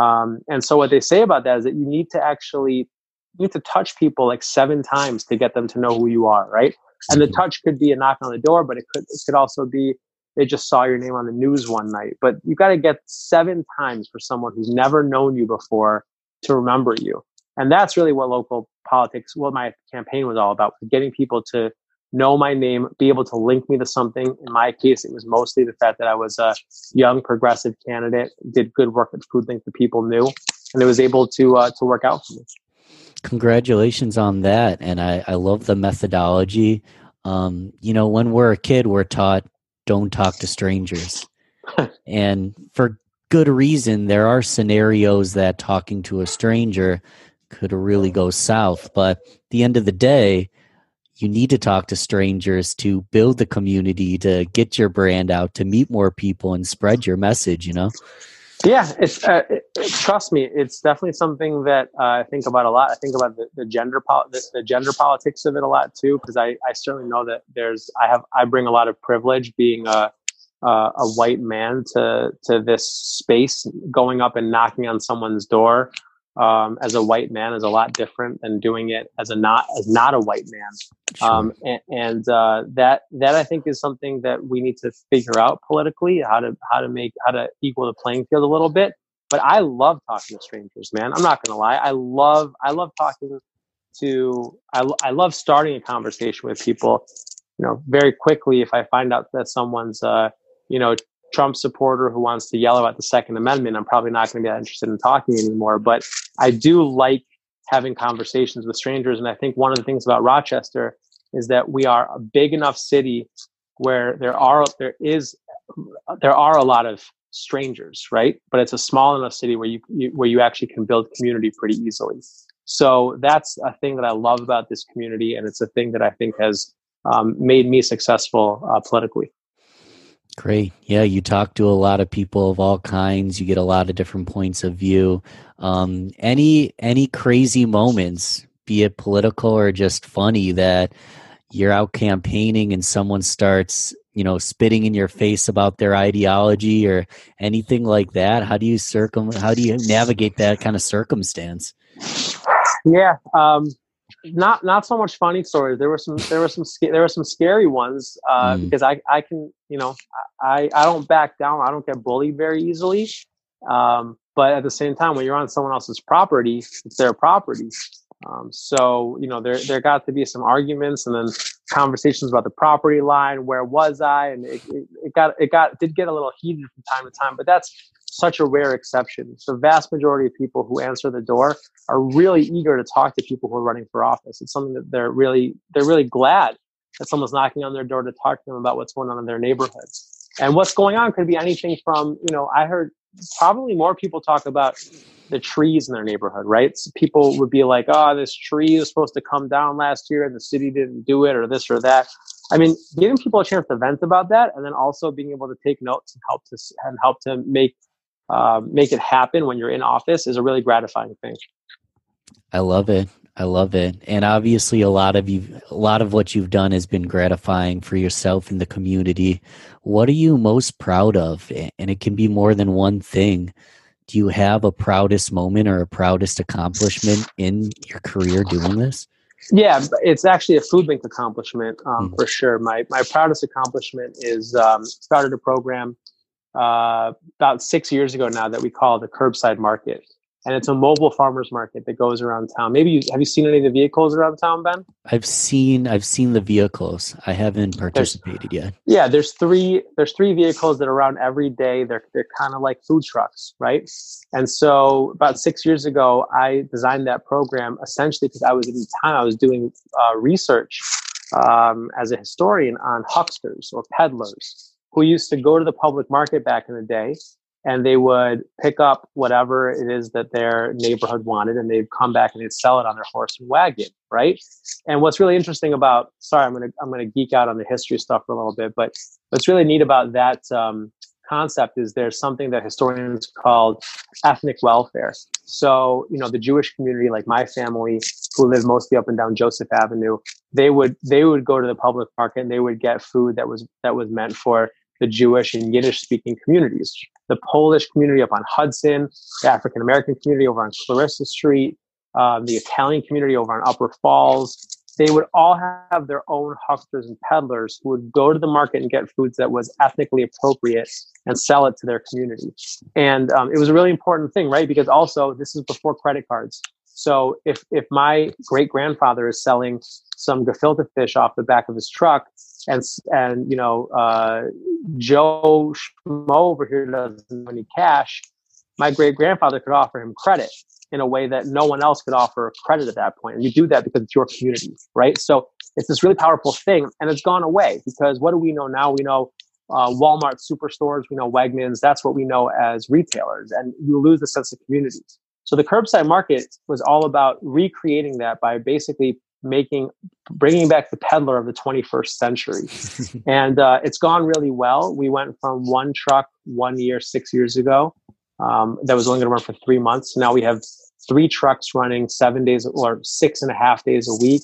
Um, 0.00 0.40
and 0.48 0.62
so 0.62 0.76
what 0.76 0.90
they 0.90 1.00
say 1.00 1.22
about 1.22 1.44
that 1.44 1.58
is 1.58 1.64
that 1.64 1.74
you 1.74 1.86
need 1.86 2.10
to 2.10 2.22
actually, 2.22 2.88
you 3.38 3.46
need 3.46 3.52
to 3.52 3.60
touch 3.60 3.96
people 3.96 4.26
like 4.26 4.42
seven 4.42 4.82
times 4.82 5.24
to 5.24 5.36
get 5.36 5.54
them 5.54 5.66
to 5.68 5.80
know 5.80 5.98
who 5.98 6.06
you 6.06 6.26
are, 6.26 6.48
right? 6.50 6.74
And 7.10 7.20
the 7.20 7.26
touch 7.26 7.62
could 7.62 7.78
be 7.78 7.92
a 7.92 7.96
knock 7.96 8.18
on 8.22 8.30
the 8.30 8.38
door, 8.38 8.64
but 8.64 8.78
it 8.78 8.84
could, 8.92 9.04
it 9.04 9.20
could 9.24 9.34
also 9.34 9.64
be 9.64 9.94
they 10.36 10.44
just 10.44 10.68
saw 10.68 10.84
your 10.84 10.98
name 10.98 11.14
on 11.14 11.26
the 11.26 11.32
news 11.32 11.68
one 11.68 11.90
night. 11.90 12.16
But 12.20 12.36
you've 12.44 12.58
got 12.58 12.68
to 12.68 12.76
get 12.76 12.98
seven 13.06 13.64
times 13.78 14.08
for 14.10 14.18
someone 14.18 14.52
who's 14.54 14.68
never 14.68 15.02
known 15.02 15.36
you 15.36 15.46
before 15.46 16.04
to 16.42 16.54
remember 16.54 16.94
you. 17.00 17.24
And 17.56 17.72
that's 17.72 17.96
really 17.96 18.12
what 18.12 18.28
local 18.28 18.68
politics, 18.88 19.34
what 19.34 19.52
my 19.52 19.72
campaign 19.92 20.26
was 20.26 20.36
all 20.36 20.52
about, 20.52 20.74
getting 20.90 21.10
people 21.10 21.42
to 21.52 21.70
know 22.12 22.36
my 22.36 22.54
name, 22.54 22.88
be 22.98 23.08
able 23.08 23.24
to 23.24 23.36
link 23.36 23.68
me 23.68 23.78
to 23.78 23.86
something. 23.86 24.26
In 24.26 24.52
my 24.52 24.72
case, 24.72 25.04
it 25.04 25.12
was 25.12 25.26
mostly 25.26 25.64
the 25.64 25.72
fact 25.74 25.98
that 25.98 26.08
I 26.08 26.14
was 26.14 26.38
a 26.38 26.54
young 26.92 27.22
progressive 27.22 27.74
candidate, 27.86 28.30
did 28.52 28.72
good 28.74 28.92
work 28.92 29.10
at 29.12 29.20
FoodLink 29.32 29.64
that 29.64 29.74
people 29.74 30.02
knew, 30.02 30.30
and 30.74 30.82
it 30.82 30.86
was 30.86 31.00
able 31.00 31.26
to 31.28 31.56
uh, 31.56 31.70
to 31.78 31.84
work 31.84 32.04
out 32.04 32.24
for 32.26 32.34
me. 32.34 32.44
Congratulations 33.22 34.16
on 34.18 34.42
that, 34.42 34.78
and 34.80 35.00
I, 35.00 35.24
I 35.26 35.34
love 35.34 35.66
the 35.66 35.76
methodology. 35.76 36.82
Um, 37.24 37.72
you 37.80 37.92
know, 37.92 38.06
when 38.06 38.30
we're 38.30 38.52
a 38.52 38.56
kid, 38.56 38.86
we're 38.86 39.04
taught 39.04 39.44
don't 39.86 40.12
talk 40.12 40.36
to 40.36 40.46
strangers, 40.46 41.26
and 42.06 42.54
for 42.72 43.00
good 43.28 43.48
reason. 43.48 44.06
There 44.06 44.28
are 44.28 44.42
scenarios 44.42 45.34
that 45.34 45.58
talking 45.58 46.02
to 46.04 46.20
a 46.20 46.26
stranger 46.26 47.02
could 47.48 47.72
really 47.72 48.10
go 48.10 48.30
south, 48.30 48.90
but 48.94 49.18
at 49.18 49.50
the 49.50 49.62
end 49.62 49.76
of 49.76 49.84
the 49.84 49.92
day 49.92 50.50
you 51.18 51.28
need 51.28 51.50
to 51.50 51.58
talk 51.58 51.86
to 51.86 51.96
strangers 51.96 52.74
to 52.74 53.02
build 53.10 53.38
the 53.38 53.46
community 53.46 54.18
to 54.18 54.44
get 54.52 54.78
your 54.78 54.88
brand 54.88 55.30
out 55.30 55.54
to 55.54 55.64
meet 55.64 55.90
more 55.90 56.10
people 56.10 56.54
and 56.54 56.66
spread 56.66 57.06
your 57.06 57.16
message 57.16 57.66
you 57.66 57.72
know 57.72 57.90
yeah 58.64 58.90
it's 58.98 59.22
uh, 59.24 59.42
it, 59.50 59.64
trust 59.88 60.32
me 60.32 60.48
it's 60.54 60.80
definitely 60.80 61.12
something 61.12 61.64
that 61.64 61.88
uh, 62.00 62.04
i 62.04 62.24
think 62.30 62.46
about 62.46 62.66
a 62.66 62.70
lot. 62.70 62.90
I 62.90 62.94
think 62.94 63.14
about 63.14 63.36
the, 63.36 63.46
the 63.54 63.64
gender 63.64 64.00
pol- 64.00 64.26
the, 64.30 64.42
the, 64.52 64.62
gender 64.62 64.92
politics 64.92 65.44
of 65.44 65.56
it 65.56 65.62
a 65.62 65.68
lot 65.68 65.94
too 65.94 66.18
because 66.18 66.36
I, 66.36 66.56
I 66.68 66.72
certainly 66.74 67.08
know 67.08 67.24
that 67.24 67.42
there's 67.54 67.90
i 68.02 68.08
have 68.08 68.22
i 68.34 68.44
bring 68.44 68.66
a 68.66 68.70
lot 68.70 68.88
of 68.88 69.00
privilege 69.00 69.54
being 69.56 69.86
a 69.86 70.12
uh, 70.62 70.90
a 70.96 71.06
white 71.10 71.40
man 71.40 71.84
to 71.94 72.30
to 72.44 72.62
this 72.62 72.88
space 72.88 73.66
going 73.90 74.20
up 74.20 74.36
and 74.36 74.50
knocking 74.50 74.86
on 74.86 75.00
someone's 75.00 75.44
door 75.44 75.92
um, 76.36 76.78
as 76.82 76.94
a 76.94 77.02
white 77.02 77.30
man 77.30 77.54
is 77.54 77.62
a 77.62 77.68
lot 77.68 77.92
different 77.92 78.40
than 78.42 78.60
doing 78.60 78.90
it 78.90 79.10
as 79.18 79.30
a 79.30 79.36
not 79.36 79.64
as 79.78 79.88
not 79.88 80.14
a 80.14 80.20
white 80.20 80.44
man. 80.48 80.70
Sure. 81.14 81.30
Um, 81.30 81.52
and, 81.62 81.80
and 81.88 82.28
uh, 82.28 82.64
that 82.74 83.02
that 83.12 83.34
I 83.34 83.44
think 83.44 83.66
is 83.66 83.80
something 83.80 84.20
that 84.22 84.46
we 84.46 84.60
need 84.60 84.76
to 84.78 84.92
figure 85.10 85.38
out 85.38 85.60
politically 85.66 86.20
how 86.20 86.40
to 86.40 86.56
how 86.70 86.80
to 86.80 86.88
make 86.88 87.12
how 87.24 87.32
to 87.32 87.48
equal 87.62 87.86
the 87.86 87.94
playing 87.94 88.26
field 88.26 88.42
a 88.42 88.46
little 88.46 88.68
bit. 88.68 88.92
But 89.28 89.40
I 89.42 89.60
love 89.60 90.00
talking 90.08 90.36
to 90.36 90.42
strangers, 90.42 90.90
man. 90.92 91.12
I'm 91.12 91.22
not 91.22 91.42
gonna 91.42 91.58
lie. 91.58 91.76
I 91.76 91.90
love 91.90 92.54
I 92.62 92.72
love 92.72 92.92
talking 92.98 93.38
to 94.00 94.58
I, 94.72 94.88
I 95.02 95.10
love 95.10 95.34
starting 95.34 95.76
a 95.76 95.80
conversation 95.80 96.48
with 96.48 96.62
people. 96.62 97.06
You 97.58 97.64
know, 97.64 97.82
very 97.88 98.12
quickly 98.12 98.60
if 98.60 98.74
I 98.74 98.84
find 98.84 99.14
out 99.14 99.28
that 99.32 99.48
someone's 99.48 100.02
uh, 100.02 100.28
you 100.68 100.78
know 100.78 100.94
Trump 101.36 101.54
supporter 101.54 102.08
who 102.08 102.18
wants 102.18 102.48
to 102.48 102.56
yell 102.56 102.78
about 102.78 102.96
the 102.96 103.02
Second 103.02 103.36
Amendment, 103.36 103.76
I'm 103.76 103.84
probably 103.84 104.10
not 104.10 104.32
going 104.32 104.42
to 104.42 104.48
be 104.48 104.50
that 104.50 104.58
interested 104.58 104.88
in 104.88 104.96
talking 104.96 105.38
anymore. 105.38 105.78
But 105.78 106.02
I 106.38 106.50
do 106.50 106.82
like 106.82 107.24
having 107.68 107.94
conversations 107.94 108.66
with 108.66 108.74
strangers. 108.74 109.18
And 109.18 109.28
I 109.28 109.34
think 109.34 109.54
one 109.54 109.70
of 109.70 109.76
the 109.76 109.84
things 109.84 110.06
about 110.06 110.22
Rochester 110.22 110.96
is 111.34 111.48
that 111.48 111.68
we 111.68 111.84
are 111.84 112.08
a 112.10 112.18
big 112.18 112.54
enough 112.54 112.78
city 112.78 113.28
where 113.76 114.16
there 114.16 114.34
are 114.34 114.64
there 114.78 114.94
is 114.98 115.36
there 116.22 116.34
are 116.34 116.56
a 116.56 116.64
lot 116.64 116.86
of 116.86 117.04
strangers, 117.32 118.08
right? 118.10 118.40
But 118.50 118.60
it's 118.60 118.72
a 118.72 118.78
small 118.78 119.14
enough 119.18 119.34
city 119.34 119.56
where 119.56 119.68
you, 119.68 119.80
you 119.90 120.08
where 120.14 120.28
you 120.28 120.40
actually 120.40 120.68
can 120.68 120.86
build 120.86 121.04
community 121.16 121.52
pretty 121.58 121.76
easily. 121.86 122.16
So 122.64 123.18
that's 123.20 123.58
a 123.58 123.74
thing 123.80 123.96
that 123.96 124.06
I 124.06 124.12
love 124.12 124.40
about 124.40 124.70
this 124.70 124.84
community, 124.90 125.34
and 125.36 125.46
it's 125.46 125.60
a 125.60 125.66
thing 125.66 125.92
that 125.92 126.00
I 126.00 126.10
think 126.18 126.34
has 126.40 126.72
um, 127.04 127.36
made 127.38 127.68
me 127.68 127.82
successful 127.82 128.66
uh, 128.70 128.80
politically. 128.88 129.30
Great. 130.36 130.72
Yeah, 130.82 131.02
you 131.02 131.22
talk 131.22 131.54
to 131.54 131.66
a 131.66 131.70
lot 131.70 132.00
of 132.00 132.10
people 132.10 132.50
of 132.50 132.60
all 132.60 132.78
kinds. 132.78 133.40
You 133.40 133.46
get 133.46 133.56
a 133.56 133.62
lot 133.62 133.88
of 133.88 133.96
different 133.96 134.28
points 134.28 134.64
of 134.64 134.74
view. 134.74 135.22
Um, 135.58 136.10
any 136.18 136.74
any 136.78 137.06
crazy 137.06 137.64
moments, 137.64 138.46
be 138.66 138.82
it 138.82 138.98
political 138.98 139.50
or 139.50 139.72
just 139.72 140.04
funny, 140.04 140.52
that 140.52 140.92
you're 141.50 141.72
out 141.72 141.92
campaigning 141.92 142.74
and 142.74 142.84
someone 142.84 143.22
starts, 143.22 143.94
you 144.12 144.24
know, 144.24 144.36
spitting 144.36 144.84
in 144.84 144.92
your 144.92 145.08
face 145.08 145.48
about 145.48 145.78
their 145.78 145.96
ideology 145.96 146.86
or 146.86 147.06
anything 147.40 147.84
like 147.84 148.12
that? 148.12 148.44
How 148.44 148.58
do 148.58 148.66
you 148.66 148.76
circum? 148.76 149.32
How 149.32 149.54
do 149.54 149.62
you 149.62 149.78
navigate 149.86 150.36
that 150.36 150.60
kind 150.60 150.76
of 150.76 150.82
circumstance? 150.82 151.72
Yeah. 152.84 153.16
Um, 153.32 153.68
not 154.34 154.64
not 154.64 154.86
so 154.86 154.96
much 154.96 155.16
funny 155.16 155.42
stories. 155.42 155.78
There 155.78 155.88
were 155.88 155.98
some 155.98 156.16
there 156.28 156.40
were 156.40 156.48
some 156.48 156.64
there 156.80 157.00
were 157.00 157.08
some 157.08 157.24
scary 157.24 157.66
ones 157.66 158.18
uh, 158.28 158.54
mm. 158.54 158.64
because 158.64 158.82
I 158.82 159.00
I 159.08 159.20
can 159.20 159.52
you 159.68 159.78
know 159.78 159.94
I 160.42 160.68
I 160.74 160.84
don't 160.84 161.06
back 161.06 161.38
down. 161.38 161.60
I 161.66 161.70
don't 161.70 161.86
get 161.86 162.02
bullied 162.02 162.36
very 162.36 162.62
easily. 162.62 163.08
Um, 163.68 164.16
but 164.34 164.52
at 164.52 164.62
the 164.62 164.70
same 164.70 164.94
time, 164.94 165.16
when 165.16 165.24
you're 165.24 165.34
on 165.34 165.48
someone 165.48 165.72
else's 165.72 165.98
property, 165.98 166.58
it's 166.58 166.96
their 166.96 167.14
property. 167.14 167.68
Um, 168.26 168.50
so 168.52 169.18
you 169.20 169.28
know 169.28 169.40
there 169.40 169.58
there 169.58 169.80
got 169.80 170.06
to 170.06 170.12
be 170.12 170.24
some 170.24 170.42
arguments 170.42 171.06
and 171.06 171.14
then 171.14 171.34
conversations 171.70 172.30
about 172.30 172.44
the 172.44 172.50
property 172.50 173.00
line. 173.00 173.46
Where 173.46 173.64
was 173.64 174.00
I? 174.00 174.28
And 174.28 174.44
it, 174.44 174.62
it, 174.68 174.88
it 175.04 175.12
got 175.14 175.34
it 175.38 175.50
got 175.50 175.78
did 175.78 175.94
get 175.94 176.08
a 176.08 176.12
little 176.12 176.32
heated 176.38 176.64
from 176.74 176.82
time 176.84 177.04
to 177.04 177.18
time. 177.18 177.36
But 177.36 177.46
that's 177.46 177.74
such 178.16 178.40
a 178.40 178.44
rare 178.44 178.72
exception. 178.72 179.36
The 179.46 179.56
vast 179.56 179.92
majority 179.92 180.26
of 180.26 180.34
people 180.34 180.64
who 180.64 180.80
answer 180.80 181.10
the 181.10 181.20
door 181.20 181.56
are 181.88 182.00
really 182.00 182.42
eager 182.42 182.76
to 182.76 182.84
talk 182.94 183.14
to 183.16 183.22
people 183.22 183.48
who 183.48 183.56
are 183.56 183.62
running 183.62 183.86
for 183.90 184.04
office. 184.04 184.40
It's 184.40 184.52
something 184.52 184.74
that 184.74 184.90
they're 184.90 185.10
really 185.10 185.54
they're 185.74 185.84
really 185.84 186.04
glad 186.04 186.56
that 186.98 187.08
someone's 187.08 187.32
knocking 187.32 187.64
on 187.64 187.74
their 187.74 187.84
door 187.84 188.02
to 188.02 188.12
talk 188.22 188.44
to 188.44 188.50
them 188.50 188.56
about 188.56 188.76
what's 188.76 188.92
going 188.92 189.10
on 189.10 189.18
in 189.18 189.26
their 189.26 189.38
neighborhoods. 189.38 190.28
And 190.40 190.54
what's 190.54 190.74
going 190.74 190.96
on 190.96 191.12
could 191.12 191.26
be 191.26 191.36
anything 191.36 191.78
from, 191.84 192.18
you 192.28 192.34
know, 192.34 192.50
I 192.54 192.66
heard 192.66 192.90
probably 193.38 193.74
more 193.74 193.94
people 193.94 194.20
talk 194.20 194.46
about 194.46 194.76
the 195.30 195.40
trees 195.40 195.88
in 195.88 195.94
their 195.94 196.04
neighborhood, 196.04 196.46
right? 196.46 196.76
So 196.76 196.90
people 196.94 197.38
would 197.38 197.50
be 197.50 197.64
like, 197.64 197.86
oh, 197.88 198.14
this 198.14 198.34
tree 198.34 198.78
was 198.78 198.88
supposed 198.88 199.14
to 199.14 199.20
come 199.20 199.48
down 199.48 199.76
last 199.76 200.08
year 200.10 200.24
and 200.24 200.34
the 200.34 200.40
city 200.40 200.70
didn't 200.70 201.04
do 201.04 201.24
it 201.24 201.34
or 201.34 201.46
this 201.46 201.70
or 201.70 201.80
that. 201.80 202.08
I 202.52 202.58
mean, 202.58 202.76
giving 202.98 203.16
people 203.16 203.40
a 203.40 203.44
chance 203.44 203.66
to 203.68 203.76
vent 203.76 204.00
about 204.02 204.28
that 204.28 204.52
and 204.54 204.64
then 204.64 204.72
also 204.72 205.10
being 205.10 205.32
able 205.32 205.48
to 205.48 205.56
take 205.66 205.82
notes 205.82 206.14
and 206.14 206.22
help 206.28 206.44
to 206.46 206.56
and 206.84 206.96
help 207.02 207.20
to 207.22 207.38
make 207.46 207.74
um, 208.28 208.72
make 208.72 208.92
it 208.92 208.98
happen 208.98 209.46
when 209.46 209.58
you're 209.58 209.70
in 209.70 209.82
office 209.82 210.26
is 210.26 210.36
a 210.36 210.42
really 210.42 210.60
gratifying 210.60 211.14
thing. 211.22 211.36
I 212.52 212.60
love 212.60 212.88
it. 212.88 213.08
I 213.36 213.44
love 213.44 213.74
it. 213.74 213.96
And 214.06 214.24
obviously 214.24 214.80
a 214.80 214.88
lot 214.88 215.14
of 215.14 215.28
you 215.28 215.60
a 215.70 215.74
lot 215.74 216.00
of 216.00 216.12
what 216.12 216.34
you've 216.34 216.50
done 216.50 216.72
has 216.72 216.86
been 216.86 217.02
gratifying 217.02 217.82
for 217.82 217.96
yourself 217.96 218.50
and 218.50 218.60
the 218.60 218.66
community. 218.66 219.42
What 219.82 220.08
are 220.08 220.12
you 220.12 220.38
most 220.38 220.78
proud 220.78 221.16
of? 221.16 221.52
And 221.78 221.90
it 221.90 222.00
can 222.00 222.14
be 222.14 222.28
more 222.28 222.54
than 222.54 222.72
one 222.72 223.00
thing. 223.00 223.52
Do 224.06 224.16
you 224.16 224.28
have 224.28 224.64
a 224.64 224.72
proudest 224.72 225.32
moment 225.32 225.68
or 225.68 225.80
a 225.80 225.86
proudest 225.86 226.40
accomplishment 226.40 227.28
in 227.36 227.70
your 227.88 228.00
career 228.00 228.44
doing 228.44 228.78
this? 228.78 229.06
Yeah, 229.52 229.84
it's 230.02 230.24
actually 230.24 230.56
a 230.56 230.60
food 230.60 230.86
bank 230.86 231.02
accomplishment 231.04 231.78
um, 231.84 232.06
mm-hmm. 232.06 232.14
for 232.14 232.26
sure. 232.26 232.58
My 232.58 232.86
my 232.88 233.02
proudest 233.02 233.42
accomplishment 233.42 234.16
is 234.20 234.54
um, 234.54 234.84
started 234.84 235.32
a 235.32 235.38
program 235.38 235.96
uh, 236.56 237.12
about 237.38 237.62
six 237.62 237.92
years 237.92 238.14
ago 238.14 238.28
now 238.28 238.48
that 238.48 238.62
we 238.62 238.70
call 238.70 238.98
the 238.98 239.08
curbside 239.08 239.58
market 239.58 240.04
and 240.46 240.54
it's 240.54 240.68
a 240.68 240.74
mobile 240.74 241.10
farmers 241.10 241.50
market 241.50 241.84
that 241.86 241.94
goes 241.94 242.22
around 242.22 242.48
town. 242.56 242.72
Maybe 242.72 242.90
you, 242.90 243.00
have 243.10 243.20
you 243.20 243.26
seen 243.26 243.48
any 243.48 243.58
of 243.58 243.64
the 243.64 243.70
vehicles 243.70 244.14
around 244.14 244.36
town, 244.36 244.62
Ben? 244.62 244.84
I've 245.06 245.26
seen 245.26 245.88
I've 245.88 246.04
seen 246.04 246.34
the 246.34 246.40
vehicles. 246.40 247.16
I 247.26 247.32
haven't 247.32 247.76
participated 247.76 248.52
there's, 248.52 248.64
yet. 248.64 248.74
Yeah, 248.86 249.08
there's 249.08 249.32
three 249.32 249.82
there's 249.96 250.12
three 250.12 250.32
vehicles 250.34 250.78
that 250.78 250.86
are 250.86 250.92
around 250.92 251.18
every 251.18 251.50
day. 251.50 251.82
They're 251.82 252.04
they're 252.14 252.28
kind 252.38 252.54
of 252.54 252.62
like 252.62 252.80
food 252.84 253.02
trucks, 253.02 253.54
right? 253.58 253.90
And 254.32 254.48
so 254.48 255.10
about 255.10 255.40
six 255.40 255.66
years 255.66 255.84
ago, 255.84 256.26
I 256.32 256.64
designed 256.70 257.08
that 257.08 257.26
program 257.26 257.76
essentially 257.82 258.28
because 258.28 258.44
I 258.44 258.52
was 258.52 258.68
at 258.68 258.74
the 258.74 258.86
time 259.02 259.16
I 259.16 259.24
was 259.24 259.34
doing 259.34 259.72
uh, 260.00 260.16
research 260.16 260.80
um, 261.34 261.90
as 262.00 262.12
a 262.12 262.16
historian 262.16 262.76
on 262.76 263.02
hucksters 263.08 263.72
or 263.72 263.82
peddlers 263.90 264.75
who 264.96 265.02
used 265.02 265.30
to 265.30 265.36
go 265.36 265.58
to 265.58 265.64
the 265.64 265.72
public 265.72 266.10
market 266.10 266.42
back 266.42 266.64
in 266.68 266.74
the 266.74 266.82
day 266.82 267.14
and 267.66 267.84
they 267.84 267.96
would 267.96 268.42
pick 268.62 268.80
up 268.80 269.10
whatever 269.14 269.70
it 269.70 269.92
is 269.92 270.10
that 270.12 270.32
their 270.32 270.72
neighborhood 270.76 271.24
wanted 271.24 271.56
and 271.56 271.70
they'd 271.70 271.90
come 271.90 272.12
back 272.12 272.32
and 272.32 272.42
they'd 272.42 272.52
sell 272.52 272.80
it 272.80 272.86
on 272.86 272.96
their 272.96 273.04
horse 273.12 273.38
and 273.38 273.48
wagon 273.48 273.86
right? 274.10 274.40
And 274.86 275.02
what's 275.02 275.20
really 275.20 275.36
interesting 275.36 275.72
about 275.72 276.12
sorry 276.18 276.46
i'm 276.46 276.54
gonna 276.54 276.72
i'm 276.80 276.90
gonna 276.90 277.04
geek 277.04 277.32
out 277.32 277.48
on 277.48 277.58
the 277.58 277.64
history 277.68 277.98
stuff 277.98 278.22
for 278.24 278.32
a 278.32 278.36
little 278.36 278.54
bit 278.54 278.72
but 278.74 278.94
what's 279.30 279.46
really 279.46 279.64
neat 279.64 279.82
about 279.82 280.12
that 280.12 280.40
um, 280.50 280.90
concept 281.28 281.76
is 281.76 281.94
there's 281.94 282.18
something 282.18 282.50
that 282.50 282.62
historians 282.62 283.26
called 283.26 283.82
ethnic 284.24 284.58
welfare. 284.62 285.12
So 285.44 286.06
you 286.10 286.18
know 286.18 286.28
the 286.28 286.38
jewish 286.38 286.74
community 286.74 287.10
like 287.10 287.26
my 287.26 287.44
family 287.46 288.00
who 288.36 288.48
live 288.48 288.64
mostly 288.64 288.96
up 288.96 289.08
and 289.08 289.16
down 289.18 289.34
joseph 289.34 289.68
avenue 289.72 290.18
they 290.52 290.70
would 290.70 290.96
they 291.04 291.24
would 291.24 291.44
go 291.44 291.60
to 291.60 291.66
the 291.66 291.74
public 291.74 292.08
market 292.16 292.40
and 292.40 292.50
they 292.50 292.60
would 292.60 292.80
get 292.80 293.02
food 293.02 293.36
that 293.36 293.48
was 293.48 293.66
that 293.82 293.94
was 293.94 294.08
meant 294.08 294.34
for 294.36 294.70
the 295.00 295.06
Jewish 295.06 295.54
and 295.54 295.74
Yiddish 295.74 296.00
speaking 296.00 296.36
communities. 296.44 296.96
The 297.28 297.36
Polish 297.50 297.88
community 297.88 298.22
up 298.22 298.32
on 298.32 298.42
Hudson, 298.48 299.08
the 299.42 299.50
African 299.50 299.82
American 299.82 300.14
community 300.16 300.46
over 300.46 300.64
on 300.64 300.70
Clarissa 300.86 301.26
Street, 301.26 301.76
um, 302.14 302.46
the 302.46 302.54
Italian 302.54 303.02
community 303.02 303.36
over 303.36 303.52
on 303.52 303.62
Upper 303.66 303.92
Falls. 304.02 304.66
they 304.98 305.10
would 305.10 305.26
all 305.34 305.54
have 305.90 306.06
their 306.06 306.22
own 306.28 306.54
hucksters 306.66 307.06
and 307.06 307.20
peddlers 307.20 307.78
who 307.82 307.90
would 307.90 308.10
go 308.10 308.32
to 308.32 308.38
the 308.38 308.46
market 308.46 308.80
and 308.80 308.90
get 308.90 309.10
foods 309.10 309.36
that 309.36 309.50
was 309.50 309.74
ethnically 309.80 310.22
appropriate 310.22 310.88
and 311.26 311.38
sell 311.38 311.66
it 311.66 311.76
to 311.76 311.84
their 311.84 312.02
community. 312.08 312.54
And 312.94 313.30
um, 313.32 313.52
it 313.52 313.58
was 313.58 313.68
a 313.68 313.74
really 313.74 313.90
important 313.90 314.32
thing, 314.32 314.48
right? 314.48 314.66
Because 314.66 314.88
also 314.88 315.34
this 315.34 315.54
is 315.54 315.62
before 315.64 315.94
credit 315.94 316.26
cards. 316.28 316.62
So 316.86 317.36
if 317.44 317.62
if 317.70 317.84
my 317.90 318.32
great 318.46 318.70
grandfather 318.70 319.28
is 319.28 319.42
selling 319.42 319.82
some 320.16 320.46
gefilte 320.46 320.86
fish 320.94 321.14
off 321.14 321.36
the 321.36 321.42
back 321.42 321.68
of 321.68 321.74
his 321.74 321.90
truck, 321.90 322.26
and 322.68 322.82
and 323.06 323.50
you 323.50 323.56
know 323.56 323.86
uh, 323.96 324.42
Joe 324.98 325.74
Schmo 325.74 326.30
over 326.30 326.66
here 326.66 326.86
doesn't 326.86 327.24
have 327.30 327.48
any 327.52 327.66
cash, 327.76 328.22
my 328.78 328.90
great 328.90 329.16
grandfather 329.16 329.60
could 329.60 329.72
offer 329.72 330.00
him 330.00 330.14
credit 330.16 330.50
in 330.92 331.00
a 331.00 331.06
way 331.06 331.26
that 331.26 331.46
no 331.46 331.64
one 331.64 331.82
else 331.82 332.02
could 332.02 332.14
offer 332.14 332.52
credit 332.64 332.88
at 332.88 332.94
that 332.94 333.16
point. 333.18 333.36
And 333.36 333.44
you 333.44 333.50
do 333.50 333.66
that 333.66 333.84
because 333.84 334.02
it's 334.02 334.14
your 334.14 334.26
community, 334.26 334.76
right? 334.94 335.18
So 335.18 335.48
it's 335.76 335.88
this 335.88 336.02
really 336.02 336.14
powerful 336.14 336.52
thing, 336.52 336.88
and 337.00 337.10
it's 337.10 337.22
gone 337.22 337.42
away 337.42 337.82
because 337.84 338.20
what 338.20 338.30
do 338.30 338.38
we 338.38 338.52
know 338.52 338.66
now? 338.66 338.92
We 338.92 339.02
know 339.02 339.32
uh, 339.68 339.88
Walmart 339.88 340.38
superstores, 340.40 341.02
we 341.10 341.16
know 341.16 341.30
Wegmans. 341.30 341.80
That's 341.80 342.04
what 342.04 342.14
we 342.14 342.24
know 342.24 342.48
as 342.48 342.88
retailers, 342.88 343.50
and 343.50 343.74
you 343.84 344.00
lose 344.00 344.20
the 344.20 344.26
sense 344.26 344.52
of 344.52 344.58
community. 344.64 345.00
So 345.44 345.54
the 345.54 345.64
curbside 345.64 346.06
market 346.06 346.44
was 346.66 346.80
all 346.80 347.04
about 347.04 347.38
recreating 347.40 348.18
that 348.18 348.40
by 348.40 348.58
basically 348.58 349.18
making 349.48 349.90
bringing 350.30 350.68
back 350.68 350.90
the 350.90 350.96
peddler 350.96 351.38
of 351.38 351.46
the 351.46 351.52
21st 351.52 352.08
century 352.08 353.22
and 353.26 353.58
uh, 353.58 353.80
it's 353.84 353.98
gone 353.98 354.24
really 354.24 354.50
well 354.50 354.94
we 354.94 355.08
went 355.08 355.36
from 355.40 355.64
one 355.64 355.92
truck 355.94 356.28
one 356.44 356.78
year 356.78 357.00
six 357.00 357.32
years 357.32 357.56
ago 357.56 357.94
um, 358.38 358.78
that 358.84 358.94
was 358.94 359.06
only 359.08 359.18
going 359.18 359.26
to 359.26 359.30
run 359.30 359.40
for 359.40 359.54
three 359.64 359.78
months. 359.78 360.16
Now 360.16 360.32
we 360.32 360.42
have 360.42 360.62
three 361.08 361.28
trucks 361.28 361.74
running 361.74 362.08
seven 362.08 362.44
days 362.44 362.66
or 362.66 363.00
six 363.02 363.42
and 363.42 363.50
a 363.50 363.54
half 363.54 363.84
days 363.84 364.08
a 364.08 364.14
week. 364.22 364.42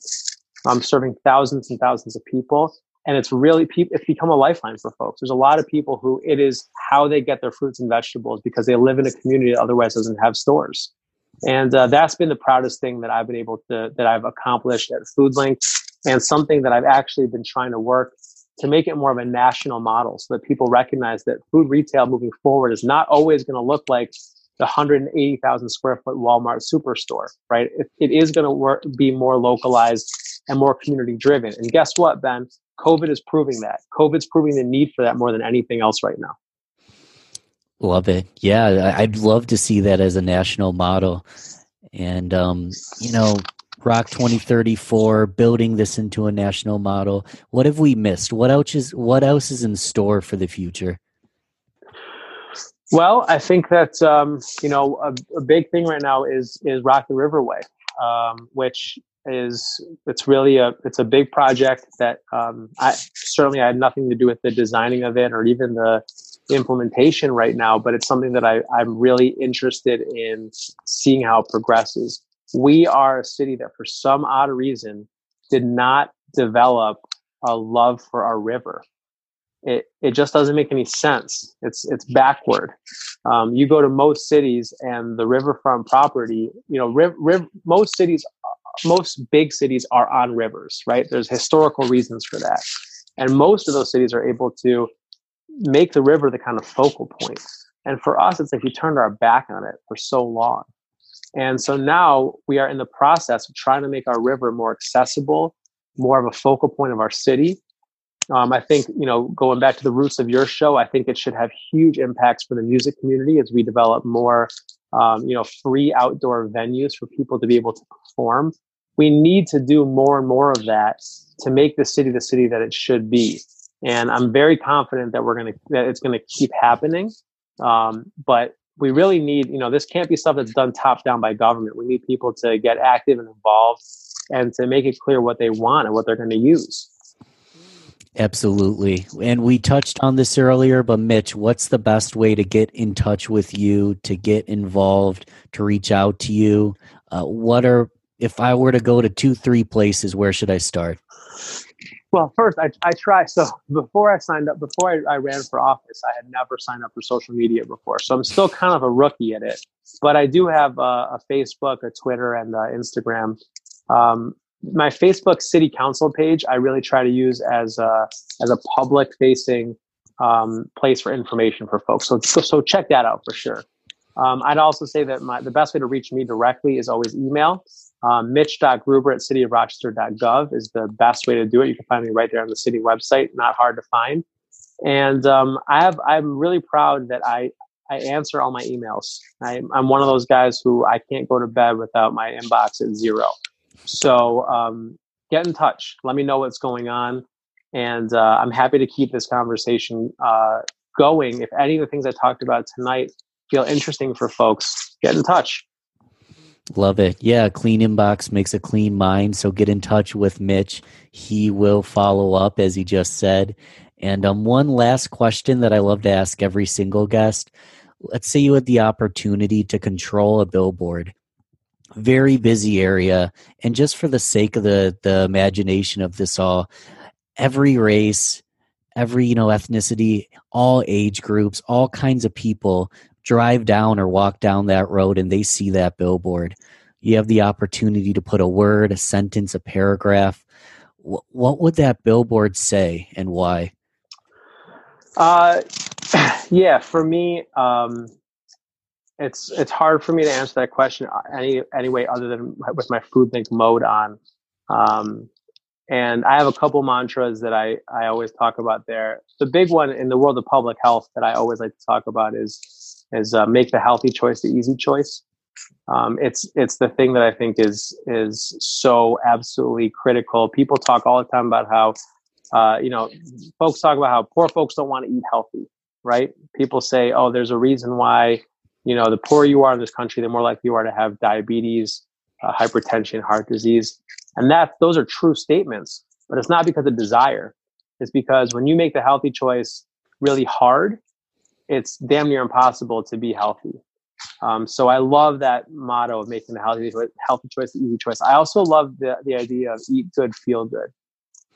I'm 0.65 0.79
um, 0.79 0.83
serving 0.83 1.17
thousands 1.25 1.71
and 1.71 1.79
thousands 1.81 2.15
of 2.17 2.25
people. 2.25 2.75
And 3.05 3.17
it's 3.17 3.33
really, 3.33 3.67
it's 3.77 4.05
become 4.05 4.29
a 4.29 4.37
lifeline 4.37 4.79
for 4.79 4.93
folks. 4.93 5.21
There's 5.21 5.31
a 5.31 5.35
lot 5.35 5.59
of 5.59 5.67
people 5.67 5.99
who 6.01 6.23
it 6.25 6.39
is 6.39 6.69
how 6.91 7.09
they 7.09 7.21
get 7.21 7.41
their 7.41 7.51
fruits 7.51 7.81
and 7.81 7.89
vegetables 7.89 8.41
because 8.43 8.67
they 8.67 8.77
live 8.77 9.01
in 9.01 9.07
a 9.07 9.11
community 9.11 9.53
that 9.53 9.61
otherwise 9.61 9.95
doesn't 9.95 10.19
have 10.23 10.37
stores. 10.37 10.93
And 11.47 11.75
uh, 11.75 11.87
that's 11.89 12.15
been 12.15 12.29
the 12.29 12.37
proudest 12.37 12.81
thing 12.81 13.01
that 13.01 13.11
I've 13.11 13.27
been 13.27 13.37
able 13.37 13.63
to, 13.71 13.91
that 13.97 14.07
I've 14.07 14.25
accomplished 14.25 14.93
at 14.93 15.03
FoodLink 15.19 15.59
and 16.07 16.23
something 16.23 16.63
that 16.63 16.73
I've 16.73 16.85
actually 16.85 17.27
been 17.27 17.45
trying 17.45 17.73
to 17.73 17.79
work 17.79 18.15
to 18.59 18.69
make 18.69 18.87
it 18.87 18.97
more 18.97 19.11
of 19.11 19.19
a 19.19 19.25
national 19.25 19.81
model 19.81 20.19
so 20.19 20.35
that 20.35 20.43
people 20.45 20.67
recognize 20.69 21.25
that 21.25 21.39
food 21.51 21.69
retail 21.69 22.07
moving 22.07 22.31
forward 22.43 22.73
is 22.73 22.85
not 22.85 23.09
always 23.09 23.45
going 23.45 23.55
to 23.55 23.61
look 23.61 23.85
like 23.89 24.11
the 24.59 24.67
180,000 24.67 25.69
square 25.69 26.01
foot 26.05 26.17
Walmart 26.17 26.63
superstore, 26.63 27.29
right? 27.51 27.71
it, 27.77 27.91
it 27.99 28.11
is 28.13 28.31
going 28.31 28.45
to 28.45 28.51
work, 28.51 28.85
be 28.97 29.11
more 29.11 29.37
localized 29.37 30.09
and 30.49 30.59
more 30.59 30.75
community 30.75 31.17
driven. 31.17 31.53
And 31.57 31.73
guess 31.73 31.93
what, 31.97 32.21
Ben? 32.21 32.49
COVID 32.79 33.09
is 33.09 33.21
proving 33.27 33.61
that. 33.61 33.81
COVID's 33.93 34.27
proving 34.27 34.57
the 34.57 34.65
need 34.65 34.93
for 34.95 35.05
that 35.05 35.17
more 35.17 35.33
than 35.33 35.43
anything 35.43 35.81
else 35.81 36.03
right 36.03 36.19
now. 36.19 36.37
Love 37.83 38.09
it. 38.09 38.29
Yeah, 38.41 38.95
I'd 38.97 39.17
love 39.17 39.49
to 39.49 39.59
see 39.59 39.81
that 39.81 40.01
as 40.01 40.15
a 40.15 40.23
national 40.23 40.73
model. 40.73 41.27
And, 41.93 42.33
um, 42.33 42.71
you 43.01 43.11
know, 43.11 43.37
Rock 43.85 44.09
2034, 44.11 45.27
building 45.27 45.77
this 45.77 45.99
into 45.99 46.27
a 46.27 46.33
national 46.33 46.79
model. 46.79 47.27
What 47.51 47.67
have 47.67 47.81
we 47.81 47.97
missed? 47.97 48.33
What 48.33 48.53
else 48.53 48.77
is 48.77 48.95
what 48.95 49.25
else 49.25 49.51
is 49.51 49.65
in 49.65 49.75
store 49.75 50.21
for 50.21 50.37
the 50.37 50.47
future? 50.47 50.99
Well, 52.93 53.25
I 53.29 53.41
think 53.41 53.69
that 53.71 54.01
um, 54.01 54.39
you 54.63 54.69
know 54.69 55.01
a, 55.03 55.15
a, 55.37 55.41
big 55.41 55.69
thing 55.71 55.85
right 55.85 56.01
now 56.01 56.23
is 56.23 56.61
is 56.65 56.85
ROC 56.85 57.09
the 57.09 57.15
Riverway, 57.15 57.63
um, 58.01 58.49
which 58.53 58.99
is 59.27 59.85
it's 60.07 60.29
really 60.29 60.59
a 60.59 60.73
it's 60.85 61.01
a 61.01 61.05
big 61.05 61.33
project 61.33 61.87
that 61.99 62.19
um, 62.33 62.69
I 62.79 62.95
certainly 63.15 63.61
I 63.61 63.67
had 63.67 63.79
nothing 63.79 64.09
to 64.11 64.15
do 64.15 64.27
with 64.27 64.41
the 64.43 64.53
designing 64.53 65.03
of 65.03 65.17
it 65.17 65.33
or 65.33 65.45
even 65.45 65.75
the 65.75 66.03
implementation 66.53 67.33
right 67.33 67.57
now, 67.57 67.79
but 67.79 67.95
it's 67.95 68.07
something 68.07 68.33
that 68.33 68.45
I, 68.45 68.61
I'm 68.77 68.99
really 68.99 69.29
interested 69.41 70.03
in 70.15 70.51
seeing 70.85 71.23
how 71.23 71.41
it 71.41 71.49
progresses. 71.49 72.23
We 72.55 72.87
are 72.87 73.21
a 73.21 73.25
city 73.25 73.57
that 73.57 73.71
for 73.77 73.85
some 73.85 74.25
odd 74.25 74.51
reason 74.51 75.09
did 75.51 75.65
not 75.65 76.11
develop 76.35 76.99
a 77.47 77.57
love 77.57 78.03
for 78.11 78.25
our 78.25 78.39
river. 78.39 78.83
It, 79.65 79.87
it 80.01 80.13
just 80.13 80.33
doesn't 80.33 80.57
make 80.57 80.73
any 80.73 80.85
sense. 80.85 81.55
It's 81.63 81.85
it's 81.85 82.05
backward. 82.07 82.73
Um, 83.25 83.55
you 83.55 83.69
go 83.69 83.81
to 83.81 83.89
most 83.89 84.29
cities 84.29 84.73
and 84.81 85.17
the 85.17 85.27
riverfront 85.27 85.87
property 85.87 86.51
you 86.69 86.79
know 86.79 86.89
riv, 86.89 87.13
riv, 87.19 87.47
most 87.65 87.97
cities 87.97 88.25
most 88.85 89.31
big 89.31 89.53
cities 89.53 89.87
are 89.93 90.11
on 90.11 90.35
rivers 90.35 90.83
right? 90.87 91.07
There's 91.11 91.29
historical 91.29 91.87
reasons 91.89 92.25
for 92.25 92.39
that. 92.41 92.61
And 93.19 93.37
most 93.37 93.69
of 93.69 93.75
those 93.75 93.91
cities 93.91 94.13
are 94.13 94.27
able 94.27 94.51
to 94.63 94.89
make 95.61 95.93
the 95.93 96.03
river 96.03 96.31
the 96.31 96.39
kind 96.39 96.59
of 96.59 96.67
focal 96.67 97.07
point 97.21 97.41
and 97.85 98.01
for 98.01 98.21
us 98.21 98.41
it's 98.41 98.53
like 98.53 98.63
we 98.63 98.73
turned 98.73 98.99
our 98.99 99.11
back 99.11 99.47
on 99.51 99.65
it 99.65 99.75
for 99.89 99.97
so 99.97 100.25
long 100.25 100.65
and 101.35 101.61
so 101.61 101.77
now 101.77 102.35
we 102.47 102.59
are 102.59 102.69
in 102.69 102.79
the 102.79 102.87
process 102.87 103.49
of 103.49 103.55
trying 103.55 103.83
to 103.83 103.89
make 103.89 104.07
our 104.07 104.21
river 104.21 104.53
more 104.53 104.73
accessible, 104.73 105.55
more 105.97 106.19
of 106.19 106.27
a 106.27 106.37
focal 106.37 106.69
point 106.69 106.93
of 106.93 107.01
our 107.01 107.11
city. 107.11 107.57
Um, 108.31 108.53
I 108.53 108.61
think, 108.61 108.87
you 108.89 109.07
know, 109.07 109.29
going 109.29 109.59
back 109.59 109.77
to 109.79 109.83
the 109.83 109.91
roots 109.91 110.19
of 110.19 110.29
your 110.29 110.47
show, 110.47 110.77
I 110.77 110.87
think 110.87 111.09
it 111.09 111.19
should 111.19 111.35
have 111.35 111.51
huge 111.73 111.99
impacts 111.99 112.45
for 112.45 112.55
the 112.55 112.63
music 112.63 112.99
community 113.01 113.39
as 113.39 113.51
we 113.53 113.63
develop 113.63 114.05
more, 114.05 114.49
um, 114.93 115.27
you 115.27 115.35
know, 115.35 115.45
free 115.63 115.93
outdoor 115.95 116.49
venues 116.49 116.95
for 116.97 117.07
people 117.07 117.41
to 117.41 117.47
be 117.47 117.57
able 117.57 117.73
to 117.73 117.83
perform. 117.91 118.53
We 118.97 119.11
need 119.11 119.47
to 119.49 119.59
do 119.59 119.85
more 119.85 120.19
and 120.19 120.29
more 120.29 120.53
of 120.53 120.65
that 120.67 121.01
to 121.41 121.51
make 121.51 121.77
the 121.77 121.85
city 121.85 122.11
the 122.11 122.21
city 122.21 122.47
that 122.47 122.61
it 122.61 122.73
should 122.73 123.11
be. 123.11 123.41
And 123.85 124.11
I'm 124.11 124.33
very 124.33 124.57
confident 124.57 125.13
that 125.13 125.25
we're 125.25 125.35
going 125.35 125.53
to, 125.53 125.59
that 125.71 125.87
it's 125.87 126.01
going 126.01 126.19
to 126.19 126.25
keep 126.27 126.51
happening. 126.59 127.11
Um, 127.61 128.13
but 128.25 128.57
we 128.79 128.91
really 128.91 129.19
need, 129.19 129.49
you 129.49 129.59
know, 129.59 129.71
this 129.71 129.85
can't 129.85 130.09
be 130.09 130.17
stuff 130.17 130.37
that's 130.37 130.55
done 130.55 130.73
top 130.73 131.05
down 131.05 131.21
by 131.21 131.35
government. 131.35 131.77
We 131.77 131.87
need 131.87 132.07
people 132.07 132.33
to 132.35 132.59
get 132.59 132.79
active 132.79 133.19
and 133.19 133.29
involved 133.29 133.83
and 134.31 134.53
to 134.55 134.67
make 134.67 134.85
it 134.85 134.99
clear 134.99 135.21
what 135.21 135.39
they 135.39 135.51
want 135.51 135.87
and 135.87 135.95
what 135.95 136.07
they're 136.07 136.17
going 136.17 136.31
to 136.31 136.37
use. 136.37 136.89
Absolutely. 138.19 139.07
And 139.23 139.43
we 139.43 139.59
touched 139.59 139.99
on 140.01 140.17
this 140.17 140.37
earlier, 140.37 140.83
but 140.83 140.99
Mitch, 140.99 141.35
what's 141.35 141.69
the 141.69 141.79
best 141.79 142.15
way 142.15 142.35
to 142.35 142.45
get 142.45 142.71
in 142.73 142.95
touch 142.95 143.31
with 143.31 143.57
you, 143.57 143.95
to 144.03 144.17
get 144.17 144.47
involved, 144.49 145.31
to 145.53 145.65
reach 145.65 145.91
out 145.91 146.19
to 146.21 146.33
you? 146.33 146.77
Uh, 147.11 147.25
what 147.25 147.65
are, 147.65 147.91
if 148.19 148.39
I 148.39 148.55
were 148.55 148.73
to 148.73 148.81
go 148.81 149.01
to 149.01 149.09
two, 149.09 149.35
three 149.35 149.65
places, 149.65 150.15
where 150.15 150.33
should 150.33 150.51
I 150.51 150.59
start? 150.59 150.99
Well, 152.13 152.33
first, 152.37 152.59
I, 152.59 152.71
I 152.83 152.91
try. 152.93 153.25
So 153.27 153.47
before 153.73 154.13
I 154.13 154.19
signed 154.19 154.49
up, 154.49 154.59
before 154.59 154.93
I, 154.93 155.15
I 155.15 155.17
ran 155.17 155.43
for 155.43 155.61
office, 155.61 156.03
I 156.09 156.13
had 156.17 156.31
never 156.31 156.59
signed 156.59 156.85
up 156.85 156.93
for 156.95 157.03
social 157.03 157.35
media 157.35 157.65
before. 157.65 157.99
So 157.99 158.15
I'm 158.15 158.25
still 158.25 158.49
kind 158.49 158.75
of 158.75 158.83
a 158.83 158.91
rookie 158.91 159.35
at 159.35 159.43
it. 159.43 159.61
But 160.01 160.17
I 160.17 160.27
do 160.27 160.47
have 160.47 160.79
a, 160.79 160.83
a 160.83 161.21
Facebook, 161.31 161.83
a 161.83 161.91
Twitter, 161.91 162.35
and 162.35 162.55
a 162.55 162.71
Instagram. 162.75 163.39
Um, 163.89 164.35
my 164.73 164.91
Facebook 164.91 165.43
City 165.43 165.69
Council 165.69 166.13
page, 166.13 166.45
I 166.49 166.55
really 166.55 166.81
try 166.81 167.03
to 167.03 167.11
use 167.11 167.41
as 167.41 167.79
a, 167.79 168.09
as 168.43 168.51
a 168.51 168.57
public 168.77 169.11
facing 169.19 169.77
um, 170.21 170.71
place 170.79 171.01
for 171.01 171.13
information 171.13 171.67
for 171.67 171.81
folks. 171.81 172.07
So, 172.07 172.21
so, 172.25 172.41
so 172.41 172.61
check 172.61 172.89
that 172.89 173.05
out 173.05 173.23
for 173.25 173.35
sure. 173.35 173.65
Um, 174.17 174.43
I'd 174.45 174.59
also 174.59 174.85
say 174.85 175.05
that 175.05 175.23
my, 175.23 175.41
the 175.41 175.51
best 175.51 175.75
way 175.75 175.81
to 175.81 175.87
reach 175.87 176.13
me 176.13 176.25
directly 176.25 176.79
is 176.79 176.89
always 176.89 177.15
email. 177.15 177.65
Um, 178.03 178.33
Mitch.gruber 178.33 179.13
at 179.13 179.21
cityofrochester.gov 179.21 180.53
is 180.53 180.71
the 180.75 180.89
best 180.89 181.27
way 181.27 181.35
to 181.35 181.47
do 181.47 181.63
it. 181.63 181.69
You 181.69 181.77
can 181.77 181.85
find 181.85 182.05
me 182.05 182.11
right 182.11 182.31
there 182.31 182.43
on 182.43 182.49
the 182.49 182.57
city 182.57 182.79
website, 182.79 183.31
not 183.35 183.55
hard 183.55 183.77
to 183.77 183.83
find. 183.83 184.25
And 184.85 185.25
um, 185.27 185.59
I 185.69 185.85
have, 185.85 186.01
I'm 186.07 186.37
really 186.37 186.61
proud 186.61 187.09
that 187.09 187.25
I, 187.25 187.51
I 187.91 187.99
answer 187.99 188.41
all 188.41 188.51
my 188.51 188.63
emails. 188.63 189.19
I, 189.41 189.59
am 189.75 189.89
one 189.89 190.01
of 190.01 190.09
those 190.09 190.27
guys 190.27 190.61
who 190.63 190.85
I 190.85 190.99
can't 190.99 191.29
go 191.29 191.39
to 191.39 191.47
bed 191.47 191.77
without 191.77 192.15
my 192.15 192.31
inbox 192.31 192.81
at 192.81 192.95
zero. 192.97 193.27
So 193.85 194.47
um, 194.47 194.99
get 195.31 195.47
in 195.47 195.53
touch. 195.53 195.97
Let 196.03 196.17
me 196.17 196.23
know 196.23 196.39
what's 196.39 196.59
going 196.59 196.89
on. 196.89 197.25
And 197.73 198.13
uh, 198.13 198.39
I'm 198.41 198.51
happy 198.51 198.79
to 198.79 198.87
keep 198.87 199.13
this 199.13 199.27
conversation 199.27 200.13
uh, 200.23 200.61
going. 200.99 201.41
If 201.41 201.51
any 201.59 201.77
of 201.77 201.81
the 201.81 201.87
things 201.87 202.05
I 202.05 202.11
talked 202.11 202.43
about 202.43 202.67
tonight 202.75 203.13
feel 203.51 203.63
interesting 203.63 204.15
for 204.15 204.29
folks, 204.29 204.97
get 205.03 205.15
in 205.15 205.23
touch. 205.23 205.65
Love 206.77 206.99
it. 206.99 207.23
Yeah, 207.23 207.49
clean 207.49 207.81
inbox 207.81 208.33
makes 208.33 208.55
a 208.55 208.61
clean 208.61 208.95
mind. 208.95 209.37
So 209.37 209.51
get 209.51 209.69
in 209.69 209.81
touch 209.81 210.15
with 210.15 210.41
Mitch. 210.41 210.83
He 211.11 211.51
will 211.51 211.83
follow 211.83 212.35
up, 212.35 212.59
as 212.59 212.75
he 212.75 212.85
just 212.85 213.19
said. 213.19 213.55
And 213.99 214.25
um, 214.25 214.45
one 214.45 214.69
last 214.69 215.11
question 215.11 215.61
that 215.61 215.73
I 215.73 215.79
love 215.79 216.03
to 216.03 216.11
ask 216.11 216.43
every 216.43 216.67
single 216.67 217.07
guest. 217.07 217.51
Let's 218.01 218.29
say 218.29 218.41
you 218.41 218.55
had 218.55 218.67
the 218.67 218.81
opportunity 218.81 219.63
to 219.65 219.79
control 219.79 220.41
a 220.41 220.47
billboard, 220.47 221.15
very 221.95 222.37
busy 222.37 222.81
area, 222.81 223.33
and 223.63 223.77
just 223.77 223.97
for 223.97 224.09
the 224.09 224.19
sake 224.19 224.57
of 224.57 224.65
the 224.65 224.97
the 225.03 225.23
imagination 225.23 226.03
of 226.03 226.17
this 226.17 226.41
all, 226.41 226.69
every 227.37 227.79
race, 227.79 228.43
every 228.97 229.27
you 229.27 229.37
know 229.37 229.47
ethnicity, 229.49 230.27
all 230.51 230.83
age 230.89 231.23
groups, 231.23 231.63
all 231.69 231.89
kinds 231.89 232.25
of 232.25 232.35
people 232.35 232.91
drive 233.25 233.65
down 233.65 233.99
or 233.99 234.09
walk 234.09 234.41
down 234.41 234.67
that 234.67 234.89
road 234.89 235.19
and 235.19 235.31
they 235.31 235.43
see 235.43 235.71
that 235.71 235.97
billboard 235.97 236.55
you 237.03 237.17
have 237.17 237.27
the 237.27 237.43
opportunity 237.43 238.13
to 238.15 238.23
put 238.23 238.41
a 238.41 238.47
word, 238.47 238.93
a 238.93 238.97
sentence, 238.97 239.55
a 239.55 239.61
paragraph. 239.61 240.47
What, 240.99 241.61
would 241.61 241.75
that 241.75 242.05
billboard 242.05 242.57
say 242.57 243.09
and 243.17 243.29
why? 243.29 243.73
Uh, 245.17 245.63
yeah, 246.51 246.79
for 246.79 247.05
me, 247.05 247.45
um, 247.57 248.07
it's 249.19 249.51
it's 249.51 249.71
hard 249.71 250.03
for 250.03 250.13
me 250.13 250.23
to 250.23 250.31
answer 250.31 250.55
that 250.55 250.71
question 250.71 251.09
any 251.37 251.63
any 251.77 251.89
way 251.89 252.07
other 252.07 252.29
than 252.29 252.57
with 252.75 252.89
my 252.89 253.01
FoodLink 253.01 253.51
mode 253.51 253.83
on. 253.83 254.19
Um, 254.69 255.29
and 255.93 256.25
I 256.25 256.39
have 256.39 256.47
a 256.47 256.53
couple 256.55 256.83
mantras 256.83 257.41
that 257.43 257.53
I 257.53 257.77
I 257.95 258.07
always 258.07 258.33
talk 258.33 258.59
about 258.59 258.87
there. 258.87 259.21
The 259.39 259.45
big 259.45 259.71
one 259.71 259.91
in 259.91 260.09
the 260.09 260.17
world 260.17 260.39
of 260.39 260.47
public 260.47 260.79
health 260.83 261.07
that 261.15 261.23
I 261.23 261.35
always 261.35 261.61
like 261.61 261.73
to 261.79 261.85
talk 261.85 262.07
about 262.07 262.35
is 262.35 263.07
is 263.13 263.35
uh, 263.35 263.45
make 263.45 263.71
the 263.73 263.79
healthy 263.79 264.09
choice 264.09 264.41
the 264.41 264.49
easy 264.49 264.75
choice. 264.75 265.23
Um, 265.89 266.19
it's 266.23 266.51
it's 266.55 266.79
the 266.79 266.89
thing 266.89 267.13
that 267.13 267.23
I 267.23 267.31
think 267.31 267.59
is 267.59 267.97
is 268.07 268.57
so 268.59 269.19
absolutely 269.27 269.91
critical. 269.91 270.49
People 270.49 270.79
talk 270.79 271.05
all 271.05 271.23
the 271.23 271.29
time 271.29 271.47
about 271.47 271.69
how 271.69 271.93
uh, 272.59 272.79
you 272.79 272.89
know 272.89 273.11
folks 273.59 273.81
talk 273.81 273.99
about 273.99 274.09
how 274.09 274.23
poor 274.23 274.49
folks 274.49 274.75
don't 274.75 274.89
want 274.89 275.05
to 275.05 275.13
eat 275.13 275.23
healthy, 275.31 275.67
right? 276.05 276.33
People 276.57 276.81
say, 276.81 277.13
oh, 277.13 277.31
there's 277.31 277.51
a 277.51 277.59
reason 277.59 277.99
why 277.99 278.41
you 278.87 278.95
know 278.95 279.11
the 279.11 279.19
poorer 279.19 279.45
you 279.45 279.63
are 279.65 279.75
in 279.75 279.79
this 279.79 279.91
country, 279.91 280.23
the 280.23 280.31
more 280.31 280.41
likely 280.41 280.63
you 280.65 280.75
are 280.75 280.85
to 280.85 280.91
have 280.91 281.19
diabetes, 281.19 282.01
uh, 282.43 282.53
hypertension, 282.53 283.23
heart 283.23 283.49
disease, 283.49 284.01
and 284.37 284.51
that 284.51 284.73
those 284.81 284.97
are 284.97 285.05
true 285.05 285.35
statements. 285.35 286.05
But 286.29 286.39
it's 286.39 286.49
not 286.49 286.65
because 286.65 286.87
of 286.87 286.97
desire. 286.97 287.55
It's 288.01 288.11
because 288.11 288.55
when 288.55 288.67
you 288.67 288.75
make 288.75 288.95
the 288.95 289.03
healthy 289.03 289.31
choice 289.31 289.85
really 290.21 290.45
hard, 290.45 290.99
it's 291.69 291.97
damn 291.99 292.29
near 292.29 292.43
impossible 292.43 293.03
to 293.05 293.17
be 293.17 293.33
healthy. 293.33 293.75
Um, 294.41 294.67
so 294.67 294.89
I 294.89 294.99
love 294.99 295.41
that 295.41 295.71
motto 295.71 296.21
of 296.21 296.29
making 296.29 296.55
the 296.55 296.61
healthy 296.61 296.93
healthy 297.27 297.49
choice 297.49 297.73
the 297.73 297.81
easy 297.81 297.99
choice. 297.99 298.21
I 298.21 298.35
also 298.35 298.63
love 298.63 298.99
the, 298.99 299.17
the 299.25 299.35
idea 299.35 299.73
of 299.73 299.81
eat 299.91 300.07
good, 300.15 300.35
feel 300.35 300.65
good. 300.65 300.89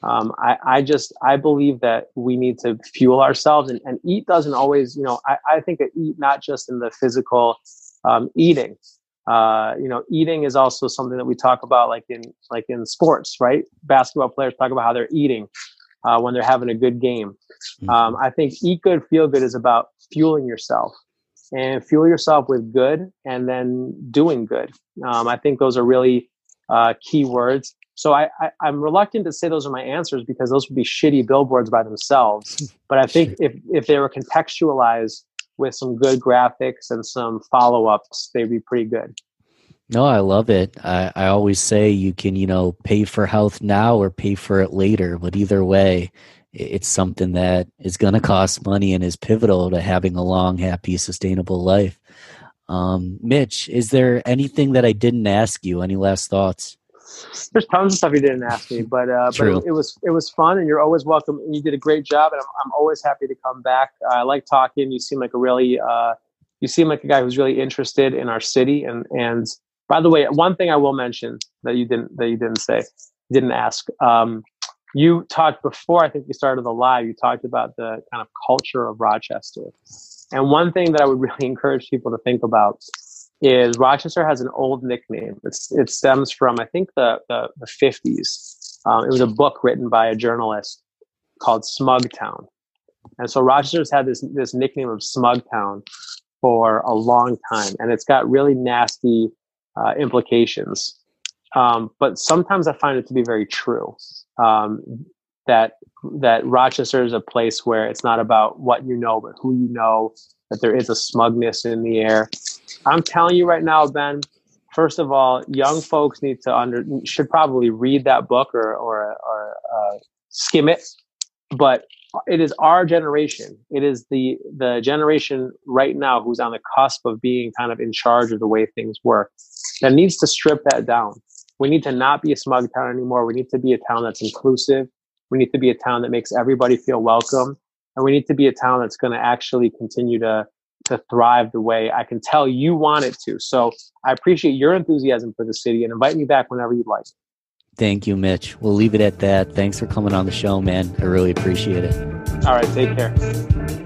Um, 0.02 0.32
I, 0.38 0.56
I 0.64 0.82
just 0.82 1.12
I 1.22 1.36
believe 1.36 1.80
that 1.80 2.08
we 2.14 2.36
need 2.36 2.58
to 2.60 2.78
fuel 2.94 3.20
ourselves 3.20 3.70
and, 3.70 3.80
and 3.84 3.98
eat 4.04 4.26
doesn't 4.26 4.54
always 4.54 4.96
you 4.96 5.02
know 5.02 5.20
I, 5.26 5.36
I 5.50 5.60
think 5.60 5.78
that 5.78 5.88
eat 5.96 6.16
not 6.18 6.42
just 6.42 6.68
in 6.68 6.80
the 6.80 6.90
physical 6.90 7.56
um, 8.04 8.30
eating 8.36 8.76
uh, 9.26 9.74
you 9.78 9.88
know 9.88 10.02
eating 10.10 10.44
is 10.44 10.56
also 10.56 10.88
something 10.88 11.16
that 11.16 11.24
we 11.24 11.34
talk 11.34 11.62
about 11.62 11.88
like 11.88 12.04
in 12.08 12.22
like 12.50 12.64
in 12.68 12.84
sports 12.86 13.36
right 13.40 13.64
basketball 13.84 14.28
players 14.28 14.54
talk 14.58 14.70
about 14.70 14.84
how 14.84 14.92
they're 14.92 15.08
eating 15.10 15.48
uh, 16.04 16.20
when 16.20 16.34
they're 16.34 16.42
having 16.42 16.68
a 16.68 16.74
good 16.74 17.00
game 17.00 17.30
mm-hmm. 17.82 17.90
um, 17.90 18.16
I 18.16 18.30
think 18.30 18.54
eat 18.62 18.82
good 18.82 19.02
feel 19.08 19.28
good 19.28 19.42
is 19.42 19.54
about 19.54 19.88
fueling 20.12 20.46
yourself 20.46 20.94
and 21.52 21.84
fuel 21.84 22.08
yourself 22.08 22.48
with 22.48 22.72
good 22.72 23.12
and 23.24 23.48
then 23.48 23.94
doing 24.10 24.46
good. 24.46 24.72
Um, 25.06 25.28
I 25.28 25.36
think 25.36 25.58
those 25.58 25.76
are 25.76 25.84
really 25.84 26.30
uh, 26.68 26.94
key 27.00 27.24
words. 27.24 27.74
So 27.94 28.12
I, 28.12 28.28
I, 28.40 28.50
am 28.68 28.80
reluctant 28.80 29.24
to 29.24 29.32
say 29.32 29.48
those 29.48 29.66
are 29.66 29.70
my 29.70 29.82
answers 29.82 30.24
because 30.24 30.50
those 30.50 30.68
would 30.68 30.76
be 30.76 30.84
shitty 30.84 31.26
billboards 31.26 31.70
by 31.70 31.82
themselves. 31.82 32.72
But 32.88 32.98
I 32.98 33.06
think 33.06 33.34
if, 33.40 33.52
if 33.72 33.88
they 33.88 33.98
were 33.98 34.08
contextualized 34.08 35.24
with 35.58 35.74
some 35.74 35.96
good 35.96 36.20
graphics 36.20 36.90
and 36.90 37.04
some 37.04 37.40
follow 37.50 37.86
ups, 37.86 38.30
they'd 38.34 38.50
be 38.50 38.60
pretty 38.60 38.86
good. 38.86 39.18
No, 39.88 40.04
I 40.04 40.18
love 40.18 40.50
it. 40.50 40.76
I, 40.82 41.12
I 41.14 41.26
always 41.26 41.60
say 41.60 41.90
you 41.90 42.12
can, 42.12 42.34
you 42.34 42.46
know, 42.46 42.72
pay 42.72 43.04
for 43.04 43.24
health 43.24 43.60
now 43.62 43.96
or 43.96 44.10
pay 44.10 44.34
for 44.34 44.60
it 44.60 44.72
later. 44.72 45.16
But 45.16 45.36
either 45.36 45.64
way, 45.64 46.10
it's 46.52 46.88
something 46.88 47.32
that 47.32 47.68
is 47.78 47.96
going 47.96 48.14
to 48.14 48.20
cost 48.20 48.66
money 48.66 48.94
and 48.94 49.04
is 49.04 49.14
pivotal 49.14 49.70
to 49.70 49.80
having 49.80 50.16
a 50.16 50.24
long, 50.24 50.58
happy, 50.58 50.96
sustainable 50.96 51.62
life. 51.62 52.00
Um, 52.68 53.18
Mitch, 53.22 53.68
is 53.68 53.90
there 53.90 54.22
anything 54.26 54.72
that 54.72 54.84
I 54.84 54.92
didn't 54.92 55.26
ask 55.26 55.64
you? 55.64 55.82
Any 55.82 55.94
last 55.94 56.30
thoughts? 56.30 56.76
There's 57.52 57.66
tons 57.66 57.94
of 57.94 57.98
stuff 57.98 58.12
you 58.12 58.20
didn't 58.20 58.42
ask 58.42 58.70
me, 58.70 58.82
but 58.82 59.08
uh, 59.08 59.30
but 59.36 59.46
it, 59.46 59.64
it, 59.66 59.72
was 59.72 59.98
it 60.02 60.10
was 60.10 60.30
fun, 60.30 60.58
and 60.58 60.66
you're 60.66 60.80
always 60.80 61.04
welcome. 61.04 61.38
And 61.38 61.54
you 61.54 61.62
did 61.62 61.74
a 61.74 61.78
great 61.78 62.04
job, 62.04 62.32
and 62.32 62.40
I'm, 62.40 62.48
I'm 62.64 62.72
always 62.72 63.02
happy 63.02 63.26
to 63.26 63.34
come 63.34 63.62
back. 63.62 63.90
I 64.10 64.22
like 64.22 64.44
talking. 64.46 64.90
You 64.92 64.98
seem 64.98 65.20
like 65.20 65.34
a 65.34 65.38
really 65.38 65.80
uh, 65.80 66.14
you 66.60 66.68
seem 66.68 66.88
like 66.88 67.04
a 67.04 67.06
guy 67.06 67.22
who's 67.22 67.38
really 67.38 67.60
interested 67.60 68.14
in 68.14 68.28
our 68.28 68.40
city. 68.40 68.84
And 68.84 69.06
and 69.10 69.46
by 69.88 70.00
the 70.00 70.10
way, 70.10 70.26
one 70.26 70.56
thing 70.56 70.70
I 70.70 70.76
will 70.76 70.94
mention 70.94 71.38
that 71.62 71.76
you 71.76 71.86
didn't 71.86 72.16
that 72.16 72.28
you 72.28 72.36
didn't 72.36 72.60
say, 72.60 72.82
didn't 73.32 73.52
ask. 73.52 73.86
Um, 74.00 74.42
you 74.94 75.26
talked 75.28 75.62
before 75.62 76.04
i 76.04 76.08
think 76.08 76.26
we 76.26 76.32
started 76.32 76.64
the 76.64 76.72
live 76.72 77.04
you 77.04 77.12
talked 77.12 77.44
about 77.44 77.76
the 77.76 78.02
kind 78.10 78.22
of 78.22 78.28
culture 78.46 78.86
of 78.86 78.98
rochester 78.98 79.64
and 80.32 80.48
one 80.48 80.72
thing 80.72 80.92
that 80.92 81.02
i 81.02 81.04
would 81.04 81.20
really 81.20 81.34
encourage 81.46 81.90
people 81.90 82.10
to 82.10 82.18
think 82.18 82.42
about 82.42 82.82
is 83.42 83.76
rochester 83.78 84.26
has 84.26 84.40
an 84.40 84.48
old 84.54 84.82
nickname 84.82 85.38
it's, 85.44 85.70
it 85.72 85.90
stems 85.90 86.30
from 86.30 86.58
i 86.60 86.64
think 86.64 86.88
the, 86.96 87.18
the, 87.28 87.48
the 87.58 87.66
50s 87.66 88.78
um, 88.86 89.04
it 89.04 89.08
was 89.08 89.20
a 89.20 89.26
book 89.26 89.62
written 89.62 89.88
by 89.88 90.06
a 90.06 90.14
journalist 90.14 90.82
called 91.40 91.64
smugtown 91.64 92.46
and 93.18 93.30
so 93.30 93.40
rochester's 93.40 93.90
had 93.90 94.06
this, 94.06 94.24
this 94.34 94.54
nickname 94.54 94.88
of 94.88 95.02
smugtown 95.02 95.82
for 96.40 96.78
a 96.80 96.94
long 96.94 97.36
time 97.52 97.74
and 97.78 97.92
it's 97.92 98.04
got 98.04 98.28
really 98.28 98.54
nasty 98.54 99.28
uh, 99.76 99.92
implications 99.98 100.98
um, 101.54 101.90
but 101.98 102.18
sometimes 102.18 102.66
i 102.66 102.72
find 102.72 102.98
it 102.98 103.06
to 103.06 103.14
be 103.14 103.22
very 103.22 103.44
true 103.44 103.94
um, 104.38 104.82
that 105.46 105.72
that 106.20 106.44
Rochester 106.46 107.04
is 107.04 107.12
a 107.12 107.20
place 107.20 107.64
where 107.64 107.86
it's 107.86 108.04
not 108.04 108.18
about 108.20 108.60
what 108.60 108.84
you 108.84 108.96
know, 108.96 109.20
but 109.20 109.34
who 109.40 109.56
you 109.56 109.68
know. 109.72 110.14
That 110.50 110.60
there 110.60 110.76
is 110.76 110.88
a 110.88 110.94
smugness 110.94 111.64
in 111.64 111.82
the 111.82 111.98
air. 111.98 112.30
I'm 112.84 113.02
telling 113.02 113.36
you 113.36 113.46
right 113.46 113.62
now, 113.62 113.86
Ben. 113.86 114.20
First 114.74 114.98
of 114.98 115.10
all, 115.10 115.42
young 115.48 115.80
folks 115.80 116.22
need 116.22 116.42
to 116.42 116.54
under 116.54 116.84
should 117.04 117.30
probably 117.30 117.70
read 117.70 118.04
that 118.04 118.28
book 118.28 118.54
or 118.54 118.74
or, 118.74 119.16
or 119.16 119.56
uh, 119.74 119.98
skim 120.28 120.68
it. 120.68 120.82
But 121.56 121.84
it 122.26 122.40
is 122.40 122.52
our 122.58 122.84
generation. 122.84 123.58
It 123.70 123.82
is 123.82 124.06
the 124.10 124.36
the 124.56 124.80
generation 124.82 125.52
right 125.66 125.96
now 125.96 126.22
who's 126.22 126.40
on 126.40 126.52
the 126.52 126.60
cusp 126.74 127.06
of 127.06 127.20
being 127.20 127.52
kind 127.58 127.72
of 127.72 127.80
in 127.80 127.92
charge 127.92 128.32
of 128.32 128.40
the 128.40 128.46
way 128.46 128.66
things 128.66 128.98
work 129.02 129.32
that 129.80 129.92
needs 129.92 130.16
to 130.18 130.26
strip 130.26 130.62
that 130.64 130.86
down 130.86 131.14
we 131.58 131.68
need 131.68 131.82
to 131.84 131.92
not 131.92 132.22
be 132.22 132.32
a 132.32 132.36
smug 132.36 132.68
town 132.74 132.90
anymore. 132.90 133.24
We 133.24 133.34
need 133.34 133.48
to 133.50 133.58
be 133.58 133.72
a 133.72 133.78
town 133.78 134.02
that's 134.02 134.22
inclusive. 134.22 134.88
We 135.30 135.38
need 135.38 135.52
to 135.52 135.58
be 135.58 135.70
a 135.70 135.74
town 135.74 136.02
that 136.02 136.10
makes 136.10 136.32
everybody 136.32 136.76
feel 136.76 137.02
welcome. 137.02 137.56
And 137.96 138.04
we 138.04 138.12
need 138.12 138.26
to 138.26 138.34
be 138.34 138.46
a 138.46 138.52
town 138.52 138.80
that's 138.80 138.96
going 138.96 139.12
to 139.12 139.18
actually 139.18 139.70
continue 139.70 140.18
to, 140.18 140.46
to 140.86 141.02
thrive 141.10 141.52
the 141.52 141.60
way 141.60 141.90
I 141.90 142.04
can 142.04 142.20
tell 142.20 142.48
you 142.48 142.74
want 142.74 143.04
it 143.04 143.16
to. 143.26 143.38
So 143.38 143.72
I 144.04 144.12
appreciate 144.12 144.52
your 144.52 144.74
enthusiasm 144.74 145.34
for 145.36 145.44
the 145.44 145.54
city 145.54 145.84
and 145.84 145.92
invite 145.92 146.16
me 146.16 146.24
back 146.24 146.50
whenever 146.50 146.72
you'd 146.72 146.86
like. 146.86 147.04
Thank 147.76 148.06
you, 148.06 148.16
Mitch. 148.16 148.58
We'll 148.60 148.74
leave 148.74 148.94
it 148.94 149.00
at 149.00 149.18
that. 149.18 149.54
Thanks 149.54 149.78
for 149.78 149.86
coming 149.86 150.14
on 150.14 150.24
the 150.24 150.32
show, 150.32 150.62
man. 150.62 150.94
I 150.98 151.04
really 151.04 151.30
appreciate 151.30 151.84
it. 151.84 151.94
All 152.46 152.54
right. 152.54 152.64
Take 152.74 152.96
care. 152.96 153.85